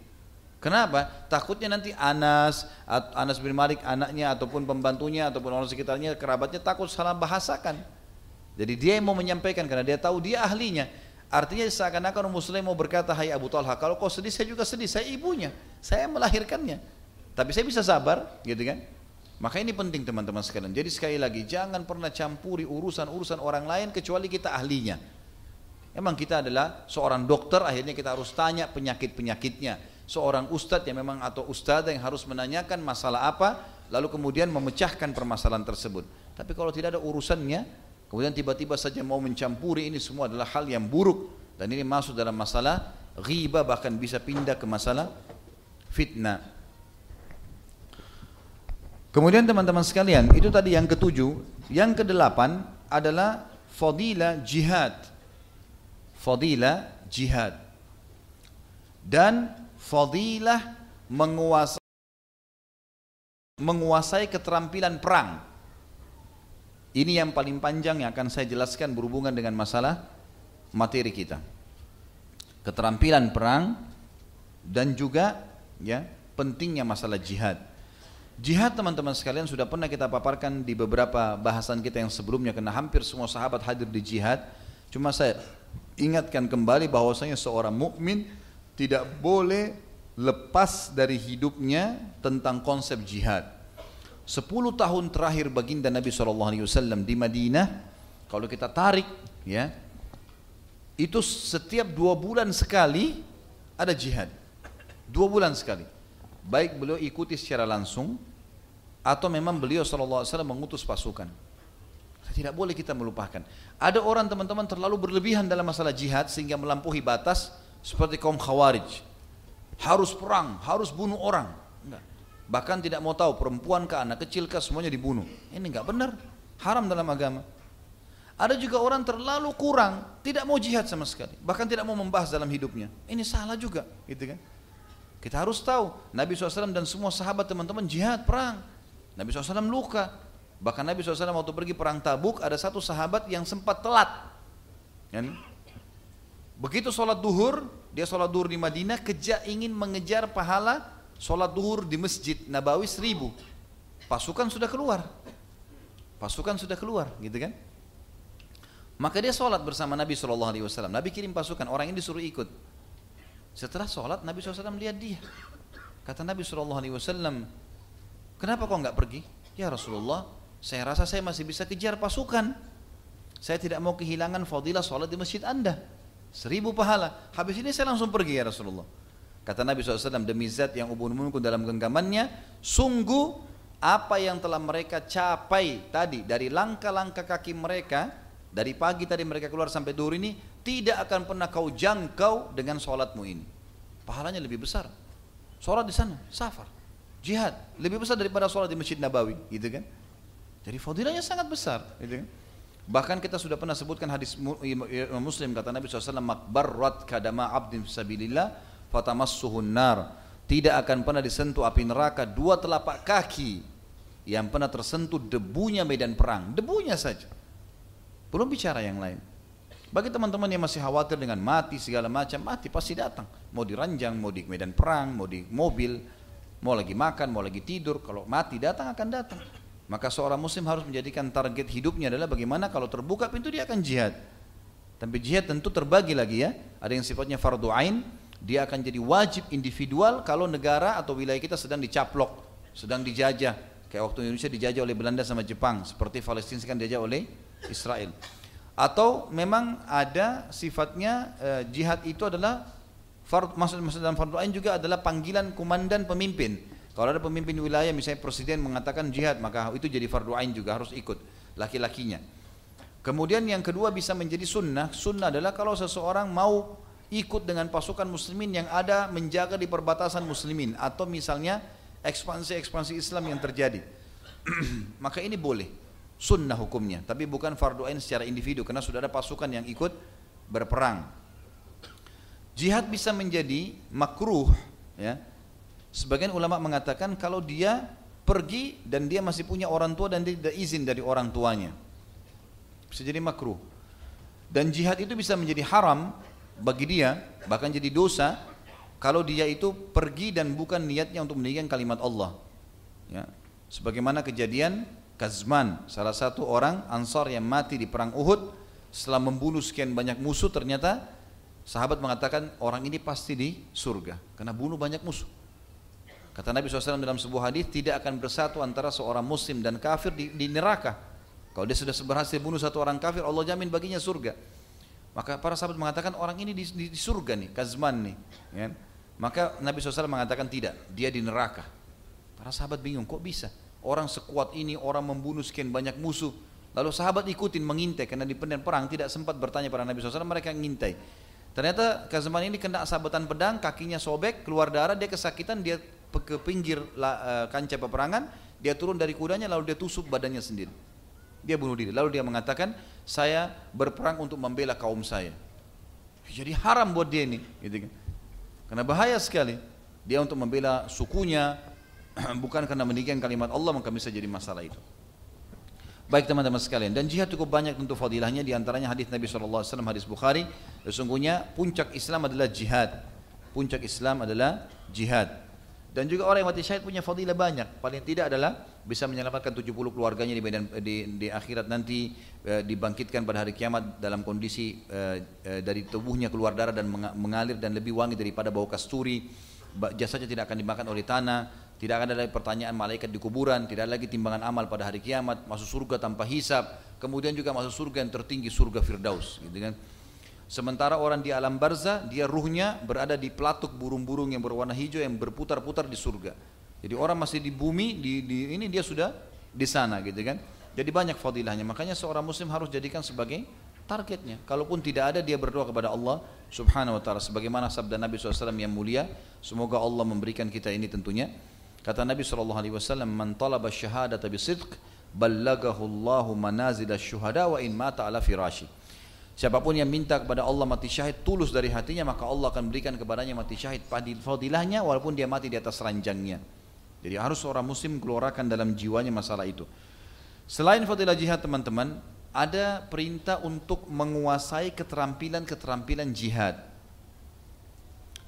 [0.60, 1.06] Kenapa?
[1.30, 2.66] Takutnya nanti Anas,
[3.14, 7.78] Anas bin Malik anaknya ataupun pembantunya ataupun orang sekitarnya kerabatnya takut salah bahasakan.
[8.58, 10.90] Jadi dia yang mau menyampaikan karena dia tahu dia ahlinya.
[11.30, 15.06] Artinya seakan-akan Ummu mau berkata, "Hai Abu Talha, kalau kau sedih saya juga sedih, saya
[15.06, 16.97] ibunya, saya melahirkannya."
[17.38, 18.82] Tapi saya bisa sabar, gitu kan?
[19.38, 20.74] Maka ini penting teman-teman sekalian.
[20.74, 24.98] Jadi sekali lagi jangan pernah campuri urusan-urusan orang lain kecuali kita ahlinya.
[25.94, 29.96] Emang kita adalah seorang dokter, akhirnya kita harus tanya penyakit-penyakitnya.
[30.08, 33.60] seorang ustadz yang memang atau ustadzah yang harus menanyakan masalah apa,
[33.92, 36.08] lalu kemudian memecahkan permasalahan tersebut.
[36.32, 37.68] Tapi kalau tidak ada urusannya,
[38.08, 41.28] kemudian tiba-tiba saja mau mencampuri ini semua adalah hal yang buruk
[41.60, 45.12] dan ini masuk dalam masalah ghibah bahkan bisa pindah ke masalah
[45.92, 46.57] fitnah.
[49.18, 51.42] Kemudian teman-teman sekalian, itu tadi yang ketujuh,
[51.74, 54.94] yang kedelapan adalah fadilah jihad.
[56.14, 57.58] Fadilah jihad.
[59.02, 60.62] Dan fadilah
[61.10, 61.82] menguasai
[63.58, 65.42] menguasai keterampilan perang.
[66.94, 69.98] Ini yang paling panjang yang akan saya jelaskan berhubungan dengan masalah
[70.70, 71.42] materi kita.
[72.62, 73.82] Keterampilan perang
[74.62, 75.42] dan juga
[75.82, 76.06] ya
[76.38, 77.58] pentingnya masalah jihad.
[78.38, 83.02] Jihad teman-teman sekalian sudah pernah kita paparkan di beberapa bahasan kita yang sebelumnya karena hampir
[83.02, 84.46] semua sahabat hadir di jihad.
[84.94, 85.42] Cuma saya
[85.98, 88.30] ingatkan kembali bahwasanya seorang mukmin
[88.78, 89.74] tidak boleh
[90.14, 93.42] lepas dari hidupnya tentang konsep jihad.
[94.22, 97.66] Sepuluh tahun terakhir baginda Nabi SAW di Madinah,
[98.30, 99.08] kalau kita tarik
[99.42, 99.74] ya,
[100.94, 103.18] itu setiap dua bulan sekali
[103.74, 104.30] ada jihad.
[105.10, 105.82] Dua bulan sekali.
[106.46, 108.27] Baik beliau ikuti secara langsung
[109.08, 111.32] atau memang beliau SAW mengutus pasukan.
[112.28, 113.40] Tidak boleh kita melupakan.
[113.80, 119.00] Ada orang teman-teman terlalu berlebihan dalam masalah jihad sehingga melampaui batas seperti kaum khawarij.
[119.80, 121.48] Harus perang, harus bunuh orang.
[121.80, 122.04] Enggak.
[122.52, 125.24] Bahkan tidak mau tahu perempuan ke anak kecil ke semuanya dibunuh.
[125.50, 126.12] Ini enggak benar.
[126.60, 127.40] Haram dalam agama.
[128.38, 132.46] Ada juga orang terlalu kurang, tidak mau jihad sama sekali, bahkan tidak mau membahas dalam
[132.46, 132.86] hidupnya.
[133.10, 134.38] Ini salah juga, gitu kan?
[135.18, 138.62] Kita harus tahu, Nabi SAW dan semua sahabat teman-teman jihad perang.
[139.18, 140.14] Nabi SAW luka.
[140.62, 144.06] Bahkan Nabi SAW waktu pergi perang tabuk ada satu sahabat yang sempat telat.
[145.10, 145.34] Kan?
[146.58, 151.98] Begitu sholat duhur, dia sholat duhur di Madinah, keja ingin mengejar pahala sholat duhur di
[151.98, 153.30] masjid Nabawi seribu.
[154.10, 155.06] Pasukan sudah keluar.
[156.18, 157.54] Pasukan sudah keluar, gitu kan?
[158.98, 160.90] Maka dia sholat bersama Nabi SAW.
[160.90, 162.50] Nabi kirim pasukan, orang ini disuruh ikut.
[163.54, 165.22] Setelah sholat, Nabi SAW lihat dia.
[166.02, 166.82] Kata Nabi SAW,
[168.38, 169.20] Kenapa kau nggak pergi?
[169.58, 170.22] Ya Rasulullah,
[170.62, 172.54] saya rasa saya masih bisa kejar pasukan.
[173.38, 175.82] Saya tidak mau kehilangan fadilah sholat di masjid anda.
[176.30, 177.30] Seribu pahala.
[177.34, 178.86] Habis ini saya langsung pergi ya Rasulullah.
[179.42, 182.30] Kata Nabi SAW, demi zat yang ubun-ubunku dalam genggamannya,
[182.62, 183.48] sungguh
[183.82, 188.12] apa yang telah mereka capai tadi dari langkah-langkah kaki mereka,
[188.54, 193.22] dari pagi tadi mereka keluar sampai duhur ini, tidak akan pernah kau jangkau dengan sholatmu
[193.24, 193.44] ini.
[194.06, 194.86] Pahalanya lebih besar.
[195.58, 196.77] Sholat di sana, safar
[197.24, 199.84] jihad lebih besar daripada sholat di masjid Nabawi gitu kan?
[200.66, 202.26] Jadi fadilahnya sangat besar gitu kan?
[202.88, 204.32] Bahkan kita sudah pernah sebutkan hadis
[205.20, 208.56] Muslim kata Nabi SAW makbarrat kadama abdin sabilillah
[208.88, 210.16] fatamassuhun nar.
[210.48, 213.60] Tidak akan pernah disentuh api neraka dua telapak kaki
[214.24, 217.28] yang pernah tersentuh debunya medan perang debunya saja.
[218.32, 219.20] Belum bicara yang lain.
[219.88, 223.28] Bagi teman-teman yang masih khawatir dengan mati segala macam mati pasti datang.
[223.52, 226.00] Mau diranjang mau di medan perang mau di mobil
[226.58, 229.40] Mau lagi makan, mau lagi tidur, kalau mati datang akan datang.
[229.88, 234.12] Maka seorang muslim harus menjadikan target hidupnya adalah bagaimana kalau terbuka pintu dia akan jihad.
[234.98, 236.52] Tapi jihad tentu terbagi lagi ya.
[236.82, 238.02] Ada yang sifatnya fardu ain,
[238.42, 242.42] dia akan jadi wajib individual kalau negara atau wilayah kita sedang dicaplok,
[242.74, 243.54] sedang dijajah.
[243.88, 247.24] Kayak waktu Indonesia dijajah oleh Belanda sama Jepang, seperti Palestina sekarang dijajah oleh
[247.72, 248.12] Israel.
[248.78, 252.77] Atau memang ada sifatnya eh, jihad itu adalah
[253.28, 256.56] Fard, maksud, maksud dalam fardu ain juga adalah panggilan komandan pemimpin.
[256.96, 260.96] Kalau ada pemimpin wilayah misalnya presiden mengatakan jihad maka itu jadi fardu ain juga harus
[260.96, 261.20] ikut
[261.60, 262.18] laki-lakinya.
[263.04, 264.88] Kemudian yang kedua bisa menjadi sunnah.
[264.96, 266.80] Sunnah adalah kalau seseorang mau
[267.12, 271.60] ikut dengan pasukan muslimin yang ada menjaga di perbatasan muslimin atau misalnya
[272.00, 273.84] ekspansi-ekspansi Islam yang terjadi.
[275.04, 275.68] maka ini boleh
[276.18, 279.92] sunnah hukumnya tapi bukan fardu ain secara individu karena sudah ada pasukan yang ikut
[280.50, 281.04] berperang
[282.58, 284.50] Jihad bisa menjadi makruh
[284.98, 285.14] ya.
[285.94, 287.86] Sebagian ulama mengatakan kalau dia
[288.26, 291.70] pergi dan dia masih punya orang tua dan dia tidak izin dari orang tuanya.
[292.90, 293.56] Bisa jadi makruh.
[294.50, 296.12] Dan jihad itu bisa menjadi haram
[296.58, 298.42] bagi dia, bahkan jadi dosa
[298.98, 302.34] kalau dia itu pergi dan bukan niatnya untuk meninggikan kalimat Allah.
[303.06, 303.24] Ya.
[303.70, 308.54] Sebagaimana kejadian Kazman, salah satu orang Ansar yang mati di perang Uhud
[308.90, 311.17] setelah membunuh sekian banyak musuh ternyata
[311.68, 315.28] Sahabat mengatakan orang ini pasti di surga karena bunuh banyak musuh.
[316.32, 320.32] Kata Nabi SAW dalam sebuah hadis tidak akan bersatu antara seorang muslim dan kafir di,
[320.32, 320.96] di neraka.
[321.52, 324.32] Kalau dia sudah berhasil bunuh satu orang kafir, Allah jamin baginya surga.
[325.12, 328.16] Maka para sahabat mengatakan orang ini di, di, di surga nih, Kazman nih.
[328.54, 328.72] Ya.
[329.18, 331.66] Maka Nabi SAW mengatakan tidak, dia di neraka.
[332.38, 333.50] Para sahabat bingung, kok bisa?
[333.82, 336.30] Orang sekuat ini, orang membunuh sekian banyak musuh.
[336.72, 341.27] Lalu sahabat ikutin mengintai karena di perang tidak sempat bertanya pada Nabi SAW, mereka ngintai.
[341.58, 345.82] Ternyata Kazman ini kena sabetan pedang, kakinya sobek, keluar darah, dia kesakitan, dia
[346.14, 348.30] ke pinggir uh, kancah peperangan,
[348.62, 350.70] dia turun dari kudanya lalu dia tusuk badannya sendiri.
[351.42, 351.90] Dia bunuh diri.
[351.90, 355.34] Lalu dia mengatakan, saya berperang untuk membela kaum saya.
[356.30, 357.92] Jadi haram buat dia ini, gitu kan.
[358.70, 359.58] Karena bahaya sekali.
[360.06, 361.58] Dia untuk membela sukunya,
[362.44, 364.78] bukan karena meninggikan kalimat Allah maka bisa jadi masalah itu.
[366.08, 370.08] Baik teman-teman sekalian, dan jihad cukup banyak untuk fadilahnya di antaranya hadis Nabi SAW, hadis
[370.08, 370.48] Bukhari,
[370.80, 373.04] sesungguhnya puncak Islam adalah jihad.
[373.52, 375.28] Puncak Islam adalah jihad.
[375.92, 377.84] Dan juga orang yang mati syahid punya fadilah banyak.
[377.84, 383.28] Paling tidak adalah bisa menyelamatkan 70 keluarganya di medan di, di akhirat nanti e, dibangkitkan
[383.28, 385.00] pada hari kiamat dalam kondisi e,
[385.44, 389.28] e, dari tubuhnya keluar darah dan mengalir dan lebih wangi daripada bau kasturi
[389.92, 393.86] jasanya tidak akan dimakan oleh tanah tidak akan ada lagi pertanyaan malaikat di kuburan tidak
[393.86, 398.02] ada lagi timbangan amal pada hari kiamat masuk surga tanpa hisap kemudian juga masuk surga
[398.02, 399.74] yang tertinggi surga firdaus gitu kan
[400.48, 405.12] Sementara orang di alam barzah, dia ruhnya berada di pelatuk burung-burung yang berwarna hijau yang
[405.20, 406.32] berputar-putar di surga.
[406.80, 409.12] Jadi orang masih di bumi, di, di ini dia sudah
[409.52, 410.40] di sana gitu kan.
[410.72, 411.68] Jadi banyak fadilahnya.
[411.68, 413.44] Makanya seorang muslim harus jadikan sebagai
[413.84, 414.40] targetnya.
[414.48, 418.72] Kalaupun tidak ada dia berdoa kepada Allah Subhanahu wa taala sebagaimana sabda Nabi SAW yang
[418.72, 419.04] mulia,
[419.44, 421.28] semoga Allah memberikan kita ini tentunya.
[421.88, 424.76] Kata Nabi SAW, "Man talaba syahadata bisidq,
[425.16, 428.68] ballagahu Allahu manazil syuhada wa in mata ala firashi."
[429.32, 432.92] Siapa pun yang minta kepada Allah mati syahid tulus dari hatinya maka Allah akan berikan
[432.92, 433.80] kepadanya mati syahid
[434.20, 436.44] fadilahnya walaupun dia mati di atas ranjangnya.
[437.00, 439.64] Jadi harus seorang muslim keluarkan dalam jiwanya masalah itu.
[440.44, 442.02] Selain fadilah jihad teman-teman,
[442.36, 446.60] ada perintah untuk menguasai keterampilan-keterampilan jihad.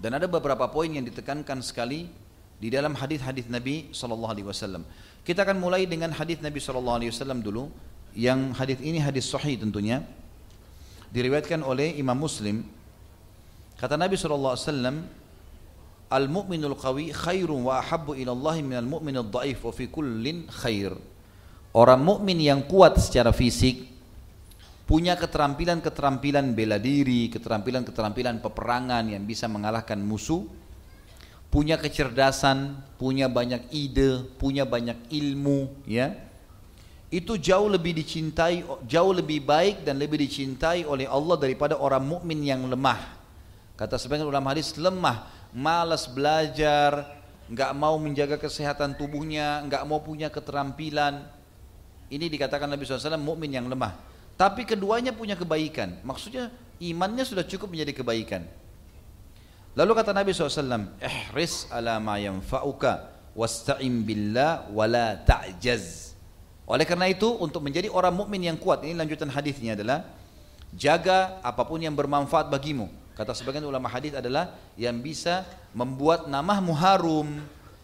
[0.00, 2.19] Dan ada beberapa poin yang ditekankan sekali
[2.60, 4.84] di dalam hadis-hadis Nabi Shallallahu Alaihi Wasallam.
[5.24, 7.72] Kita akan mulai dengan hadis Nabi Shallallahu Alaihi Wasallam dulu.
[8.12, 10.04] Yang hadis ini hadis sahih tentunya.
[11.08, 12.62] Diriwayatkan oleh Imam Muslim.
[13.80, 14.96] Kata Nabi Shallallahu Alaihi Wasallam,
[16.10, 20.90] Al-mu'minul qawi khairun wa ahabbu ila Allah minal mu'minul dhaif wa fi kullin khair.
[21.70, 23.86] Orang mukmin yang kuat secara fisik
[24.90, 30.42] punya keterampilan-keterampilan bela diri, keterampilan-keterampilan peperangan yang bisa mengalahkan musuh,
[31.50, 36.14] punya kecerdasan, punya banyak ide, punya banyak ilmu, ya.
[37.10, 42.38] Itu jauh lebih dicintai, jauh lebih baik dan lebih dicintai oleh Allah daripada orang mukmin
[42.46, 43.18] yang lemah.
[43.74, 47.18] Kata sebagian ulama hadis lemah malas belajar,
[47.50, 51.26] nggak mau menjaga kesehatan tubuhnya, nggak mau punya keterampilan.
[52.10, 53.94] Ini dikatakan Nabi SAW mukmin yang lemah.
[54.34, 56.00] Tapi keduanya punya kebaikan.
[56.02, 56.50] Maksudnya
[56.82, 58.42] imannya sudah cukup menjadi kebaikan.
[59.78, 66.14] Lalu kata Nabi SAW, ihris ala ma yanfa'uka wasta'im billah wala ta'jaz.
[66.66, 70.06] Oleh karena itu untuk menjadi orang mukmin yang kuat, ini lanjutan hadisnya adalah
[70.74, 75.44] jaga apa pun yang bermanfaat bagimu Kata sebagian ulama hadis adalah yang bisa
[75.76, 77.28] membuat namamu harum,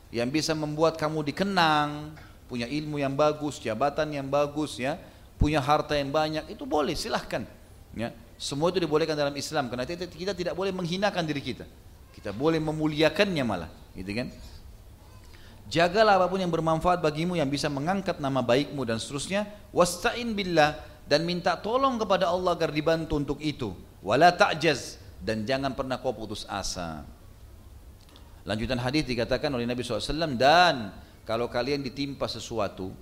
[0.09, 2.17] yang bisa membuat kamu dikenang,
[2.49, 4.97] punya ilmu yang bagus, jabatan yang bagus ya,
[5.37, 7.45] punya harta yang banyak, itu boleh silahkan.
[7.93, 8.17] Ya.
[8.37, 11.65] Semua itu dibolehkan dalam Islam karena kita, tidak boleh menghinakan diri kita.
[12.13, 14.29] Kita boleh memuliakannya malah, gitu kan?
[15.67, 19.51] Jagalah apa pun yang bermanfaat bagimu yang bisa mengangkat nama baikmu dan seterusnya.
[19.75, 20.79] Wasta'in billah
[21.11, 23.75] dan minta tolong kepada Allah agar dibantu untuk itu.
[23.99, 27.03] Wala ta'jaz dan jangan pernah kau putus asa.
[28.47, 30.95] Lanjutan hadis dikatakan oleh Nabi SAW dan
[31.27, 32.95] kalau kalian ditimpa sesuatu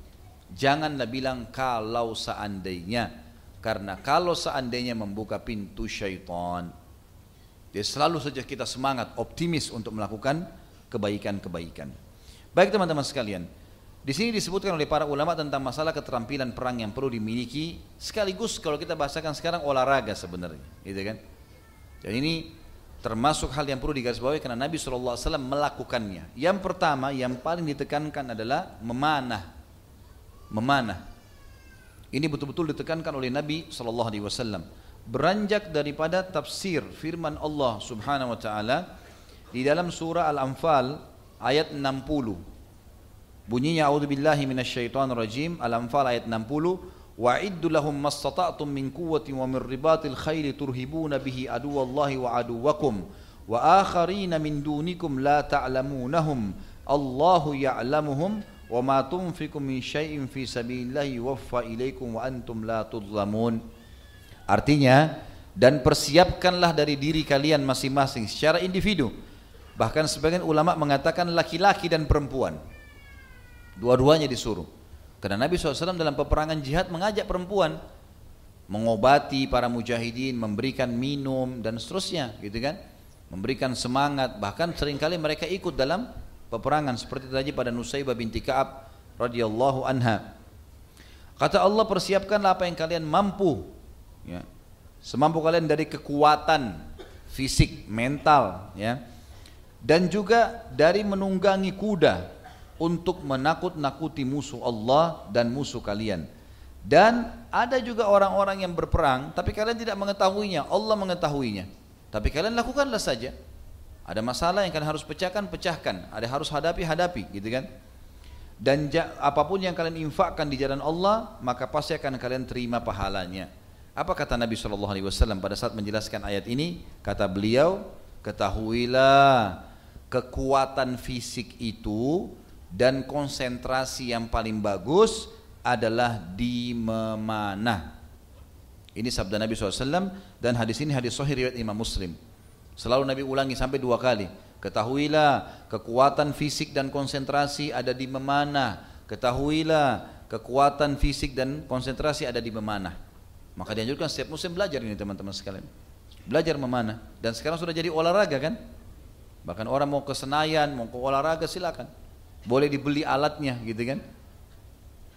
[0.56, 3.12] janganlah bilang kalau seandainya
[3.64, 6.68] karena kalau seandainya membuka pintu syaitan.
[7.72, 10.46] Dia selalu saja kita semangat, optimis untuk melakukan
[10.92, 11.88] kebaikan-kebaikan.
[12.54, 13.48] Baik teman-teman sekalian,
[14.04, 18.76] di sini disebutkan oleh para ulama tentang masalah keterampilan perang yang perlu dimiliki sekaligus kalau
[18.76, 21.16] kita bahasakan sekarang olahraga sebenarnya, gitu kan?
[22.04, 22.52] Dan ini
[23.00, 26.36] termasuk hal yang perlu digarisbawahi karena Nabi SAW melakukannya.
[26.36, 29.50] Yang pertama, yang paling ditekankan adalah memanah.
[30.52, 31.13] Memanah.
[32.14, 34.62] Ini betul-betul ditekankan oleh Nabi sallallahu alaihi wasallam.
[35.10, 39.02] Beranjak daripada tafsir firman Allah Subhanahu wa taala
[39.50, 40.94] di dalam surah Al-Anfal
[41.42, 42.38] ayat 60.
[43.50, 47.18] Bunyinya a'udzubillahi minasyaitonirrajim Al-Anfal ayat 60.
[47.18, 53.06] Wa'iddu lahum mastata'tum min quwwati wa min ribatil khayli turhibuna bihi aduwallahi wa aduwakum
[53.46, 56.54] wa akharina min dunikum la ta'lamunahum
[56.86, 58.42] Allahu ya'lamuhum
[58.74, 63.62] wa ma tunfiqu min syai'in fi ilaikum wa antum la tudlamun
[64.50, 65.14] artinya
[65.54, 69.14] dan persiapkanlah dari diri kalian masing-masing secara individu.
[69.78, 72.58] Bahkan sebagian ulama mengatakan laki-laki dan perempuan.
[73.78, 74.66] Dua-duanya disuruh.
[75.22, 77.78] Karena Nabi SAW dalam peperangan jihad mengajak perempuan
[78.66, 82.80] mengobati para mujahidin, memberikan minum dan seterusnya, gitu kan?
[83.28, 86.08] Memberikan semangat, bahkan sering kali mereka ikut dalam
[86.54, 88.86] peperangan seperti tadi pada Nusaybah binti Ka'ab
[89.18, 90.38] radhiyallahu anha.
[91.34, 93.66] Kata Allah persiapkanlah apa yang kalian mampu
[94.22, 94.46] ya.
[95.02, 96.78] Semampu kalian dari kekuatan
[97.28, 99.02] fisik, mental ya.
[99.84, 102.32] Dan juga dari menunggangi kuda
[102.80, 106.24] untuk menakut-nakuti musuh Allah dan musuh kalian.
[106.80, 111.66] Dan ada juga orang-orang yang berperang tapi kalian tidak mengetahuinya, Allah mengetahuinya.
[112.08, 113.34] Tapi kalian lakukanlah saja.
[114.04, 116.12] Ada masalah yang kalian harus pecahkan, pecahkan.
[116.12, 117.64] Ada harus hadapi, hadapi, gitu kan?
[118.60, 123.48] Dan apa pun yang kalian infakkan di jalan Allah, maka pasti akan kalian terima pahalanya.
[123.96, 126.84] Apa kata Nabi Shallallahu Alaihi Wasallam pada saat menjelaskan ayat ini?
[127.00, 127.80] Kata beliau,
[128.20, 129.64] ketahuilah
[130.14, 132.30] kekuatan fisik itu
[132.70, 135.26] dan konsentrasi yang paling bagus
[135.64, 137.98] adalah di memanah.
[138.94, 142.14] Ini sabda Nabi SAW dan hadis ini hadis sahih riwayat Imam Muslim.
[142.74, 144.26] Selalu Nabi ulangi sampai dua kali.
[144.58, 148.82] Ketahuilah kekuatan fisik dan konsentrasi ada di memanah.
[149.06, 152.96] Ketahuilah kekuatan fisik dan konsentrasi ada di memanah.
[153.54, 155.62] Maka dianjurkan setiap musim belajar ini teman-teman sekalian.
[156.24, 156.98] Belajar memanah.
[157.20, 158.56] Dan sekarang sudah jadi olahraga kan?
[159.44, 161.86] Bahkan orang mau ke Senayan, mau ke olahraga silakan.
[162.48, 164.00] Boleh dibeli alatnya gitu kan?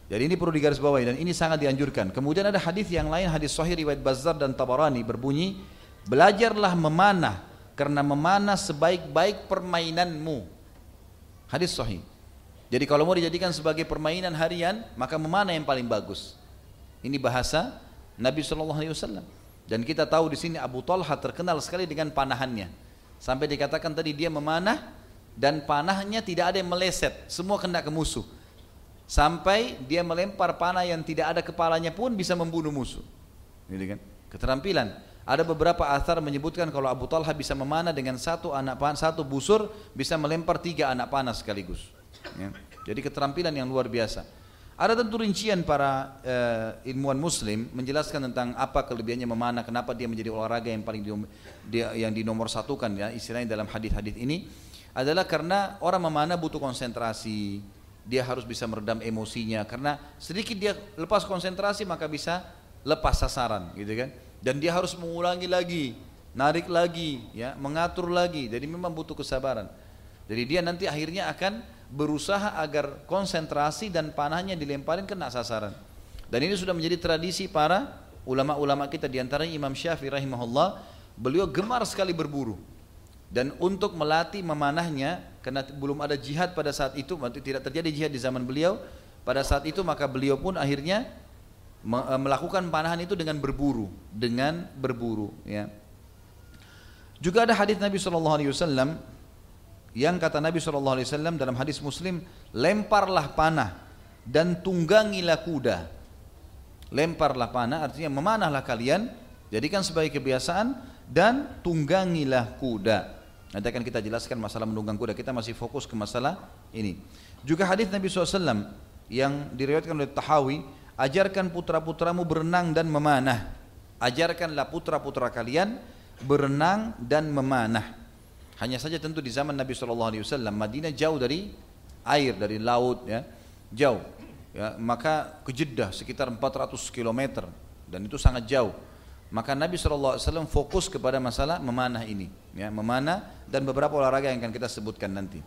[0.07, 2.11] Jadi ini perlu digarisbawahi dan ini sangat dianjurkan.
[2.11, 5.59] Kemudian ada hadis yang lain, hadis sahih riwayat Bazzar dan Tabarani berbunyi,
[6.07, 7.46] belajarlah memanah
[7.77, 10.49] karena memanah sebaik-baik permainanmu.
[11.45, 12.01] Hadis sahih.
[12.67, 16.35] Jadi kalau mau dijadikan sebagai permainan harian, maka memanah yang paling bagus.
[17.05, 17.77] Ini bahasa
[18.17, 19.23] Nabi Shallallahu Alaihi Wasallam.
[19.69, 22.67] Dan kita tahu di sini Abu Talha terkenal sekali dengan panahannya.
[23.21, 24.91] Sampai dikatakan tadi dia memanah
[25.37, 28.25] dan panahnya tidak ada yang meleset, semua kena ke musuh.
[29.07, 33.05] Sampai dia melempar panah yang tidak ada kepalanya pun bisa membunuh musuh.
[33.71, 33.99] Gitu kan?
[34.27, 35.06] Keterampilan.
[35.27, 39.67] Ada beberapa asar menyebutkan kalau Abu Talha bisa memanah dengan satu anak panah, satu busur
[39.91, 41.91] bisa melempar tiga anak panah sekaligus.
[42.39, 42.55] Ya.
[42.87, 44.23] Jadi keterampilan yang luar biasa.
[44.79, 50.31] Ada tentu rincian para uh, ilmuwan Muslim menjelaskan tentang apa kelebihannya memanah, kenapa dia menjadi
[50.31, 51.11] olahraga yang paling di,
[51.67, 54.47] dia, yang dinomor satukan ya istilahnya dalam hadis-hadis ini
[54.95, 57.59] adalah karena orang memanah butuh konsentrasi,
[58.07, 62.47] dia harus bisa meredam emosinya karena sedikit dia lepas konsentrasi maka bisa
[62.87, 64.09] lepas sasaran gitu kan
[64.41, 65.85] dan dia harus mengulangi lagi,
[66.37, 68.45] narik lagi, ya, mengatur lagi.
[68.47, 69.69] Jadi memang butuh kesabaran.
[70.27, 75.71] Jadi dia nanti akhirnya akan berusaha agar konsentrasi dan panahnya dilemparin kena sasaran.
[76.27, 80.83] Dan ini sudah menjadi tradisi para ulama-ulama kita di antaranya Imam Syafi'i rahimahullah,
[81.15, 82.59] beliau gemar sekali berburu.
[83.31, 88.19] Dan untuk melatih memanahnya, karena belum ada jihad pada saat itu, tidak terjadi jihad di
[88.19, 88.79] zaman beliau,
[89.23, 91.07] pada saat itu maka beliau pun akhirnya
[91.87, 95.71] melakukan panahan itu dengan berburu, dengan berburu ya.
[97.23, 98.99] Juga ada hadis Nabi sallallahu alaihi wasallam
[99.95, 103.73] yang kata Nabi sallallahu alaihi wasallam dalam hadis Muslim, lemparlah panah
[104.27, 105.77] dan tunggangilah kuda.
[106.91, 109.09] Lemparlah panah artinya memanahlah kalian,
[109.49, 110.75] jadikan sebagai kebiasaan
[111.07, 113.15] dan tunggangilah kuda.
[113.55, 115.15] Nanti akan kita jelaskan masalah menunggang kuda.
[115.15, 116.35] Kita masih fokus ke masalah
[116.75, 116.99] ini.
[117.47, 118.75] Juga hadis Nabi SAW
[119.07, 120.61] yang diriwayatkan oleh Tahawi
[120.97, 123.53] ajarkan putra-putramu berenang dan memanah.
[124.01, 125.77] Ajarkanlah putra-putra kalian
[126.25, 127.93] berenang dan memanah.
[128.57, 131.53] Hanya saja tentu di zaman Nabi SAW, Madinah jauh dari
[132.01, 133.21] air, dari laut, ya,
[133.69, 134.01] jauh.
[134.57, 137.45] Ya, maka ke Jeddah sekitar 400 km
[137.85, 138.73] dan itu sangat jauh.
[139.29, 140.17] Maka Nabi SAW
[140.49, 145.43] fokus kepada masalah memanah ini, ya, memanah dan beberapa olahraga yang akan kita sebutkan nanti.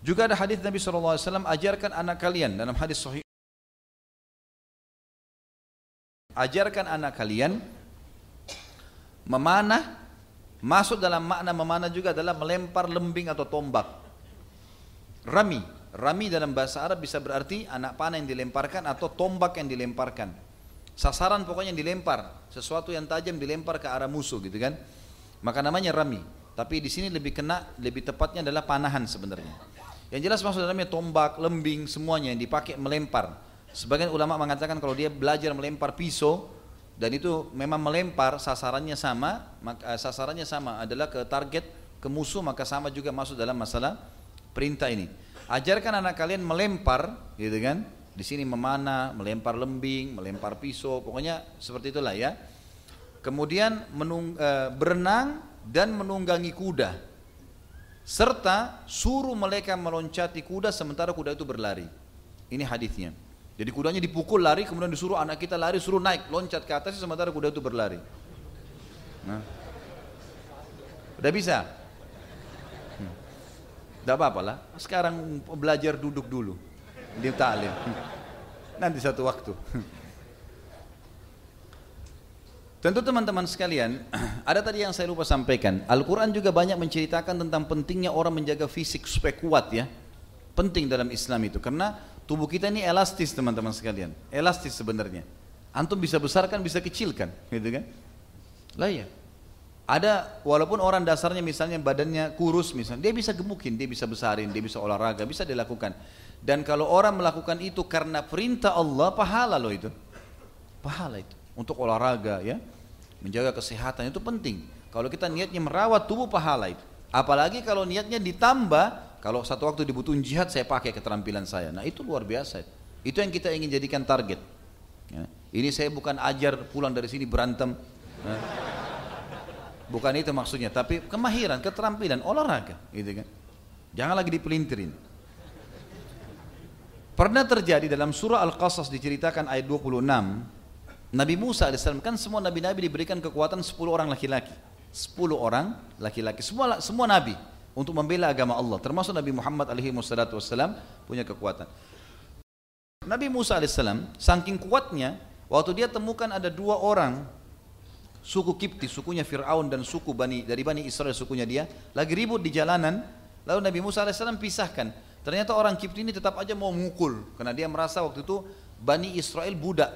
[0.00, 3.22] Juga ada hadis Nabi SAW ajarkan anak kalian dalam hadis sahih
[6.32, 7.60] Ajarkan anak kalian
[9.28, 10.00] memanah
[10.64, 13.84] masuk dalam makna memanah juga adalah melempar lembing atau tombak.
[15.28, 15.60] Rami,
[15.94, 20.32] rami dalam bahasa Arab bisa berarti anak panah yang dilemparkan atau tombak yang dilemparkan.
[20.92, 24.76] Sasaran pokoknya yang dilempar, sesuatu yang tajam dilempar ke arah musuh gitu kan.
[25.42, 26.20] Maka namanya rami.
[26.52, 29.56] Tapi di sini lebih kena, lebih tepatnya adalah panahan sebenarnya.
[30.12, 33.32] Yang jelas maksud dalamnya tombak, lembing, semuanya yang dipakai melempar.
[33.72, 36.52] Sebagian ulama mengatakan kalau dia belajar melempar pisau
[37.00, 41.64] dan itu memang melempar sasarannya sama, maka eh, sasarannya sama adalah ke target
[42.02, 43.96] ke musuh maka sama juga masuk dalam masalah
[44.52, 45.08] perintah ini.
[45.46, 47.86] Ajarkan anak kalian melempar, gitu kan?
[48.12, 52.36] Di sini memanah, melempar lembing, melempar pisau, pokoknya seperti itulah ya.
[53.24, 57.10] Kemudian menung, e, berenang dan menunggangi kuda.
[58.02, 61.86] serta suruh mereka meloncati kuda sementara kuda itu berlari.
[62.50, 63.14] Ini hadisnya.
[63.52, 67.28] Jadi kudanya dipukul lari, kemudian disuruh anak kita lari, suruh naik, loncat ke atas sementara
[67.28, 68.00] kuda itu berlari.
[69.28, 69.42] Nah.
[71.20, 71.68] Udah bisa?
[72.96, 73.12] Hmm.
[74.02, 74.56] Tidak apa-apa lah.
[74.80, 76.56] Sekarang belajar duduk dulu.
[77.20, 77.70] Di ta'lim.
[78.80, 79.52] Nanti satu waktu.
[82.82, 84.02] Tentu teman-teman sekalian,
[84.50, 85.86] ada tadi yang saya lupa sampaikan.
[85.86, 89.86] Al-Quran juga banyak menceritakan tentang pentingnya orang menjaga fisik supaya kuat ya.
[90.58, 91.62] Penting dalam Islam itu.
[91.62, 94.14] Karena tubuh kita ini elastis teman-teman sekalian.
[94.32, 95.26] Elastis sebenarnya.
[95.72, 97.32] Antum bisa besarkan, bisa kecilkan.
[97.48, 97.84] Gitu kan?
[98.76, 99.06] Lah ya.
[99.82, 104.62] Ada walaupun orang dasarnya misalnya badannya kurus misalnya, dia bisa gemukin, dia bisa besarin, dia
[104.62, 105.92] bisa olahraga, bisa dilakukan.
[106.38, 109.90] Dan kalau orang melakukan itu karena perintah Allah, pahala loh itu.
[110.80, 112.56] Pahala itu untuk olahraga ya
[113.20, 119.11] menjaga kesehatan itu penting kalau kita niatnya merawat tubuh pahala itu apalagi kalau niatnya ditambah
[119.22, 121.70] kalau satu waktu dibutuhin jihad saya pakai keterampilan saya.
[121.70, 122.66] Nah itu luar biasa.
[123.06, 124.42] Itu yang kita ingin jadikan target.
[125.12, 125.28] Ya.
[125.52, 127.78] ini saya bukan ajar pulang dari sini berantem.
[128.26, 128.36] Ya.
[129.92, 133.26] bukan itu maksudnya tapi kemahiran keterampilan olahraga gitu kan.
[133.94, 134.90] Jangan lagi dipelintirin.
[137.14, 140.02] Pernah terjadi dalam surah Al-Qasas diceritakan ayat 26
[141.12, 144.50] Nabi Musa AS kan semua nabi-nabi diberikan kekuatan 10 orang laki-laki.
[144.90, 147.36] 10 orang laki-laki, semua semua nabi
[147.72, 150.76] untuk membela agama Allah, termasuk Nabi Muhammad alaihi wassalam
[151.08, 151.64] punya kekuatan.
[153.02, 153.74] Nabi Musa AS
[154.22, 155.18] saking kuatnya
[155.50, 157.26] waktu dia temukan ada dua orang
[158.22, 161.66] suku Kipti, sukunya Fir'aun dan suku Bani dari Bani Israel sukunya dia
[161.98, 163.02] lagi ribut di jalanan
[163.42, 164.94] lalu Nabi Musa AS pisahkan
[165.26, 168.46] ternyata orang Kipti ini tetap aja mau mukul karena dia merasa waktu itu
[168.78, 169.90] Bani Israel budak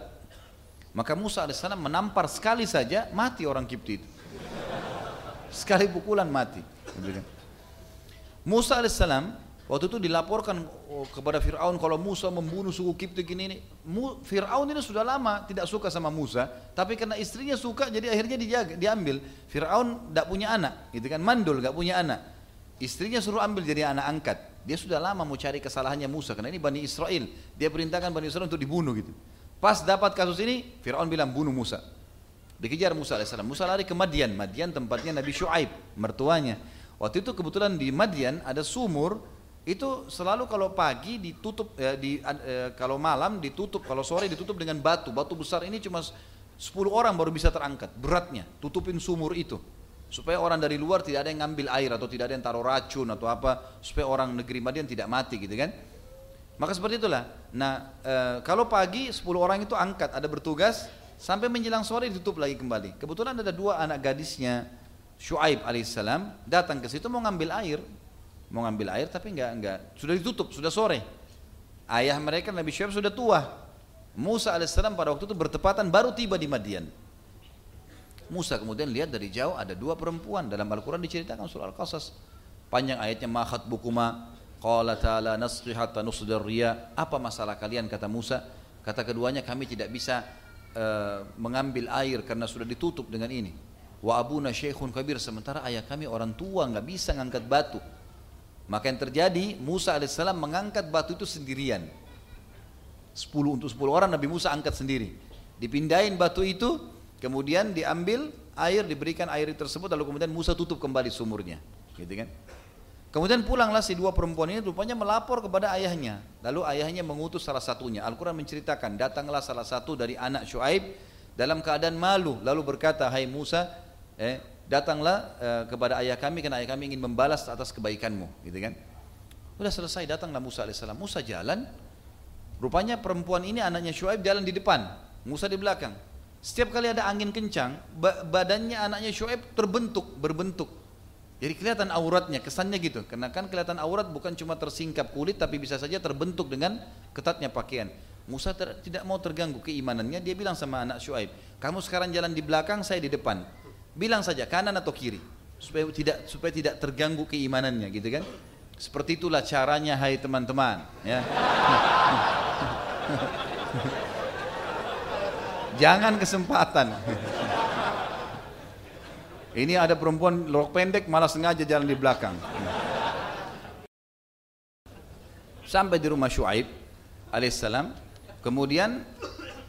[0.96, 4.08] maka Musa AS menampar sekali saja mati orang Kipti itu.
[5.52, 6.64] Sekali pukulan mati.
[8.46, 9.02] Musa AS
[9.66, 13.56] waktu itu dilaporkan oh, kepada Fir'aun kalau Musa membunuh suku Kipti gini ini.
[14.22, 18.74] Fir'aun ini sudah lama tidak suka sama Musa, tapi karena istrinya suka jadi akhirnya dijaga,
[18.78, 19.18] diambil.
[19.50, 22.22] Fir'aun tidak punya anak, gitu kan mandul, gak punya anak.
[22.78, 24.38] Istrinya suruh ambil jadi anak angkat.
[24.62, 27.26] Dia sudah lama mau cari kesalahannya Musa karena ini Bani Israel.
[27.58, 29.10] Dia perintahkan Bani Israel untuk dibunuh gitu.
[29.58, 31.82] Pas dapat kasus ini, Fir'aun bilang bunuh Musa.
[32.62, 33.32] Dikejar Musa AS.
[33.42, 34.32] Musa lari ke Madian.
[34.36, 36.60] Madian tempatnya Nabi Shu'aib, mertuanya.
[36.96, 39.20] Waktu itu kebetulan di Madian ada sumur,
[39.66, 44.78] itu selalu kalau pagi ditutup, eh, di, eh, kalau malam ditutup, kalau sore ditutup dengan
[44.80, 45.12] batu.
[45.12, 46.00] Batu besar ini cuma
[46.56, 48.48] 10 orang baru bisa terangkat, beratnya.
[48.62, 49.60] Tutupin sumur itu.
[50.06, 53.10] Supaya orang dari luar tidak ada yang ngambil air atau tidak ada yang taruh racun
[53.12, 53.76] atau apa.
[53.84, 55.74] Supaya orang negeri Madian tidak mati gitu kan.
[56.56, 57.28] Maka seperti itulah.
[57.52, 60.88] Nah, e, kalau pagi 10 orang itu angkat, ada bertugas,
[61.20, 62.96] sampai menjelang sore ditutup lagi kembali.
[62.96, 64.68] Kebetulan ada dua anak gadisnya
[65.16, 67.80] Shu'aib alaihissalam datang ke situ mau ngambil air,
[68.52, 71.00] mau ngambil air tapi enggak enggak sudah ditutup, sudah sore.
[71.88, 73.40] Ayah mereka Nabi Shu'aib sudah tua.
[74.16, 76.88] Musa alaihissalam pada waktu itu bertepatan baru tiba di Madian.
[78.26, 82.16] Musa kemudian lihat dari jauh ada dua perempuan dalam Al-Quran diceritakan surah Al-Qasas.
[82.66, 86.00] Panjang ayatnya mahat bukuma Qala ta'ala nasqi hatta.
[86.00, 88.42] Apa masalah kalian kata Musa?
[88.82, 90.24] Kata keduanya kami tidak bisa
[90.74, 93.52] uh, mengambil air karena sudah ditutup dengan ini.
[94.06, 97.82] Wa abuna syekhun kabir sementara ayah kami orang tua nggak bisa ngangkat batu.
[98.70, 101.90] Maka yang terjadi Musa alaihissalam mengangkat batu itu sendirian.
[103.10, 105.10] Sepuluh untuk sepuluh orang Nabi Musa angkat sendiri.
[105.58, 106.78] Dipindahin batu itu,
[107.18, 111.58] kemudian diambil air, diberikan air tersebut, lalu kemudian Musa tutup kembali sumurnya.
[111.98, 112.30] Gitu kan?
[113.10, 116.22] Kemudian pulanglah si dua perempuan ini rupanya melapor kepada ayahnya.
[116.46, 118.04] Lalu ayahnya mengutus salah satunya.
[118.06, 120.94] Al-Quran menceritakan, datanglah salah satu dari anak Shu'aib
[121.34, 122.36] dalam keadaan malu.
[122.44, 123.85] Lalu berkata, hai Musa,
[124.16, 128.26] eh, datanglah eh, kepada ayah kami karena ayah kami ingin membalas atas kebaikanmu.
[128.44, 128.74] Gitu kan?
[129.56, 130.84] Udah selesai, datanglah Musa AS.
[130.96, 131.64] Musa jalan,
[132.60, 134.84] rupanya perempuan ini anaknya Shu'aib jalan di depan,
[135.24, 135.96] Musa di belakang.
[136.44, 137.80] Setiap kali ada angin kencang,
[138.28, 140.86] badannya anaknya Shu'aib terbentuk, berbentuk
[141.36, 143.04] jadi kelihatan auratnya, kesannya gitu.
[143.04, 146.80] Karena kan kelihatan aurat bukan cuma tersingkap kulit, tapi bisa saja terbentuk dengan
[147.12, 147.92] ketatnya pakaian.
[148.26, 151.30] Musa tidak mau terganggu keimanannya, dia bilang sama anak Shu'aib,
[151.62, 153.44] kamu sekarang jalan di belakang, saya di depan.
[153.96, 155.16] Bilang saja kanan atau kiri,
[155.56, 158.20] supaya tidak supaya tidak terganggu keimanannya, gitu kan?
[158.76, 160.84] Seperti itulah caranya, hai teman-teman.
[161.00, 161.24] Ya.
[165.80, 166.92] Jangan kesempatan.
[169.56, 172.36] Ini ada perempuan rok pendek malah sengaja jalan di belakang.
[175.64, 176.68] Sampai di rumah Shu'aib
[177.32, 177.88] alaihissalam.
[178.44, 179.00] Kemudian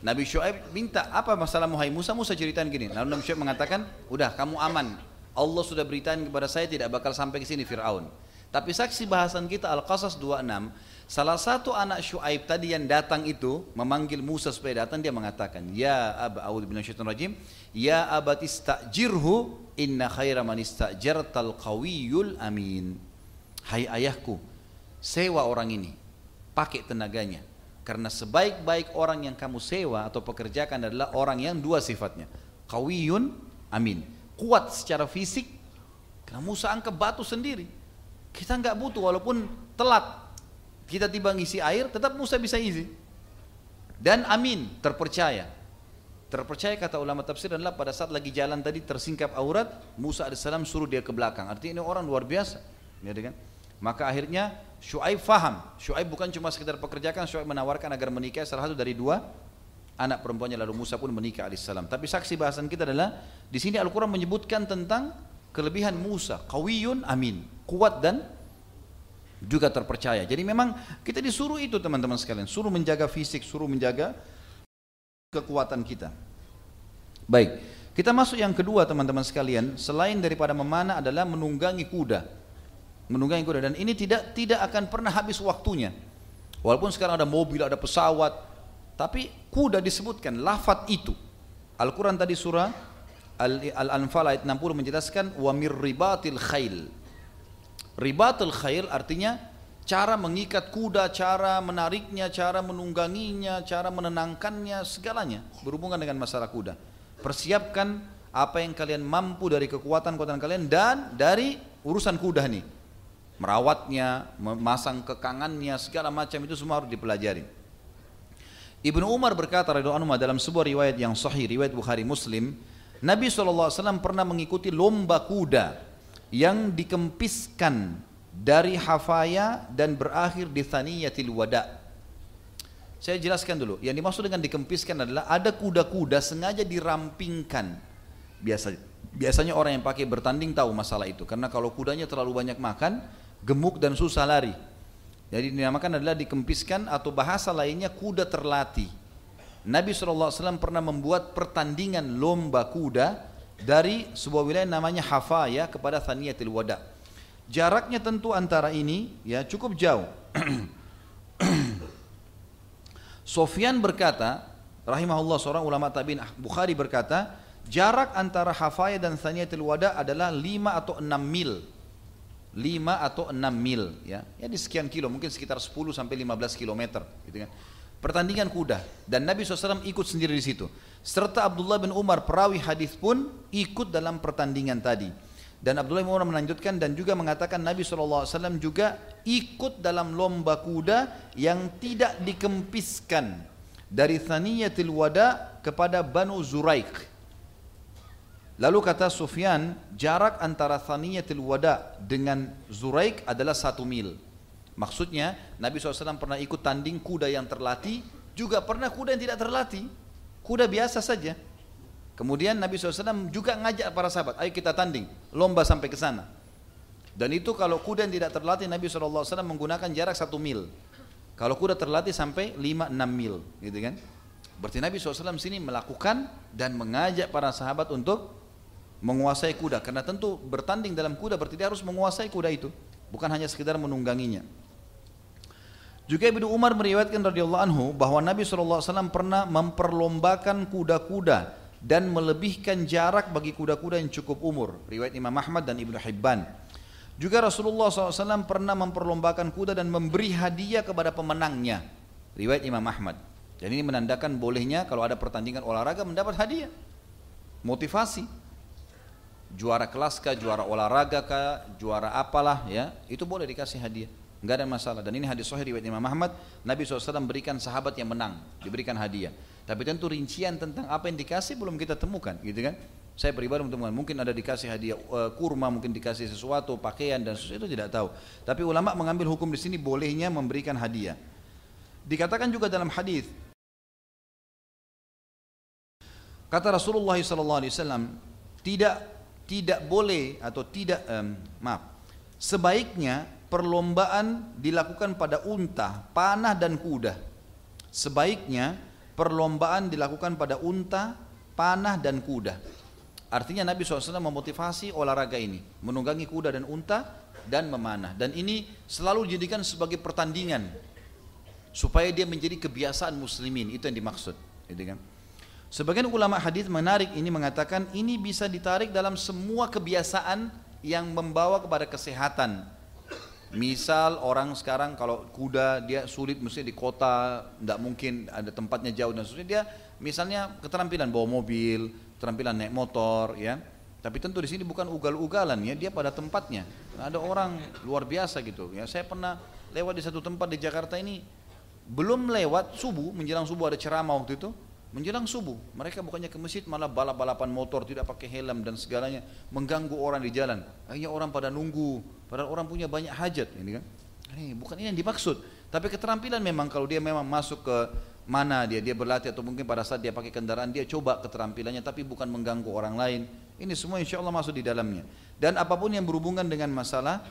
[0.08, 2.16] Nabi Shu'aib minta apa masalah Muhai Musa?
[2.16, 2.88] Musa ceritain gini.
[2.88, 4.96] Lalu Nabi Shu'aib mengatakan, udah kamu aman.
[5.36, 8.08] Allah sudah beritain kepada saya tidak bakal sampai ke sini Fir'aun.
[8.48, 10.72] Tapi saksi bahasan kita Al-Qasas 26,
[11.04, 16.16] salah satu anak Syuaib tadi yang datang itu memanggil Musa supaya datang dia mengatakan, "Ya
[16.16, 17.32] Aba A'udzu billahi rajim,
[17.76, 22.96] ya abat istajirhu inna khaira man istajartal qawiyul amin."
[23.68, 24.40] Hai ayahku,
[25.04, 25.92] sewa orang ini,
[26.56, 27.44] pakai tenaganya.
[27.88, 32.28] Karena sebaik-baik orang yang kamu sewa atau pekerjakan adalah orang yang dua sifatnya.
[32.68, 33.32] Kawiyun
[33.72, 34.04] amin.
[34.36, 35.48] Kuat secara fisik.
[36.28, 37.64] Kamu Musa angkat batu sendiri.
[38.36, 39.48] Kita nggak butuh walaupun
[39.80, 40.04] telat.
[40.84, 42.92] Kita tiba ngisi air, tetap Musa bisa isi.
[43.96, 45.48] Dan amin, terpercaya.
[46.28, 50.92] Terpercaya kata ulama tafsir adalah pada saat lagi jalan tadi tersingkap aurat, Musa AS suruh
[50.92, 51.48] dia ke belakang.
[51.48, 52.60] Artinya ini orang luar biasa.
[53.00, 53.32] Ya, kan?
[53.80, 55.62] Maka akhirnya Shu'aib faham.
[55.82, 59.22] Shu'aib bukan cuma sekedar pekerjakan, Shu'aib menawarkan agar menikah salah satu dari dua
[59.98, 61.90] anak perempuannya lalu Musa pun menikah alaihissalam.
[61.90, 63.18] Tapi saksi bahasan kita adalah
[63.50, 65.10] di sini Al-Quran menyebutkan tentang
[65.50, 68.22] kelebihan Musa, kawiyun amin, kuat dan
[69.42, 70.22] juga terpercaya.
[70.26, 74.14] Jadi memang kita disuruh itu teman-teman sekalian, suruh menjaga fisik, suruh menjaga
[75.34, 76.14] kekuatan kita.
[77.26, 77.60] Baik,
[77.98, 82.24] kita masuk yang kedua teman-teman sekalian, selain daripada memanah adalah menunggangi kuda
[83.08, 85.96] menunggangi kuda dan ini tidak tidak akan pernah habis waktunya.
[86.60, 88.34] Walaupun sekarang ada mobil, ada pesawat,
[89.00, 91.16] tapi kuda disebutkan lafat itu.
[91.78, 92.74] Al-Quran tadi surah
[93.38, 96.90] Al-Anfal ayat 60 menjelaskan wa mir ribatil khail.
[98.02, 99.38] Ribatil khail artinya
[99.86, 106.74] cara mengikat kuda, cara menariknya, cara menungganginya, cara menenangkannya, segalanya berhubungan dengan masalah kuda.
[107.22, 108.02] Persiapkan
[108.34, 112.77] apa yang kalian mampu dari kekuatan-kekuatan kalian dan dari urusan kuda nih
[113.38, 117.46] merawatnya, memasang kekangannya, segala macam itu semua harus dipelajari.
[118.86, 122.54] Ibnu Umar berkata radhiyallahu dalam sebuah riwayat yang sahih, riwayat Bukhari Muslim,
[123.02, 123.70] Nabi SAW
[124.02, 125.78] pernah mengikuti lomba kuda
[126.34, 127.98] yang dikempiskan
[128.34, 131.78] dari hafaya dan berakhir di thaniyatil wada.
[132.98, 137.78] Saya jelaskan dulu, yang dimaksud dengan dikempiskan adalah ada kuda-kuda sengaja dirampingkan.
[138.42, 138.74] Biasa,
[139.14, 143.06] biasanya orang yang pakai bertanding tahu masalah itu, karena kalau kudanya terlalu banyak makan,
[143.44, 144.54] gemuk dan susah lari.
[145.28, 148.88] Jadi dinamakan adalah dikempiskan atau bahasa lainnya kuda terlatih.
[149.68, 153.28] Nabi SAW pernah membuat pertandingan lomba kuda
[153.60, 156.80] dari sebuah wilayah namanya Hafaya kepada Thaniyatil Wada.
[157.52, 160.08] Jaraknya tentu antara ini ya cukup jauh.
[163.28, 164.48] Sofyan berkata,
[164.88, 167.36] rahimahullah seorang ulama tabi'in Bukhari berkata,
[167.68, 170.40] jarak antara Hafaya dan Thaniyatil Wada adalah 5
[170.72, 171.60] atau 6 mil
[172.58, 174.26] 5 atau 6 mil ya.
[174.42, 177.50] Ya di sekian kilo, mungkin sekitar 10 sampai 15 kilometer gitu kan.
[178.02, 180.66] Pertandingan kuda dan Nabi SAW ikut sendiri di situ.
[181.06, 185.10] Serta Abdullah bin Umar perawi hadis pun ikut dalam pertandingan tadi.
[185.58, 188.26] Dan Abdullah bin Umar melanjutkan dan juga mengatakan Nabi SAW
[188.62, 193.42] juga ikut dalam lomba kuda yang tidak dikempiskan
[193.90, 197.17] dari Thaniyatil Wada kepada Banu Zuraik
[198.58, 204.18] Lalu kata Sufyan, jarak antara Thaniyatil Wada dengan Zuraik adalah satu mil.
[204.74, 208.02] Maksudnya Nabi SAW pernah ikut tanding kuda yang terlatih,
[208.34, 209.86] juga pernah kuda yang tidak terlatih.
[210.42, 211.38] Kuda biasa saja.
[212.18, 215.06] Kemudian Nabi SAW juga ngajak para sahabat, ayo kita tanding,
[215.38, 216.26] lomba sampai ke sana.
[217.14, 220.66] Dan itu kalau kuda yang tidak terlatih Nabi SAW menggunakan jarak satu mil.
[221.38, 223.94] Kalau kuda terlatih sampai 5-6 mil, gitu kan?
[224.58, 228.37] Berarti Nabi SAW sini melakukan dan mengajak para sahabat untuk
[229.02, 229.82] menguasai kuda.
[229.82, 232.70] Karena tentu bertanding dalam kuda berarti dia harus menguasai kuda itu.
[233.14, 234.44] Bukan hanya sekedar menungganginya.
[236.08, 238.80] Juga Ibnu Umar meriwayatkan radhiyallahu anhu bahwa Nabi SAW
[239.12, 241.52] pernah memperlombakan kuda-kuda
[241.84, 244.80] dan melebihkan jarak bagi kuda-kuda yang cukup umur.
[244.88, 246.48] Riwayat Imam Ahmad dan Ibnu Hibban.
[247.20, 251.84] Juga Rasulullah SAW pernah memperlombakan kuda dan memberi hadiah kepada pemenangnya.
[252.40, 253.20] Riwayat Imam Ahmad.
[253.58, 256.72] Jadi ini menandakan bolehnya kalau ada pertandingan olahraga mendapat hadiah.
[257.66, 258.47] Motivasi
[259.54, 264.10] juara kelas kah, juara olahraga kah, juara apalah ya, itu boleh dikasih hadiah.
[264.44, 265.02] Enggak ada masalah.
[265.02, 269.34] Dan ini hadis sahih riwayat Imam Ahmad, Nabi SAW berikan sahabat yang menang, diberikan hadiah.
[269.66, 272.78] Tapi tentu rincian tentang apa yang dikasih belum kita temukan, gitu kan?
[273.18, 277.66] Saya pribadi temukan, mungkin ada dikasih hadiah uh, kurma, mungkin dikasih sesuatu, pakaian dan sesuatu
[277.66, 278.14] itu tidak tahu.
[278.46, 281.18] Tapi ulama mengambil hukum di sini bolehnya memberikan hadiah.
[282.06, 283.26] Dikatakan juga dalam hadis
[286.48, 288.08] Kata Rasulullah SAW,
[288.64, 289.17] tidak
[289.48, 291.34] tidak boleh atau tidak um,
[291.64, 291.98] maaf
[292.38, 297.18] sebaiknya perlombaan dilakukan pada unta, panah dan kuda.
[297.90, 298.78] Sebaiknya
[299.18, 301.18] perlombaan dilakukan pada unta,
[301.58, 302.62] panah dan kuda.
[303.28, 308.16] Artinya Nabi SAW memotivasi olahraga ini, menunggangi kuda dan unta dan memanah.
[308.16, 310.72] Dan ini selalu dijadikan sebagai pertandingan
[311.76, 313.74] supaya dia menjadi kebiasaan muslimin.
[313.74, 314.36] Itu yang dimaksud,
[314.72, 315.00] gitu kan?
[315.68, 320.48] Sebagian ulama hadis menarik ini mengatakan ini bisa ditarik dalam semua kebiasaan
[320.80, 322.64] yang membawa kepada kesehatan.
[323.52, 329.12] Misal orang sekarang kalau kuda dia sulit mesti di kota, tidak mungkin ada tempatnya jauh
[329.16, 329.48] dan sebagainya.
[329.48, 329.62] Dia
[330.00, 333.60] misalnya keterampilan bawa mobil, keterampilan naik motor, ya
[334.08, 336.64] tapi tentu di sini bukan ugal-ugalan ya, dia pada tempatnya.
[336.96, 338.72] Ada orang luar biasa gitu.
[338.72, 339.36] Ya, saya pernah
[339.76, 341.26] lewat di satu tempat di Jakarta ini
[341.92, 344.56] belum lewat subuh, menjelang subuh ada ceramah waktu itu.
[344.96, 349.20] Menjelang subuh, mereka bukannya ke masjid malah balap-balapan motor, tidak pakai helm dan segalanya,
[349.52, 350.64] mengganggu orang di jalan.
[350.88, 352.02] Akhirnya orang pada nunggu,
[352.32, 353.84] padahal orang punya banyak hajat, ini kan.
[354.36, 355.44] Ini bukan ini yang dimaksud.
[355.68, 357.78] Tapi keterampilan memang kalau dia memang masuk ke
[358.28, 362.08] mana dia, dia berlatih atau mungkin pada saat dia pakai kendaraan dia coba keterampilannya, tapi
[362.08, 363.22] bukan mengganggu orang lain
[363.58, 365.02] ini semua insya Allah masuk di dalamnya.
[365.38, 367.26] Dan apa pun yang berhubungan dengan masalah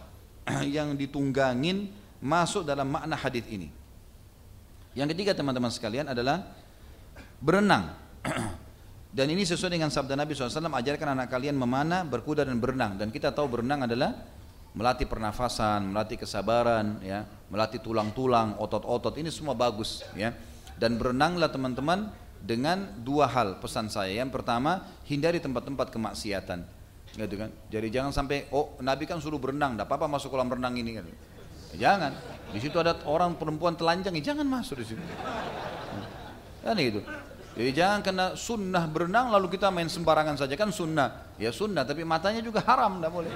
[0.67, 3.71] yang ditunggangin masuk dalam makna hadis ini.
[4.99, 6.51] Yang ketiga teman-teman sekalian adalah
[7.41, 7.95] berenang.
[9.17, 13.01] Dan ini sesuai dengan sabda Nabi SAW, ajarkan anak kalian memanah, berkuda dan berenang.
[13.01, 14.13] Dan kita tahu berenang adalah
[14.77, 19.17] melatih pernafasan, melatih kesabaran, ya, melatih tulang-tulang, otot-otot.
[19.17, 20.37] Ini semua bagus, ya.
[20.77, 22.13] Dan berenanglah teman-teman
[22.45, 24.13] dengan dua hal pesan saya.
[24.13, 26.61] Yang pertama, hindari tempat-tempat kemaksiatan.
[27.17, 27.49] Gitu kan?
[27.73, 31.09] Jadi jangan sampai oh Nabi kan suruh berenang, enggak apa-apa masuk kolam renang ini kan.
[31.73, 32.13] Jangan.
[32.53, 35.03] Di situ ada orang perempuan telanjang, jangan masuk di situ.
[36.61, 37.01] Kan gitu.
[37.57, 40.53] Jadi jangan kena sunnah berenang lalu kita main sembarangan saja.
[40.61, 41.33] Kan sunnah.
[41.41, 43.33] Ya sunnah tapi matanya juga haram, enggak boleh.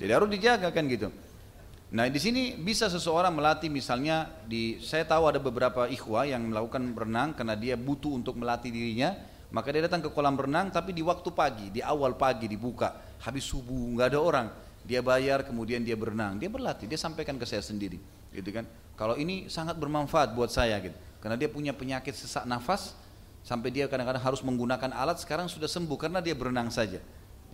[0.00, 1.12] Jadi harus dijaga kan gitu.
[1.92, 6.88] Nah di sini bisa seseorang melatih misalnya di saya tahu ada beberapa ikhwah yang melakukan
[6.96, 9.12] berenang karena dia butuh untuk melatih dirinya.
[9.52, 13.20] Maka dia datang ke kolam renang tapi di waktu pagi di awal pagi dibuka.
[13.28, 14.48] Habis subuh nggak ada orang.
[14.88, 16.40] Dia bayar kemudian dia berenang.
[16.40, 18.00] Dia berlatih dia sampaikan ke saya sendiri.
[18.32, 18.64] Gitu kan.
[18.96, 22.94] Kalau ini sangat bermanfaat buat saya gitu karena dia punya penyakit sesak nafas
[23.42, 27.02] sampai dia kadang-kadang harus menggunakan alat sekarang sudah sembuh karena dia berenang saja.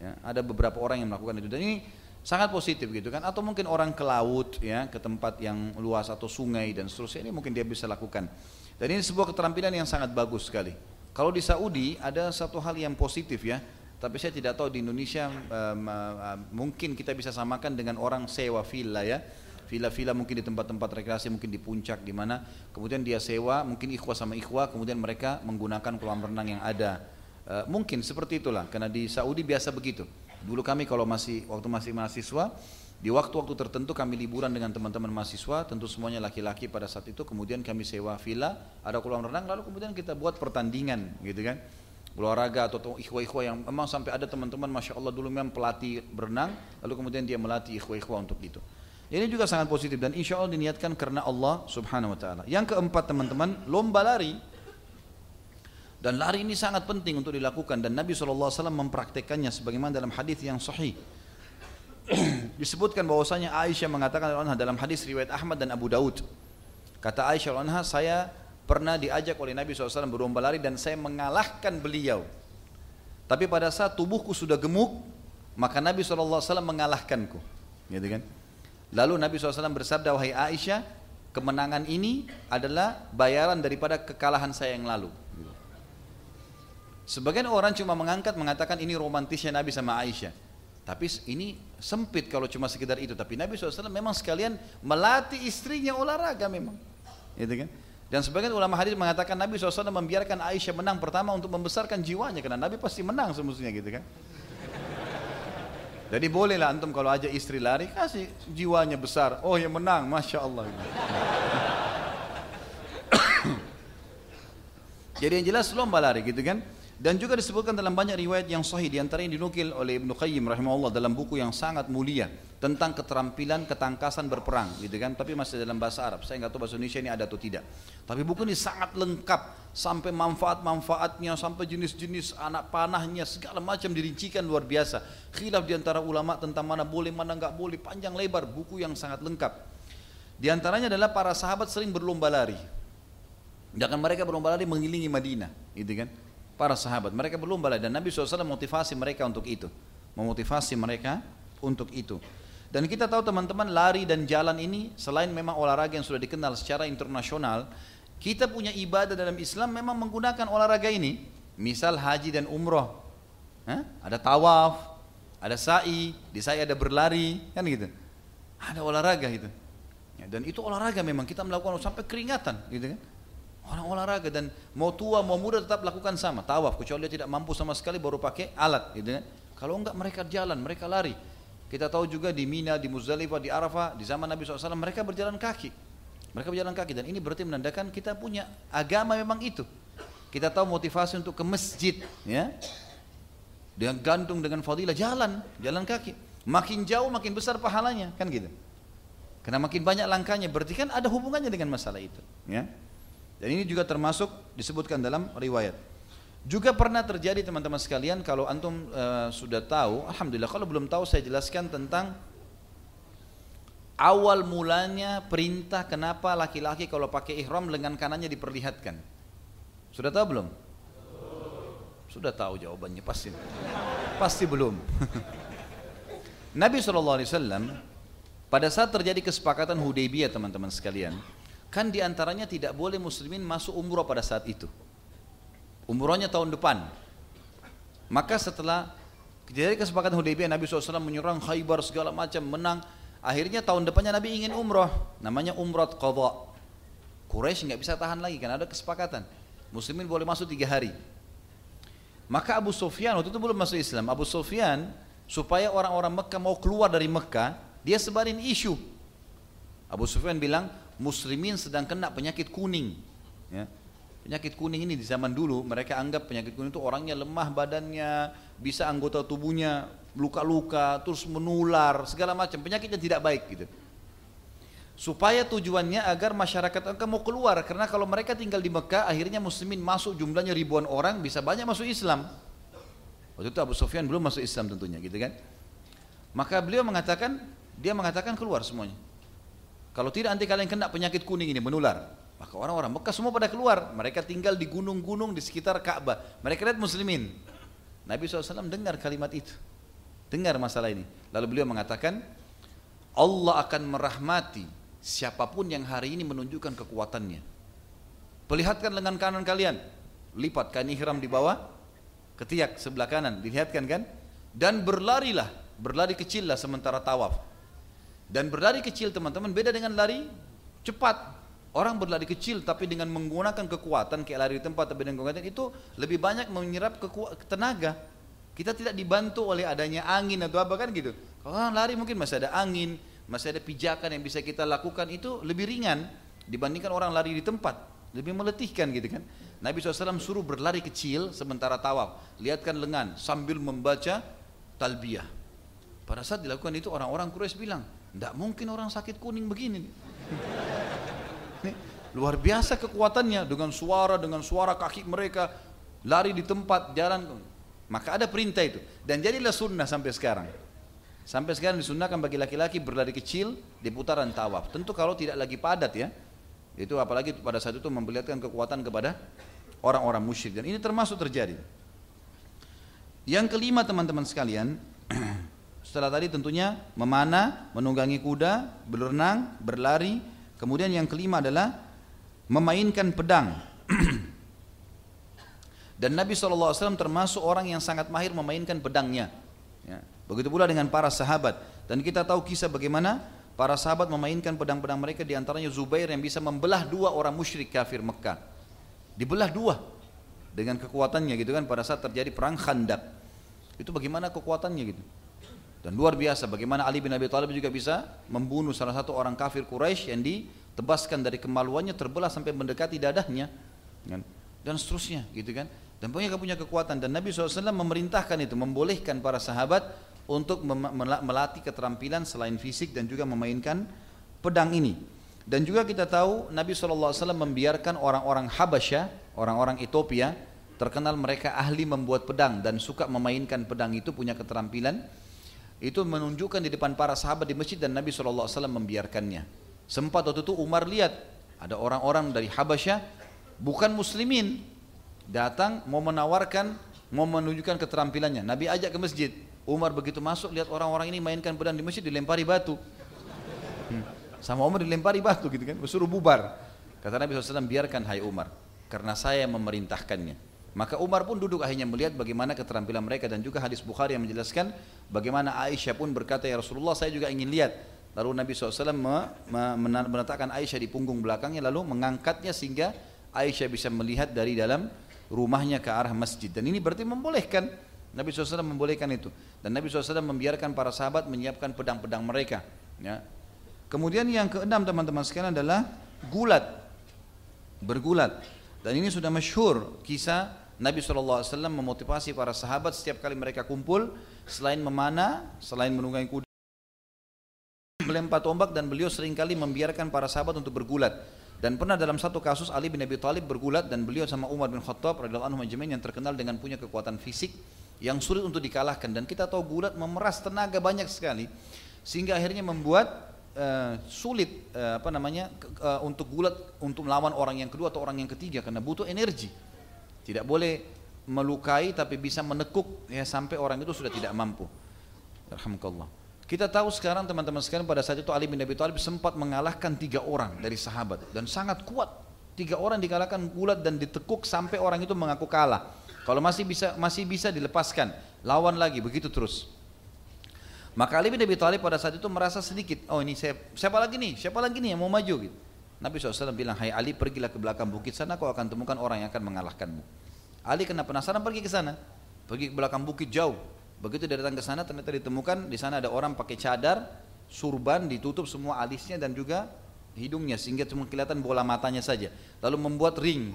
[0.03, 1.49] Ya, ada beberapa orang yang melakukan itu.
[1.49, 1.77] Dan ini
[2.20, 3.24] sangat positif gitu kan.
[3.24, 7.32] Atau mungkin orang ke laut ya ke tempat yang luas atau sungai dan seterusnya ini
[7.32, 8.28] mungkin dia bisa lakukan.
[8.74, 10.74] Dan ini sebuah keterampilan yang sangat bagus sekali.
[11.15, 13.62] Kalau di Saudi ada satu hal yang positif ya.
[13.95, 18.61] Tapi saya tidak tahu di Indonesia um, uh, mungkin kita bisa samakan dengan orang sewa
[18.61, 19.16] villa ya
[19.66, 24.16] villa-villa mungkin di tempat-tempat rekreasi mungkin di puncak di mana kemudian dia sewa mungkin ikhwah
[24.16, 27.05] sama ikhwah kemudian mereka menggunakan kolam renang yang ada
[27.49, 30.05] uh, mungkin seperti itulah karena di Saudi biasa begitu
[30.45, 32.53] Dulu kami kalau masih waktu masih mahasiswa,
[33.01, 37.24] di waktu-waktu tertentu kami liburan dengan teman-teman mahasiswa, tentu semuanya laki-laki pada saat itu.
[37.24, 41.59] Kemudian kami sewa villa, ada kolam renang, lalu kemudian kita buat pertandingan, gitu kan?
[42.15, 46.95] olahraga atau ikhwa-ikhwa yang memang sampai ada teman-teman masya Allah dulu memang pelatih berenang, lalu
[46.95, 48.62] kemudian dia melatih ikhwa-ikhwa untuk itu.
[49.12, 52.43] Ini juga sangat positif dan insya Allah diniatkan karena Allah Subhanahu Wa Taala.
[52.48, 54.35] Yang keempat teman-teman lomba lari
[56.05, 60.60] dan lari ini sangat penting untuk dilakukan dan Nabi SAW mempraktekannya sebagaimana dalam hadis yang
[60.60, 60.93] sahih.
[62.60, 66.20] Disebutkan bahwasanya Aisyah mengatakan dalam hadis riwayat Ahmad dan Abu Daud.
[67.01, 68.28] Kata Aisyah saya
[68.68, 72.20] pernah diajak oleh Nabi SAW berlomba lari dan saya mengalahkan beliau.
[73.24, 75.01] Tapi pada saat tubuhku sudah gemuk,
[75.56, 77.40] maka Nabi SAW mengalahkanku.
[77.89, 78.20] Gitu kan?
[78.95, 80.87] Lalu Nabi SAW bersabda, wahai Aisyah,
[81.35, 85.11] kemenangan ini adalah bayaran daripada kekalahan saya yang lalu.
[87.05, 90.33] Sebagian orang cuma mengangkat mengatakan ini romantisnya Nabi sama Aisyah.
[90.85, 93.12] Tapi ini sempit kalau cuma sekedar itu.
[93.12, 96.79] Tapi Nabi SAW memang sekalian melatih istrinya olahraga memang.
[97.37, 97.69] Gitu kan?
[98.09, 102.41] Dan sebagian ulama hadis mengatakan Nabi SAW membiarkan Aisyah menang pertama untuk membesarkan jiwanya.
[102.41, 104.05] Karena Nabi pasti menang semestinya gitu kan.
[106.15, 109.43] Jadi bolehlah antum kalau aja istri lari kasih jiwanya besar.
[109.43, 110.62] Oh yang menang, masya Allah.
[115.19, 116.62] Jadi yang jelas lomba lari gitu kan.
[116.95, 120.47] Dan juga disebutkan dalam banyak riwayat yang sahih di antara yang dinukil oleh Ibnu Qayyim
[120.47, 122.31] rahimahullah dalam buku yang sangat mulia
[122.62, 126.23] tentang keterampilan ketangkasan berperang gitu kan tapi masih dalam bahasa Arab.
[126.23, 127.66] Saya nggak tahu bahasa Indonesia ini ada atau tidak.
[128.07, 134.62] Tapi buku ini sangat lengkap sampai manfaat-manfaatnya sampai jenis-jenis anak panahnya segala macam dirincikan luar
[134.62, 135.03] biasa.
[135.35, 139.19] Khilaf di antara ulama tentang mana boleh mana nggak boleh panjang lebar buku yang sangat
[139.19, 139.53] lengkap.
[140.39, 142.57] Di antaranya adalah para sahabat sering berlomba lari.
[143.75, 146.09] Jangan mereka berlomba lari mengelilingi Madinah, gitu kan?
[146.55, 147.10] Para sahabat.
[147.10, 149.66] Mereka berlomba dan Nabi SAW motivasi mereka untuk itu.
[150.14, 151.22] Memotivasi mereka
[151.59, 152.22] untuk itu.
[152.74, 156.90] Dan kita tahu teman-teman lari dan jalan ini selain memang olahraga yang sudah dikenal secara
[156.90, 157.70] internasional,
[158.18, 161.22] kita punya ibadah dalam Islam memang menggunakan olahraga ini.
[161.55, 162.98] Misal haji dan umroh.
[163.62, 163.86] Hah?
[164.02, 164.98] Ada tawaf,
[165.39, 167.86] ada sa'i, di sa'i ada berlari, kan gitu.
[168.59, 169.47] Ada olahraga itu.
[170.18, 173.01] Ya, dan itu olahraga memang kita melakukan sampai keringatan, gitu kan.
[173.65, 177.57] Orang olahraga dan mau tua mau muda tetap lakukan sama, tawaf kecuali dia tidak mampu
[177.57, 179.24] sama sekali baru pakai alat, gitu kan.
[179.57, 181.16] Kalau enggak mereka jalan, mereka lari.
[181.73, 185.41] Kita tahu juga di Mina, di Muzdalifah, di Arafah, di zaman Nabi SAW mereka berjalan
[185.41, 185.73] kaki.
[186.36, 189.65] Mereka berjalan kaki dan ini berarti menandakan kita punya agama memang itu.
[190.28, 192.53] Kita tahu motivasi untuk ke masjid, ya.
[193.74, 196.12] Dengan gantung dengan fadilah jalan, jalan kaki.
[196.45, 198.51] Makin jauh makin besar pahalanya, kan gitu.
[199.41, 202.69] Karena makin banyak langkahnya, berarti kan ada hubungannya dengan masalah itu, ya.
[203.45, 205.77] Dan ini juga termasuk disebutkan dalam riwayat.
[206.49, 211.21] Juga pernah terjadi teman-teman sekalian kalau antum uh, sudah tahu, alhamdulillah kalau belum tahu saya
[211.21, 212.16] jelaskan tentang
[214.01, 218.97] awal mulanya perintah kenapa laki-laki kalau pakai ihram lengan kanannya diperlihatkan.
[219.93, 220.49] Sudah tahu belum?
[222.09, 223.29] Sudah tahu jawabannya pasti.
[224.16, 224.73] Pasti belum.
[226.65, 227.21] Nabi SAW
[228.49, 231.12] pada saat terjadi kesepakatan Hudaybiyah teman-teman sekalian,
[231.74, 234.70] kan di antaranya tidak boleh muslimin masuk umroh pada saat itu.
[235.90, 236.86] Umrohnya tahun depan.
[238.06, 238.94] Maka setelah
[239.51, 242.78] terjadi kesepakatan Hudaybiyah Nabi SAW menyerang Khaybar segala macam menang.
[243.18, 244.86] Akhirnya tahun depannya Nabi ingin umroh,
[245.18, 246.46] namanya umrah qadha.
[247.26, 249.26] Quraisy nggak bisa tahan lagi karena ada kesepakatan.
[249.74, 250.94] Muslimin boleh masuk tiga hari.
[252.30, 254.06] Maka Abu Sufyan waktu itu belum masuk Islam.
[254.06, 254.94] Abu Sufyan
[255.26, 258.76] supaya orang-orang Mekah mau keluar dari Mekah, dia sebarin isu.
[259.88, 262.99] Abu Sufyan bilang, muslimin sedang kena penyakit kuning.
[263.51, 263.66] Ya.
[264.25, 268.89] Penyakit kuning ini di zaman dulu mereka anggap penyakit kuning itu orangnya lemah badannya, bisa
[268.89, 272.62] anggota tubuhnya luka-luka, terus menular, segala macam.
[272.62, 273.66] Penyakitnya tidak baik gitu
[274.95, 279.83] supaya tujuannya agar masyarakat engkau mau keluar karena kalau mereka tinggal di Mekah akhirnya muslimin
[279.83, 282.31] masuk jumlahnya ribuan orang bisa banyak masuk Islam
[283.35, 285.35] waktu itu Abu Sufyan belum masuk Islam tentunya gitu kan
[286.31, 287.43] maka beliau mengatakan
[287.75, 288.95] dia mengatakan keluar semuanya
[289.95, 292.11] kalau tidak nanti kalian kena penyakit kuning ini menular.
[292.35, 293.95] Maka orang-orang Mekah semua pada keluar.
[293.95, 296.43] Mereka tinggal di gunung-gunung di sekitar Ka'bah.
[296.43, 297.31] Mereka lihat muslimin.
[298.05, 299.55] Nabi SAW dengar kalimat itu.
[300.27, 301.07] Dengar masalah ini.
[301.31, 302.19] Lalu beliau mengatakan
[303.15, 304.66] Allah akan merahmati
[304.99, 307.39] siapa pun yang hari ini menunjukkan kekuatannya.
[308.51, 309.79] Perlihatkan lengan kanan kalian,
[310.35, 311.55] lipat kain ihram di bawah,
[312.35, 314.03] ketiak sebelah kanan, dilihatkan kan?
[314.51, 315.49] Dan berlarilah,
[315.79, 317.53] berlari kecil lah sementara tawaf.
[318.28, 320.26] Dan berlari kecil teman-teman beda dengan lari
[320.82, 321.36] cepat.
[321.74, 325.74] Orang berlari kecil tapi dengan menggunakan kekuatan kayak lari di tempat tapi dengan kekuatan itu
[325.98, 327.02] lebih banyak menyerap
[327.51, 327.98] tenaga.
[328.55, 331.10] Kita tidak dibantu oleh adanya angin atau apa kan gitu.
[331.42, 332.94] Kalau orang lari mungkin masih ada angin,
[333.26, 336.06] masih ada pijakan yang bisa kita lakukan itu lebih ringan
[336.44, 339.22] dibandingkan orang lari di tempat lebih meletihkan gitu kan
[339.64, 344.20] Nabi SAW suruh berlari kecil sementara tawaf lihatkan lengan sambil membaca
[344.76, 345.26] talbiyah
[346.05, 347.82] pada saat dilakukan itu orang-orang Quraisy bilang
[348.15, 349.91] tidak mungkin orang sakit kuning begini
[351.66, 351.74] Nih,
[352.16, 355.51] luar biasa kekuatannya dengan suara dengan suara kaki mereka
[356.07, 357.43] lari di tempat jalan
[357.91, 360.49] maka ada perintah itu dan jadilah sunnah sampai sekarang
[361.24, 364.69] Sampai sekarang disunahkan bagi laki-laki berlari kecil di putaran tawaf.
[364.69, 366.12] Tentu kalau tidak lagi padat ya.
[366.77, 369.16] Itu apalagi pada saat itu memperlihatkan kekuatan kepada
[369.81, 371.57] orang-orang musyrik dan ini termasuk terjadi.
[373.24, 374.77] Yang kelima teman-teman sekalian,
[375.95, 380.19] setelah tadi tentunya memanah, menunggangi kuda, berenang, berlari.
[380.59, 381.71] Kemudian yang kelima adalah
[382.51, 383.55] memainkan pedang.
[386.03, 389.31] dan Nabi SAW termasuk orang yang sangat mahir memainkan pedangnya.
[389.87, 390.03] Ya.
[390.27, 391.62] Begitu pula dengan para sahabat.
[391.87, 393.23] Dan kita tahu kisah bagaimana
[393.55, 398.03] para sahabat memainkan pedang-pedang mereka di antaranya Zubair yang bisa membelah dua orang musyrik kafir
[398.03, 398.43] Mekah.
[399.15, 399.79] Dibelah dua
[400.51, 402.99] dengan kekuatannya gitu kan pada saat terjadi perang Khandaq.
[403.79, 405.05] Itu bagaimana kekuatannya gitu.
[405.85, 409.69] Dan luar biasa bagaimana Ali bin Abi Thalib juga bisa membunuh salah satu orang kafir
[409.69, 413.52] Quraisy yang ditebaskan dari kemaluannya terbelah sampai mendekati dadahnya
[414.09, 414.24] kan?
[414.65, 415.69] dan seterusnya gitu kan
[416.01, 419.93] dan punya punya kekuatan dan Nabi SAW memerintahkan itu membolehkan para sahabat
[420.24, 420.65] untuk
[421.24, 423.85] melatih keterampilan selain fisik dan juga memainkan
[424.40, 424.97] pedang ini.
[425.44, 430.32] Dan juga kita tahu Nabi SAW membiarkan orang-orang Habasyah, orang-orang Ethiopia,
[430.81, 435.05] terkenal mereka ahli membuat pedang dan suka memainkan pedang itu punya keterampilan.
[435.85, 439.44] Itu menunjukkan di depan para sahabat di masjid dan Nabi SAW membiarkannya.
[439.85, 441.12] Sempat waktu itu Umar lihat
[441.61, 443.05] ada orang-orang dari Habasyah
[443.61, 444.65] bukan muslimin
[445.28, 446.73] datang mau menawarkan
[447.12, 448.40] mau menunjukkan keterampilannya.
[448.40, 449.31] Nabi ajak ke masjid.
[449.69, 452.81] Umar begitu masuk lihat orang-orang ini mainkan pedang di masjid dilempari batu.
[453.93, 454.05] Hmm.
[454.40, 456.52] Sama Umar dilempari batu gitu kan, suruh bubar.
[457.01, 458.48] Kata Nabi SAW biarkan hai Umar,
[458.89, 460.53] karena saya memerintahkannya.
[460.74, 464.74] Maka Umar pun duduk akhirnya melihat bagaimana keterampilan mereka dan juga hadis Bukhari yang menjelaskan
[465.06, 467.72] bagaimana Aisyah pun berkata ya Rasulullah saya juga ingin lihat.
[468.14, 468.94] Lalu Nabi SAW
[470.06, 472.90] menetapkan Aisyah di punggung belakangnya lalu mengangkatnya sehingga
[473.30, 474.90] Aisyah bisa melihat dari dalam
[475.30, 476.51] rumahnya ke arah masjid.
[476.51, 477.70] Dan ini berarti membolehkan.
[478.14, 479.26] Nabi SAW membolehkan itu.
[479.59, 482.62] Dan Nabi SAW membiarkan para sahabat menyiapkan pedang-pedang mereka.
[483.02, 483.26] Ya.
[483.90, 485.82] Kemudian yang keenam teman-teman sekalian adalah
[486.30, 486.62] gulat.
[487.82, 488.38] Bergulat.
[488.86, 494.10] Dan ini sudah masyhur kisah Nabi SAW memotivasi para sahabat setiap kali mereka kumpul
[494.42, 496.46] selain memanah, selain menunggangi kuda
[498.05, 501.14] melempar tombak dan beliau sering kali membiarkan para sahabat untuk bergulat.
[501.62, 504.84] Dan pernah dalam satu kasus Ali bin Abi Thalib bergulat dan beliau sama Umar bin
[504.84, 507.56] Khattab radhiyallahu anhu yang terkenal dengan punya kekuatan fisik
[508.05, 511.48] yang sulit untuk dikalahkan dan kita tahu gulat memeras tenaga banyak sekali
[512.05, 515.48] sehingga akhirnya membuat uh, sulit uh, apa namanya
[515.80, 516.52] uh, untuk gulat
[516.84, 519.48] untuk melawan orang yang kedua atau orang yang ketiga karena butuh energi.
[520.24, 520.80] Tidak boleh
[521.28, 524.64] melukai tapi bisa menekuk ya sampai orang itu sudah tidak mampu.
[525.52, 526.09] Alhamdulillah.
[526.44, 530.20] Kita tahu sekarang teman-teman sekalian pada saat itu Ali bin Abi Thalib sempat mengalahkan tiga
[530.20, 532.12] orang dari sahabat dan sangat kuat.
[532.55, 535.90] Tiga orang dikalahkan gulat dan ditekuk sampai orang itu mengaku kalah.
[536.22, 538.12] Kalau masih bisa masih bisa dilepaskan,
[538.44, 539.72] lawan lagi begitu terus.
[540.94, 544.14] Maka Ali bin Abi Thalib pada saat itu merasa sedikit, oh ini saya, siapa lagi
[544.14, 545.56] nih, siapa lagi nih yang mau maju gitu.
[546.03, 549.29] Nabi SAW bilang, hai Ali pergilah ke belakang bukit sana kau akan temukan orang yang
[549.31, 550.03] akan mengalahkanmu.
[550.65, 551.95] Ali kena penasaran pergi ke sana.
[552.49, 553.57] Pergi ke belakang bukit jauh.
[554.01, 557.09] Begitu dia datang ke sana ternyata ditemukan di sana ada orang pakai cadar,
[557.49, 559.71] surban ditutup semua alisnya dan juga
[560.19, 562.33] hidungnya sehingga cuma kelihatan bola matanya saja.
[562.61, 563.55] Lalu membuat ring.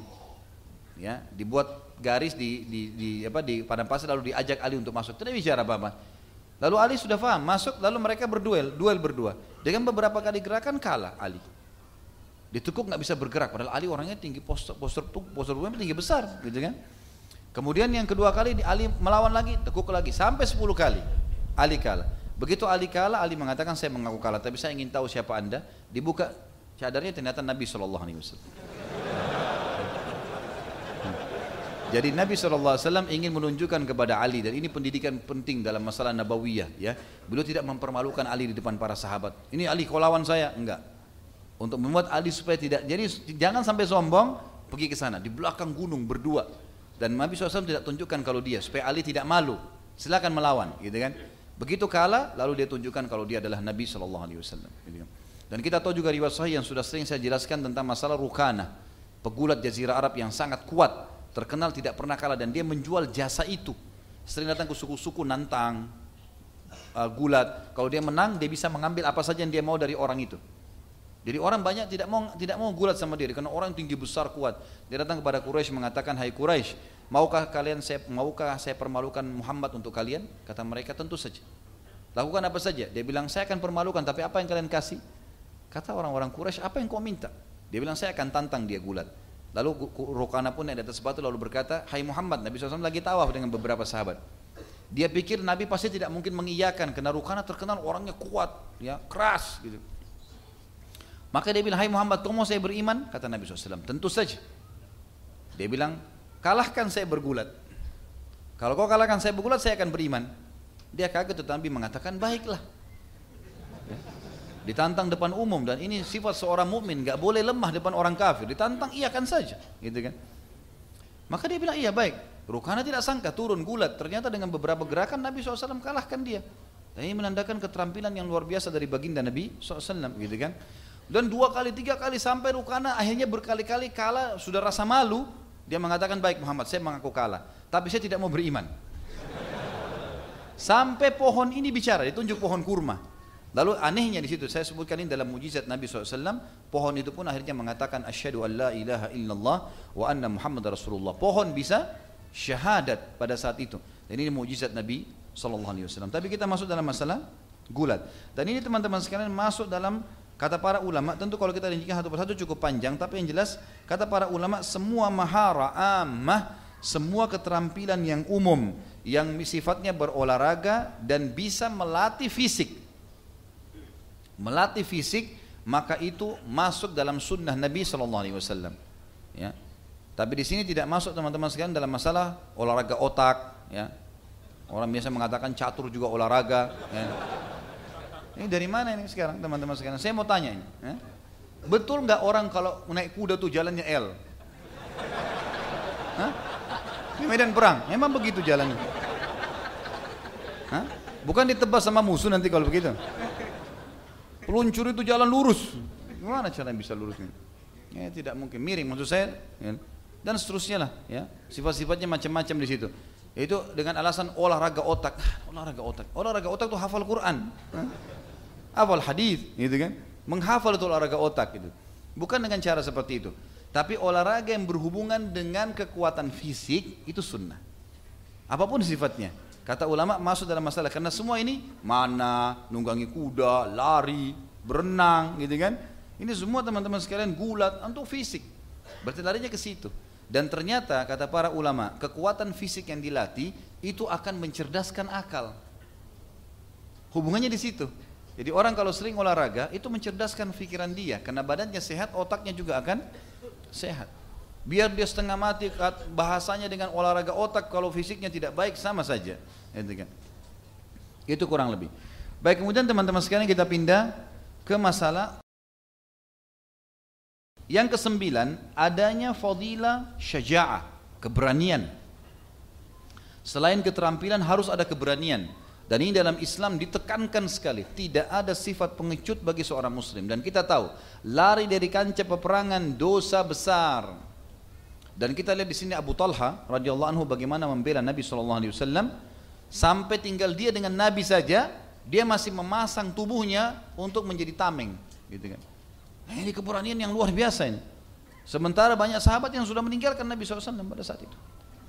[1.00, 5.16] Ya, dibuat garis di di, di apa di padang pasir lalu diajak Ali untuk masuk.
[5.16, 5.96] Tidak bicara apa-apa.
[6.60, 9.32] Lalu Ali sudah paham, masuk lalu mereka berduel, duel berdua.
[9.64, 11.40] Dengan beberapa kali gerakan kalah Ali.
[12.50, 16.58] Ditekuk nggak bisa bergerak padahal Ali orangnya tinggi postur postur postur tubuhnya tinggi besar gitu
[16.58, 16.74] kan.
[17.54, 21.02] Kemudian yang kedua kali Ali melawan lagi, tekuk lagi sampai 10 kali.
[21.58, 22.06] Ali kalah.
[22.38, 25.66] Begitu Ali kalah, Ali mengatakan saya mengaku kalah, tapi saya ingin tahu siapa anda.
[25.90, 26.30] Dibuka
[26.78, 28.06] cadarnya ternyata Nabi Shallallahu.
[31.90, 36.94] Jadi Nabi SAW ingin menunjukkan kepada Ali dan ini pendidikan penting dalam masalah nabawiyah ya.
[37.26, 39.34] Beliau tidak mempermalukan Ali di depan para sahabat.
[39.50, 40.54] Ini Ali kau saya?
[40.54, 40.99] Enggak
[41.60, 43.04] untuk membuat Ali supaya tidak jadi
[43.36, 44.40] jangan sampai sombong
[44.72, 45.20] pergi ke sana.
[45.20, 46.48] Di belakang gunung berdua.
[46.96, 49.60] Dan Nabi SAW tidak tunjukkan kalau dia supaya Ali tidak malu.
[50.00, 51.12] Silakan melawan gitu kan?
[51.60, 54.08] Begitu kalah lalu dia tunjukkan kalau dia adalah Nabi SAW.
[54.88, 55.10] Gitu kan.
[55.50, 58.70] dan kita tahu juga riwayat sahih yang sudah sering saya jelaskan tentang masalah Rukana
[59.20, 63.76] pegulat jazirah Arab yang sangat kuat terkenal tidak pernah kalah dan dia menjual jasa itu.
[64.24, 65.92] Sering datang ke suku-suku nantang
[66.96, 67.76] uh, gulat.
[67.76, 70.40] Kalau dia menang dia bisa mengambil apa saja yang dia mau dari orang itu
[71.20, 74.56] jadi orang banyak tidak mau tidak mau gulat sama dia karena orang tinggi besar kuat.
[74.88, 76.80] Dia datang kepada Quraisy mengatakan, "Hai Quraisy,
[77.12, 81.44] maukah kalian saya maukah saya permalukan Muhammad untuk kalian?" Kata mereka, "Tentu saja."
[82.16, 82.88] Lakukan apa saja?
[82.88, 84.98] Dia bilang, "Saya akan permalukan, tapi apa yang kalian kasih?"
[85.68, 87.28] Kata orang-orang Quraisy, "Apa yang kau minta?"
[87.68, 89.06] Dia bilang, "Saya akan tantang dia gulat."
[89.52, 93.52] Lalu Rukana pun yang di atas lalu berkata, "Hai Muhammad, Nabi SAW lagi tawaf dengan
[93.52, 94.22] beberapa sahabat."
[94.90, 98.50] Dia pikir Nabi pasti tidak mungkin mengiyakan karena Rukana terkenal orangnya kuat,
[98.82, 99.78] ya keras gitu.
[101.30, 103.06] Maka dia bilang, hai Muhammad, kau mau saya beriman?
[103.14, 104.42] Kata Nabi SAW, tentu saja.
[105.54, 106.02] Dia bilang,
[106.42, 107.54] kalahkan saya bergulat.
[108.58, 110.26] Kalau kau kalahkan saya bergulat, saya akan beriman.
[110.90, 112.58] Dia kaget tetapi mengatakan, baiklah.
[113.86, 113.98] Ya.
[114.66, 118.46] Ditantang depan umum dan ini sifat seorang mukmin nggak boleh lemah depan orang kafir.
[118.46, 120.14] Ditantang iya kan saja, gitu kan?
[121.30, 122.46] Maka dia bilang iya baik.
[122.50, 123.98] Rukana tidak sangka turun gulat.
[124.02, 126.42] Ternyata dengan beberapa gerakan Nabi SAW kalahkan dia.
[126.98, 130.58] Dan ini menandakan keterampilan yang luar biasa dari baginda Nabi SAW, gitu kan?
[131.10, 135.26] Dan dua kali, tiga kali sampai Rukana akhirnya berkali-kali kalah sudah rasa malu.
[135.66, 137.42] Dia mengatakan baik Muhammad saya mengaku kalah.
[137.74, 138.70] Tapi saya tidak mau beriman.
[140.54, 143.02] Sampai pohon ini bicara, ditunjuk pohon kurma.
[143.58, 146.14] Lalu anehnya di situ saya sebutkan ini dalam mujizat Nabi SAW.
[146.70, 149.58] Pohon itu pun akhirnya mengatakan asyhadu an la ilaha illallah
[149.98, 151.18] wa anna Muhammad Rasulullah.
[151.18, 151.90] Pohon bisa
[152.30, 153.82] syahadat pada saat itu.
[154.06, 155.90] Dan ini mujizat Nabi SAW.
[156.14, 157.26] Tapi kita masuk dalam masalah
[157.74, 158.06] gulat.
[158.38, 160.06] Dan ini teman-teman sekalian masuk dalam
[160.40, 164.08] Kata para ulama, tentu kalau kita rincikan satu persatu cukup panjang, tapi yang jelas kata
[164.08, 168.72] para ulama semua mahara ammah, semua keterampilan yang umum
[169.04, 172.72] yang sifatnya berolahraga dan bisa melatih fisik.
[174.40, 175.36] Melatih fisik
[175.68, 178.72] maka itu masuk dalam sunnah Nabi Wasallam.
[179.36, 179.52] Ya.
[180.16, 183.68] Tapi di sini tidak masuk teman-teman sekalian dalam masalah olahraga otak.
[183.68, 183.92] Ya.
[184.72, 186.72] Orang biasa mengatakan catur juga olahraga.
[186.96, 187.06] Ya.
[188.40, 190.00] Ini dari mana ini sekarang teman-teman sekalian?
[190.00, 190.66] Saya mau tanya ini.
[190.80, 190.96] Ya?
[191.68, 194.16] Betul nggak orang kalau naik kuda tuh jalannya L?
[196.16, 196.32] Hah?
[197.20, 197.84] Ini medan perang.
[197.92, 198.80] Memang begitu jalannya.
[200.72, 200.88] Hah?
[201.28, 202.96] Bukan ditebas sama musuh nanti kalau begitu.
[204.48, 205.76] Peluncur itu jalan lurus.
[206.16, 207.32] Gimana cara bisa lurus ini?
[207.92, 209.36] Ya, tidak mungkin miring maksud saya.
[209.60, 209.76] Ya.
[210.24, 210.92] Dan seterusnya lah.
[211.12, 211.28] Ya.
[211.52, 212.88] Sifat-sifatnya macam-macam di situ.
[213.36, 215.20] Itu dengan alasan olahraga otak.
[215.20, 216.08] Ah, olahraga otak.
[216.16, 217.52] Olahraga otak itu hafal Quran.
[218.80, 219.92] Hafal hadis, gitu kan?
[220.24, 221.68] Menghafal itu olahraga otak gitu.
[222.16, 223.36] Bukan dengan cara seperti itu.
[223.76, 227.60] Tapi olahraga yang berhubungan dengan kekuatan fisik itu sunnah.
[228.48, 229.36] Apa pun sifatnya.
[229.68, 234.34] Kata ulama masuk dalam masalah karena semua ini mana, nunggangi kuda, lari,
[234.64, 235.76] berenang, gitu kan?
[236.18, 238.42] Ini semua teman-teman sekalian gulat untuk fisik.
[239.04, 239.92] Berarti larinya ke situ.
[240.26, 243.54] Dan ternyata kata para ulama, kekuatan fisik yang dilatih
[243.84, 245.54] itu akan mencerdaskan akal.
[247.14, 247.86] Hubungannya di situ.
[248.40, 253.04] Jadi orang kalau sering olahraga itu mencerdaskan pikiran dia karena badannya sehat, otaknya juga akan
[253.68, 254.08] sehat.
[254.64, 255.68] Biar dia setengah mati
[256.16, 259.36] bahasanya dengan olahraga otak kalau fisiknya tidak baik sama saja.
[259.76, 260.08] Itu kan.
[261.28, 261.92] Itu kurang lebih.
[262.40, 264.16] Baik, kemudian teman-teman sekalian kita pindah
[264.64, 265.44] ke masalah
[267.68, 270.88] yang kesembilan, adanya fadilah syaja'ah,
[271.20, 271.92] keberanian.
[273.44, 275.52] Selain keterampilan harus ada keberanian.
[275.90, 280.30] Dan ini dalam Islam ditekankan sekali, tidak ada sifat pengecut bagi seorang muslim.
[280.30, 280.94] Dan kita tahu,
[281.26, 284.14] lari dari kancah peperangan dosa besar.
[285.18, 288.62] Dan kita lihat di sini Abu Talha radhiyallahu anhu bagaimana membela Nabi SAW
[289.70, 291.74] Sampai tinggal dia dengan Nabi saja,
[292.06, 294.94] dia masih memasang tubuhnya untuk menjadi tameng,
[295.30, 295.62] gitu kan.
[296.30, 297.82] Nah, ini keberanian yang luar biasa ini.
[298.46, 301.38] Sementara banyak sahabat yang sudah meninggalkan Nabi SAW pada saat itu.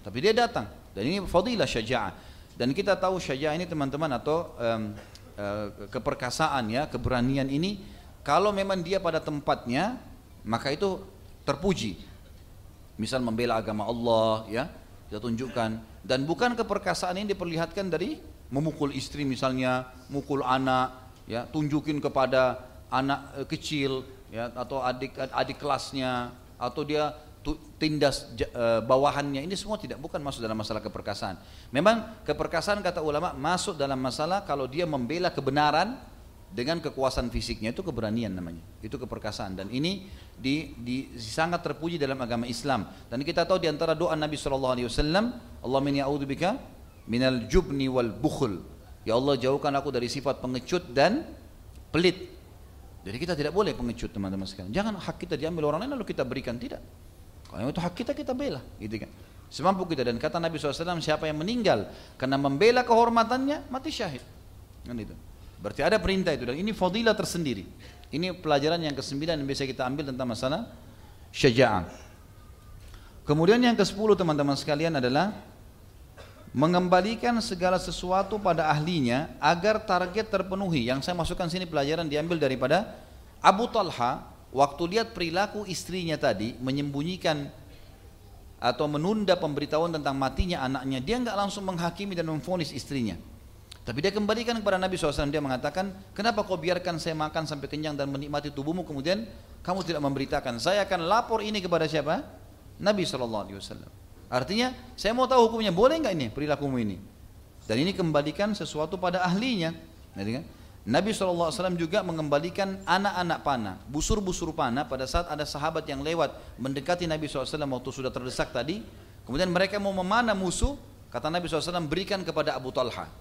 [0.05, 0.69] Tapi dia datang.
[0.93, 2.13] Dan ini fadilah syaja'ah.
[2.61, 4.93] Dan kita tahu syaja'ah ini teman-teman atau um,
[5.41, 7.81] uh, keperkasaan ya, keberanian ini
[8.20, 9.97] kalau memang dia pada tempatnya
[10.45, 11.01] maka itu
[11.49, 11.97] terpuji.
[13.01, 14.65] Misal membela agama Allah ya,
[15.09, 15.70] kita tunjukkan
[16.05, 18.20] dan bukan keperkasaan ini diperlihatkan dari
[18.53, 22.61] memukul istri misalnya, mukul anak, ya, tunjukin kepada
[22.91, 27.15] anak e, kecil, ya, atau adik adik kelasnya, atau dia
[27.81, 29.41] tindas e, bawahannya.
[29.45, 31.41] Ini semua tidak bukan masuk dalam masalah keperkasaan.
[31.73, 35.97] Memang keperkasaan kata ulama masuk dalam masalah kalau dia membela kebenaran
[36.53, 37.73] dengan kekuasaan fisiknya.
[37.73, 38.61] Itu keberanian namanya.
[38.85, 39.57] Itu keperkasaan.
[39.57, 42.91] Dan ini di, di sangat terpuji dalam agama Islam.
[43.09, 45.25] Dan kita tahu di antara doa Nabi Shallallahu Alaihi Wasallam
[45.65, 45.97] Allah min
[46.29, 46.61] bika
[47.09, 48.61] minal jubni wal bukhul.
[49.09, 51.25] Ya Allah jauhkan aku dari sifat pengecut dan
[51.89, 52.37] pelit.
[53.01, 54.77] Jadi kita tidak boleh pengecut teman-teman sekalian.
[54.77, 56.61] Jangan hak kita diambil orang lain lalu kita berikan.
[56.61, 57.09] Tidak
[57.51, 59.11] kalau itu hak kita kita bela gitu kan
[59.51, 64.23] semampu kita dan kata Nabi SAW siapa yang meninggal karena membela kehormatannya mati syahid
[64.87, 65.13] kan itu
[65.61, 67.69] Berarti ada perintah itu dan ini fadilah tersendiri.
[68.11, 70.73] Ini pelajaran yang kesembilan yang bisa kita ambil tentang masalah
[71.31, 71.85] syaja'ah.
[73.29, 75.37] Kemudian yang ke-10 teman-teman sekalian adalah
[76.51, 80.91] mengembalikan segala sesuatu pada ahlinya agar target terpenuhi.
[80.91, 82.99] Yang saya masukkan sini pelajaran diambil daripada
[83.39, 87.51] Abu Talha waktu lihat perilaku istrinya tadi menyembunyikan
[88.61, 93.17] atau menunda pemberitahuan tentang matinya anaknya, dia nggak langsung menghakimi dan memfonis istrinya.
[93.81, 97.97] Tapi dia kembalikan kepada Nabi SAW, dia mengatakan, kenapa kau biarkan saya makan sampai kenyang
[97.97, 99.25] dan menikmati tubuhmu, kemudian
[99.65, 102.21] kamu tidak memberitakan, saya akan lapor ini kepada siapa?
[102.77, 103.57] Nabi SAW.
[104.31, 107.01] Artinya, saya mau tahu hukumnya, boleh nggak ini perilakumu ini?
[107.65, 109.73] Dan ini kembalikan sesuatu pada ahlinya.
[110.13, 110.45] Kan?
[110.89, 117.05] Nabi SAW juga mengembalikan anak-anak panah, busur-busur panah pada saat ada sahabat yang lewat mendekati
[117.05, 118.81] Nabi SAW waktu sudah terdesak tadi.
[119.28, 120.81] Kemudian mereka mau memanah musuh,
[121.12, 123.12] kata Nabi SAW berikan kepada Abu Talha.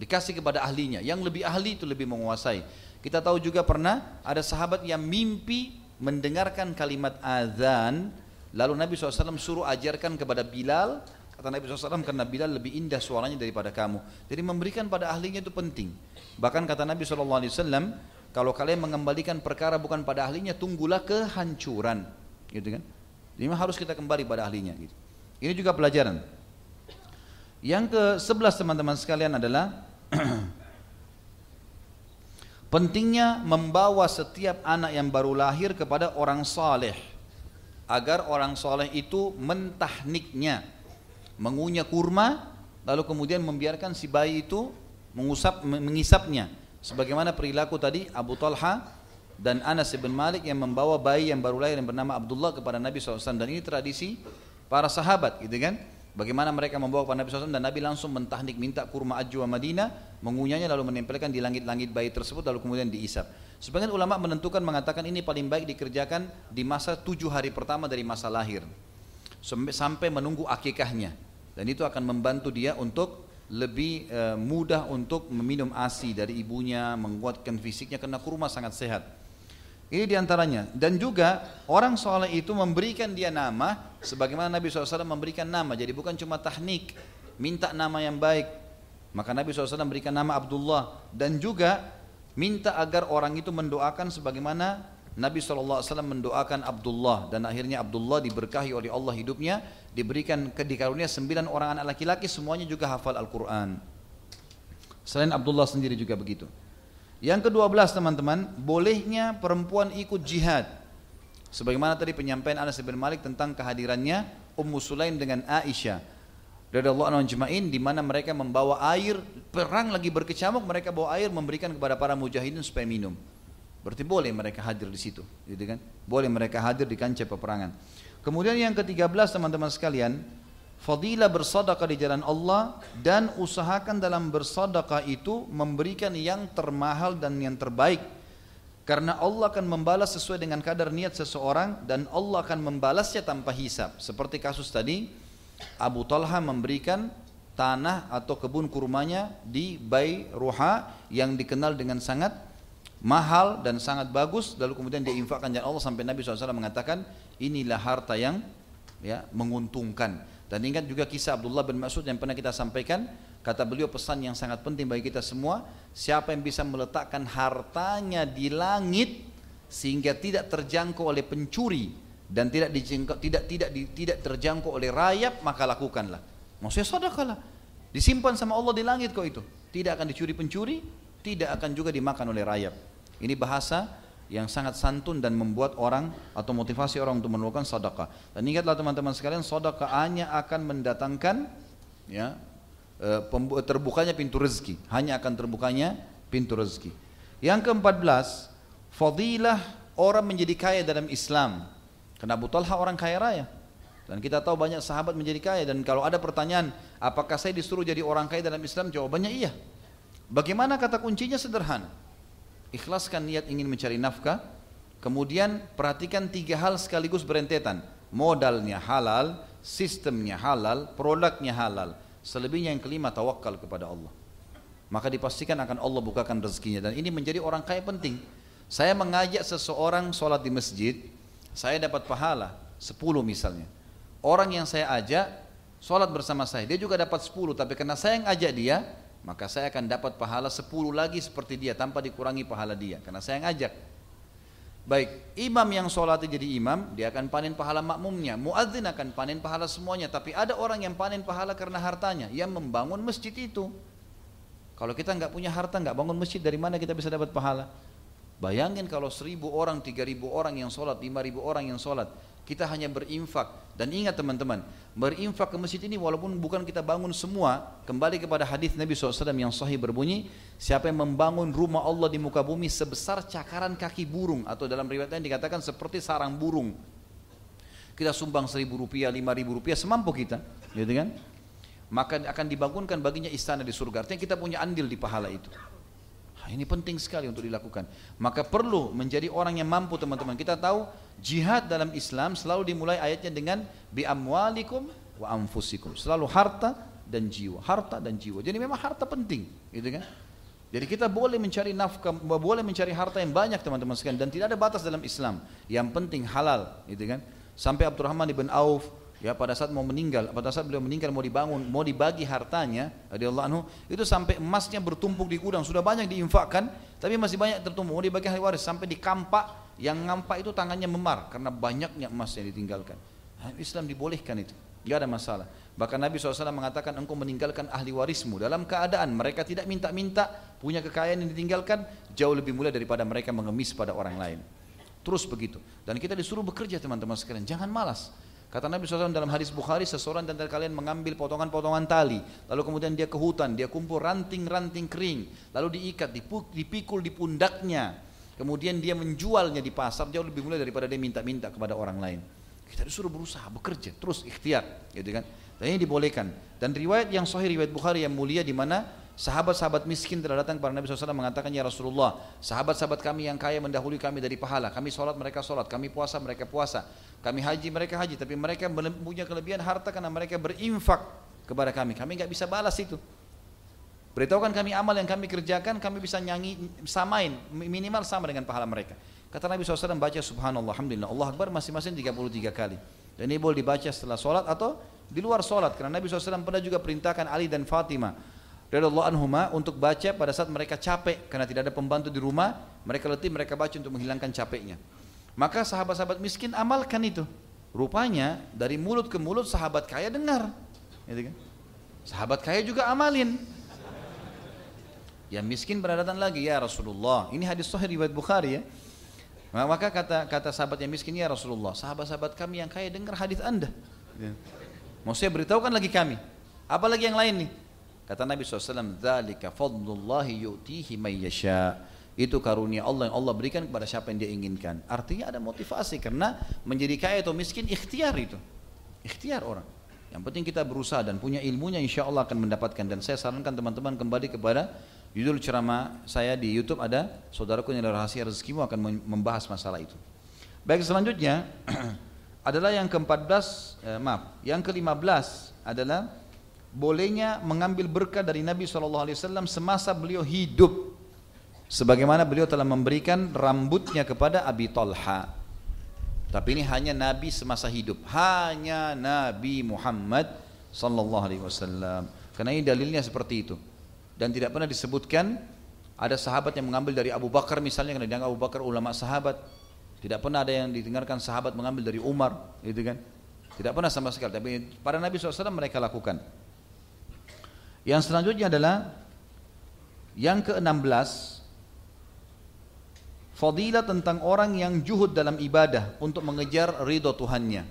[0.00, 1.04] Dikasih kepada ahlinya.
[1.04, 2.64] Yang lebih ahli itu lebih menguasai.
[3.04, 8.08] Kita tahu juga pernah ada sahabat yang mimpi mendengarkan kalimat azan.
[8.56, 11.04] Lalu Nabi SAW suruh ajarkan kepada Bilal.
[11.36, 14.00] Kata Nabi SAW karena Bilal lebih indah suaranya daripada kamu.
[14.32, 15.92] Jadi memberikan pada ahlinya itu penting.
[16.40, 17.66] Bahkan kata Nabi SAW,
[18.32, 22.08] kalau kalian mengembalikan perkara bukan pada ahlinya, tunggulah kehancuran.
[22.48, 22.82] Gitu kan?
[23.36, 24.72] Jadi harus kita kembali pada ahlinya.
[24.76, 24.94] Gitu.
[25.42, 26.22] Ini juga pelajaran.
[27.62, 29.86] Yang ke sebelas teman-teman sekalian adalah
[32.72, 36.96] pentingnya membawa setiap anak yang baru lahir kepada orang saleh
[37.86, 40.64] agar orang saleh itu mentahniknya
[41.36, 42.50] mengunyah kurma
[42.82, 44.72] lalu kemudian membiarkan si bayi itu
[45.12, 46.48] mengusap mengisapnya
[46.80, 48.84] sebagaimana perilaku tadi Abu Talha
[49.36, 53.00] dan Anas bin Malik yang membawa bayi yang baru lahir yang bernama Abdullah kepada Nabi
[53.00, 54.20] SAW dan ini tradisi
[54.66, 55.76] para sahabat gitu kan
[56.12, 60.68] Bagaimana mereka membawa kepada Nabi SAW dan Nabi langsung mentahnik minta kurma ajwa Madinah, mengunyahnya
[60.68, 63.32] lalu menempelkan di langit-langit bayi tersebut lalu kemudian diisap.
[63.56, 68.28] Sebagian ulama menentukan mengatakan ini paling baik dikerjakan di masa tujuh hari pertama dari masa
[68.28, 68.60] lahir.
[69.42, 71.10] sampai menunggu akikahnya
[71.58, 77.60] dan itu akan membantu dia untuk lebih uh, mudah untuk meminum ASI dari ibunya, menguatkan
[77.60, 79.04] fisiknya karena kurma sangat sehat.
[79.92, 80.64] Ini di antaranya.
[80.72, 85.76] Dan juga orang soleh itu memberikan dia nama, sebagaimana Nabi SAW memberikan nama.
[85.76, 86.96] Jadi bukan cuma tahnik,
[87.36, 88.48] minta nama yang baik.
[89.12, 91.12] Maka Nabi SAW memberikan nama Abdullah.
[91.12, 91.92] Dan juga
[92.32, 94.80] minta agar orang itu mendoakan sebagaimana
[95.12, 99.60] Nabi SAW mendoakan Abdullah dan akhirnya Abdullah diberkahi oleh Allah hidupnya
[99.92, 103.76] diberikan kedikarunia sembilan orang anak laki-laki semuanya juga hafal Al-Quran.
[105.04, 106.48] Selain Abdullah sendiri juga begitu.
[107.20, 110.64] Yang kedua belas teman-teman bolehnya perempuan ikut jihad.
[111.52, 114.24] Sebagaimana tadi penyampaian Anas bin Malik tentang kehadirannya
[114.56, 116.00] Ummu Sulaim dengan Aisyah
[116.72, 119.20] Allah anhu ajma'in di mana mereka membawa air
[119.52, 123.12] perang lagi berkecamuk mereka bawa air memberikan kepada para mujahidin supaya minum
[123.82, 125.78] Berarti boleh mereka hadir di situ, gitu kan?
[126.06, 127.74] Boleh mereka hadir di kancah peperangan.
[128.22, 130.22] Kemudian yang ke-13 teman-teman sekalian,
[130.78, 137.58] fadilah bersedekah di jalan Allah dan usahakan dalam bersedekah itu memberikan yang termahal dan yang
[137.58, 137.98] terbaik.
[138.86, 143.98] Karena Allah akan membalas sesuai dengan kadar niat seseorang dan Allah akan membalasnya tanpa hisap.
[143.98, 145.10] Seperti kasus tadi,
[145.78, 147.10] Abu Talha memberikan
[147.54, 152.51] tanah atau kebun kurmanya di Bay Ruha yang dikenal dengan sangat
[153.02, 157.02] mahal dan sangat bagus lalu kemudian dia infakkan jalan Allah sampai Nabi SAW mengatakan
[157.42, 158.40] inilah harta yang
[159.02, 160.22] ya menguntungkan.
[160.46, 163.08] Dan ingat juga kisah Abdullah bin Mas'ud yang pernah kita sampaikan.
[163.42, 168.46] Kata beliau pesan yang sangat penting bagi kita semua siapa yang bisa meletakkan hartanya di
[168.46, 169.26] langit
[169.66, 171.90] sehingga tidak terjangkau oleh pencuri
[172.30, 176.22] dan tidak dijengkau, tidak tidak tidak terjangkau oleh rayap maka lakukanlah.
[176.62, 177.38] Maksudnya sedekahlah.
[177.90, 179.42] Disimpan sama Allah di langit kok itu.
[179.74, 180.78] Tidak akan dicuri pencuri
[181.22, 182.74] tidak akan juga dimakan oleh rayap
[183.22, 183.86] ini bahasa
[184.26, 188.10] yang sangat santun dan membuat orang atau motivasi orang untuk melakukan sedekah.
[188.34, 191.46] Dan ingatlah teman-teman sekalian, sedekah hanya akan mendatangkan
[192.10, 192.34] ya
[192.98, 193.22] e,
[193.62, 196.00] terbukanya pintu rezeki, hanya akan terbukanya
[196.32, 196.90] pintu rezeki.
[197.44, 198.02] Yang keempat
[198.90, 199.60] fadilah
[200.00, 201.68] orang menjadi kaya dalam Islam.
[202.16, 203.46] Karena Abu Talha orang kaya raya.
[204.08, 208.02] Dan kita tahu banyak sahabat menjadi kaya dan kalau ada pertanyaan, apakah saya disuruh jadi
[208.02, 208.90] orang kaya dalam Islam?
[208.90, 209.52] Jawabannya iya.
[210.32, 211.92] Bagaimana kata kuncinya sederhana
[212.72, 214.40] ikhlaskan niat ingin mencari nafkah,
[215.04, 217.84] kemudian perhatikan tiga hal sekaligus berentetan.
[218.12, 221.96] Modalnya halal, sistemnya halal, produknya halal.
[222.20, 224.12] Selebihnya yang kelima tawakal kepada Allah.
[224.92, 228.20] Maka dipastikan akan Allah bukakan rezekinya dan ini menjadi orang kaya penting.
[228.68, 230.94] Saya mengajak seseorang sholat di masjid,
[231.56, 233.64] saya dapat pahala 10 misalnya.
[234.20, 235.28] Orang yang saya ajak
[235.80, 238.76] sholat bersama saya, dia juga dapat 10 tapi karena saya yang ajak dia,
[239.22, 243.38] maka saya akan dapat pahala 10 lagi seperti dia tanpa dikurangi pahala dia karena saya
[243.46, 243.70] ngajak.
[244.82, 248.34] Baik imam yang sholat jadi imam dia akan panen pahala makmumnya.
[248.34, 252.26] Muadzin akan panen pahala semuanya tapi ada orang yang panen pahala karena hartanya.
[252.34, 253.70] Yang membangun masjid itu.
[254.74, 257.70] Kalau kita nggak punya harta nggak bangun masjid dari mana kita bisa dapat pahala?
[258.42, 262.10] Bayangin kalau seribu orang tiga ribu orang yang sholat lima ribu orang yang sholat
[262.46, 263.48] kita hanya berinfak.
[263.72, 264.60] Dan ingat teman-teman
[264.92, 269.48] berinfak ke masjid ini walaupun bukan kita bangun semua kembali kepada hadis Nabi SAW yang
[269.48, 270.28] sahih berbunyi
[270.60, 275.16] siapa yang membangun rumah Allah di muka bumi sebesar cakaran kaki burung atau dalam riwayat
[275.16, 276.76] lain dikatakan seperti sarang burung.
[277.96, 280.44] Kita sumbang seribu rupiah lima ribu rupiah semampu kita
[280.76, 281.08] gitu kan?
[281.92, 284.04] Maka akan dibangunkan baginya istana di surga.
[284.04, 285.48] Artinya kita punya andil di pahala itu
[286.50, 287.86] ini penting sekali untuk dilakukan.
[288.18, 290.34] Maka perlu menjadi orang yang mampu teman-teman.
[290.34, 290.88] Kita tahu
[291.22, 293.58] jihad dalam Islam selalu dimulai ayatnya dengan
[293.94, 294.90] bi amwalikum
[295.22, 295.94] wa anfusikum.
[295.94, 296.74] Selalu harta
[297.06, 298.40] dan jiwa, harta dan jiwa.
[298.40, 300.02] Jadi memang harta penting, gitu kan?
[300.72, 304.56] Jadi kita boleh mencari nafkah, boleh mencari harta yang banyak teman-teman sekalian dan tidak ada
[304.56, 305.44] batas dalam Islam.
[305.68, 307.20] Yang penting halal, gitu kan?
[307.52, 308.88] Sampai Abdurrahman ibn Auf
[309.22, 313.46] ya pada saat mau meninggal pada saat beliau meninggal mau dibangun mau dibagi hartanya radhiyallahu
[313.46, 315.62] anhu itu sampai emasnya bertumpuk di gudang.
[315.62, 316.66] Sudah banyak diinfakkan
[316.98, 317.94] tapi masih banyak tertumpuk.
[317.94, 322.34] Mau dibagi ahli waris sampai di kampak yang ngampak itu tangannya memar karena banyaknya emas
[322.34, 322.98] yang ditinggalkan.
[323.56, 324.54] Islam dibolehkan itu.
[324.82, 325.46] Tidak ada masalah.
[325.78, 328.42] Bahkan Nabi SAW mengatakan engkau meninggalkan ahli warismu.
[328.42, 330.26] Dalam keadaan mereka tidak minta-minta
[330.58, 331.86] punya kekayaan yang ditinggalkan
[332.18, 334.38] jauh lebih mulia daripada mereka mengemis pada orang lain.
[335.06, 335.62] Terus begitu.
[335.86, 337.46] Dan kita disuruh bekerja teman-teman sekalian.
[337.46, 338.10] Jangan malas
[338.52, 342.20] Kata Nabi SAW dalam hadis Bukhari, seseorang dan kalian mengambil potongan-potongan tali,
[342.52, 345.24] lalu kemudian dia ke hutan, dia kumpul ranting-ranting kering,
[345.56, 346.12] lalu diikat,
[346.52, 347.96] dipikul di pundaknya,
[348.36, 352.20] kemudian dia menjualnya di pasar jauh lebih mulia daripada dia minta-minta kepada orang lain.
[352.68, 355.24] Kita disuruh berusaha, bekerja, terus ikhtiar, gitu kan?
[355.56, 356.28] Dan ini dibolehkan.
[356.60, 360.72] Dan riwayat yang sahih riwayat Bukhari yang mulia di mana Sahabat-sahabat miskin telah datang kepada
[360.72, 364.72] Nabi SAW mengatakan, Ya Rasulullah, sahabat-sahabat kami yang kaya mendahului kami dari pahala.
[364.72, 365.68] Kami sholat, mereka sholat.
[365.68, 366.88] Kami puasa, mereka puasa.
[367.20, 368.16] Kami haji, mereka haji.
[368.16, 368.72] Tapi mereka
[369.04, 371.04] punya kelebihan harta karena mereka berinfak
[371.44, 371.92] kepada kami.
[371.92, 372.96] Kami nggak bisa balas itu.
[374.16, 378.92] Beritahukan kami amal yang kami kerjakan, kami bisa nyanyi, samain, minimal sama dengan pahala mereka.
[379.32, 382.76] Kata Nabi SAW baca subhanallah, alhamdulillah, Allah Akbar masing-masing 33 kali.
[383.16, 384.76] Dan ini boleh dibaca setelah sholat atau
[385.08, 385.72] di luar sholat.
[385.76, 388.12] Karena Nabi SAW pernah juga perintahkan Ali dan Fatimah
[388.72, 392.56] radhiyallahu anhuma untuk baca pada saat mereka capek karena tidak ada pembantu di rumah,
[392.88, 394.80] mereka letih mereka baca untuk menghilangkan capeknya.
[395.36, 397.28] Maka sahabat-sahabat miskin amalkan itu.
[397.72, 400.52] Rupanya dari mulut ke mulut sahabat kaya dengar.
[401.04, 401.34] Gitu kan?
[402.04, 403.36] Sahabat kaya juga amalin.
[405.32, 407.32] Yang miskin pernah datang lagi ya Rasulullah.
[407.32, 408.62] Ini hadis sahih riwayat Bukhari ya.
[409.52, 413.68] Maka kata kata sahabat yang miskin ya Rasulullah, sahabat-sahabat kami yang kaya dengar hadis Anda.
[414.16, 414.32] Ya.
[415.04, 416.16] Maksudnya beritahukan lagi kami.
[416.64, 417.50] Apalagi yang lain nih?
[418.06, 421.78] Kata Nabi SAW, "Dzalika fadlullahi yu'tihi may yasha."
[422.12, 424.84] Itu karunia Allah yang Allah berikan kepada siapa yang dia inginkan.
[424.84, 426.36] Artinya ada motivasi karena
[426.68, 428.36] menjadi kaya atau miskin ikhtiar itu.
[429.00, 429.64] Ikhtiar orang.
[430.12, 432.84] Yang penting kita berusaha dan punya ilmunya insya Allah akan mendapatkan.
[432.84, 434.76] Dan saya sarankan teman-teman kembali kepada
[435.12, 439.92] Judul ceramah saya di YouTube ada Saudaraku yang rahasia rezekimu akan membahas masalah itu.
[440.64, 441.44] Baik selanjutnya
[442.48, 443.28] adalah yang ke-14
[443.84, 446.08] eh, maaf, yang ke-15 adalah
[446.72, 449.12] bolehnya mengambil berkah dari Nabi SAW
[449.44, 450.96] semasa beliau hidup.
[451.72, 455.32] Sebagaimana beliau telah memberikan rambutnya kepada Abi Talha.
[456.28, 458.00] Tapi ini hanya Nabi semasa hidup.
[458.12, 460.32] Hanya Nabi Muhammad
[460.72, 462.08] sallallahu alaihi wasallam.
[462.36, 463.56] Karena ini dalilnya seperti itu.
[464.16, 465.40] Dan tidak pernah disebutkan
[465.96, 469.40] ada sahabat yang mengambil dari Abu Bakar misalnya karena dianggap Abu Bakar ulama sahabat.
[470.00, 473.00] Tidak pernah ada yang didengarkan sahabat mengambil dari Umar gitu kan?
[473.56, 474.32] Tidak pernah sama sekali.
[474.32, 474.50] Tapi
[474.84, 476.20] pada Nabi SAW mereka lakukan
[477.82, 478.94] yang selanjutnya adalah
[480.14, 481.42] yang ke-16
[483.42, 487.66] Fadilah tentang orang yang juhud dalam ibadah untuk mengejar ridho Tuhannya.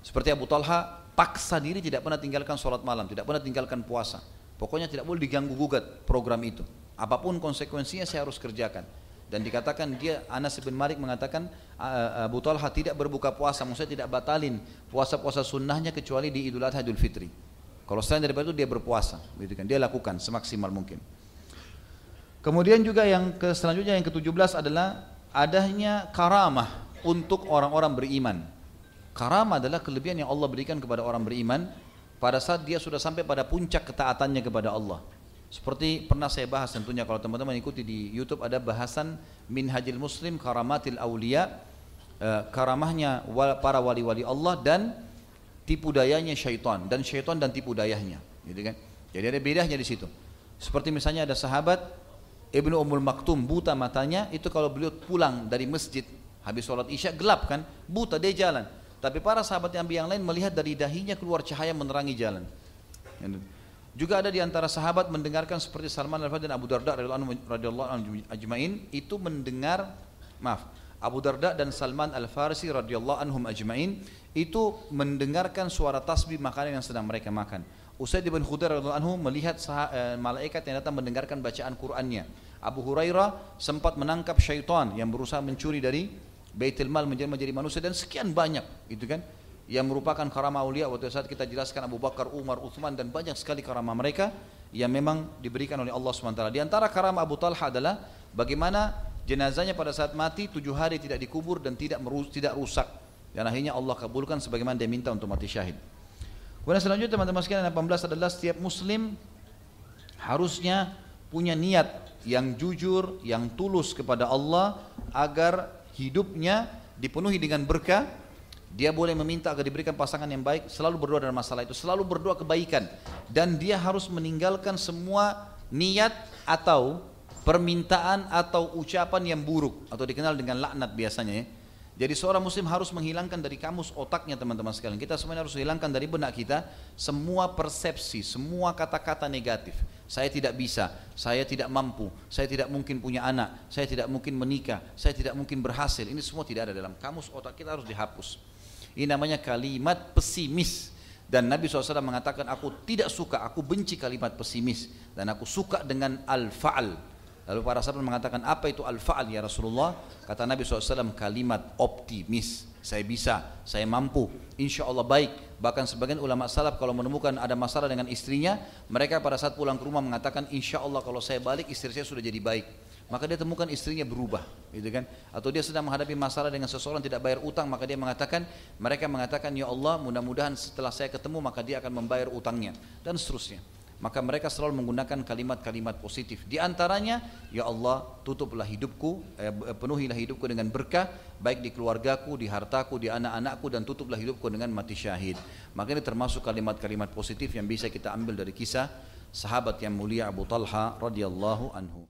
[0.00, 4.24] Seperti Abu Talha paksa diri tidak pernah tinggalkan sholat malam, tidak pernah tinggalkan puasa.
[4.56, 6.64] Pokoknya tidak boleh diganggu gugat program itu.
[6.96, 8.88] Apa pun konsekuensinya saya harus kerjakan.
[9.28, 11.52] Dan dikatakan dia Anas bin Malik mengatakan
[12.24, 16.96] Abu Talha tidak berbuka puasa, maksudnya tidak batalin puasa-puasa sunnahnya kecuali di Idul Adha Idul
[16.96, 17.49] Fitri.
[17.90, 19.66] Kalau selain daripada itu dia berpuasa, gitu kan.
[19.66, 21.02] Dia lakukan semaksimal mungkin.
[22.38, 28.36] Kemudian juga yang ke selanjutnya yang ke-17 adalah adanya karamah untuk orang-orang beriman.
[29.10, 31.66] Karamah adalah kelebihan yang Allah berikan kepada orang beriman
[32.22, 35.02] pada saat dia sudah sampai pada puncak ketaatannya kepada Allah.
[35.50, 39.18] Seperti pernah saya bahas tentunya kalau teman-teman ikuti di YouTube ada bahasan
[39.50, 41.58] Minhajil Muslim Karamatil Aulia
[42.22, 43.26] eh, karamahnya
[43.58, 45.09] para wali-wali Allah dan
[45.70, 48.74] tipu dayanya syaitan dan syaitan dan tipu dayanya gitu kan.
[49.14, 50.10] Jadi ada bedanya di situ.
[50.58, 51.78] Seperti misalnya ada sahabat
[52.50, 56.02] Ibnu Ummul Maktum buta matanya itu kalau beliau pulang dari masjid
[56.42, 58.66] habis sholat isya gelap kan buta dia jalan
[58.98, 62.44] tapi para sahabat yang yang lain melihat dari dahinya keluar cahaya menerangi jalan.
[63.94, 68.86] Juga ada di antara sahabat mendengarkan seperti Salman Al-Farisi dan Abu Darda radhiyallahu anhu ajmain
[68.90, 69.94] itu mendengar
[70.38, 70.66] maaf
[71.00, 74.04] Abu Darda dan Salman Al-Farisi radhiyallahu anhum ajmain
[74.34, 77.66] itu mendengarkan suara tasbih makanan yang sedang mereka makan.
[78.00, 79.60] Usaid bin Khudair radhiyallahu anhu melihat
[79.92, 82.24] eh, malaikat yang datang mendengarkan bacaan Qur'annya.
[82.64, 86.08] Abu Hurairah sempat menangkap syaitan yang berusaha mencuri dari
[86.50, 89.20] Baitul Mal menjadi, menjadi manusia dan sekian banyak gitu kan
[89.70, 93.62] yang merupakan karamah aulia waktu saat kita jelaskan Abu Bakar, Umar, Uthman dan banyak sekali
[93.62, 94.34] karamah mereka
[94.74, 96.42] yang memang diberikan oleh Allah SWT.
[96.50, 98.02] Di antara karamah Abu Talha adalah
[98.34, 98.96] bagaimana
[99.28, 102.02] jenazahnya pada saat mati tujuh hari tidak dikubur dan tidak
[102.34, 102.88] tidak rusak
[103.30, 105.78] dan akhirnya Allah kabulkan sebagaimana dia minta untuk mati syahid.
[106.60, 109.16] Kemudian selanjutnya teman-teman sekalian 18 adalah setiap muslim
[110.20, 110.92] harusnya
[111.32, 111.88] punya niat
[112.28, 114.76] yang jujur, yang tulus kepada Allah
[115.16, 116.68] agar hidupnya
[117.00, 118.04] dipenuhi dengan berkah,
[118.70, 122.36] dia boleh meminta agar diberikan pasangan yang baik, selalu berdoa dalam masalah itu, selalu berdoa
[122.36, 122.86] kebaikan.
[123.26, 126.12] Dan dia harus meninggalkan semua niat
[126.44, 127.00] atau
[127.46, 131.44] permintaan atau ucapan yang buruk atau dikenal dengan laknat biasanya ya.
[132.00, 134.96] Jadi seorang muslim harus menghilangkan dari kamus otaknya teman-teman sekalian.
[134.96, 136.64] Kita semuanya harus hilangkan dari benak kita
[136.96, 139.76] semua persepsi, semua kata-kata negatif.
[140.08, 144.80] Saya tidak bisa, saya tidak mampu, saya tidak mungkin punya anak, saya tidak mungkin menikah,
[144.96, 146.08] saya tidak mungkin berhasil.
[146.08, 148.40] Ini semua tidak ada dalam kamus otak kita harus dihapus.
[148.96, 150.96] Ini namanya kalimat pesimis.
[151.28, 154.88] Dan Nabi SAW mengatakan, aku tidak suka, aku benci kalimat pesimis.
[155.12, 157.09] Dan aku suka dengan al-fa'al.
[157.48, 159.96] Lalu para sahabat mengatakan, apa itu al-fa'al ya Rasulullah?
[160.28, 162.68] Kata Nabi SAW, kalimat optimis.
[162.80, 165.60] Saya bisa, saya mampu, insya Allah baik.
[165.60, 168.56] Bahkan sebagian ulama salaf kalau menemukan ada masalah dengan istrinya,
[168.88, 172.24] mereka pada saat pulang ke rumah mengatakan, insya Allah kalau saya balik istri saya sudah
[172.24, 172.64] jadi baik.
[173.12, 175.04] Maka dia temukan istrinya berubah, gitu kan?
[175.34, 178.46] Atau dia sedang menghadapi masalah dengan seseorang tidak bayar utang, maka dia mengatakan,
[178.80, 182.72] mereka mengatakan, ya Allah, mudah-mudahan setelah saya ketemu maka dia akan membayar utangnya
[183.02, 183.60] dan seterusnya
[184.00, 186.42] maka mereka selalu menggunakan kalimat-kalimat positif.
[186.48, 187.20] Di antaranya,
[187.52, 193.12] Ya Allah, tutuplah hidupku, eh, penuhilah hidupku dengan berkah, baik di keluargaku, di hartaku, di
[193.12, 195.36] anak-anakku, dan tutuplah hidupku dengan mati syahid.
[195.76, 198.88] Maka ini termasuk kalimat-kalimat positif yang bisa kita ambil dari kisah
[199.30, 202.08] sahabat yang mulia Abu Talha radhiyallahu anhu.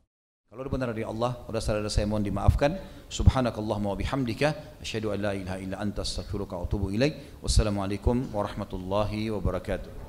[0.50, 2.74] Kalau benar dari Allah, pada saudara saya mohon dimaafkan.
[3.06, 7.38] Subhanakallahumma wa bihamdika asyhadu an la ilaha illa anta astaghfiruka wa atubu ilaik.
[7.38, 9.99] Wassalamualaikum warahmatullahi wabarakatuh.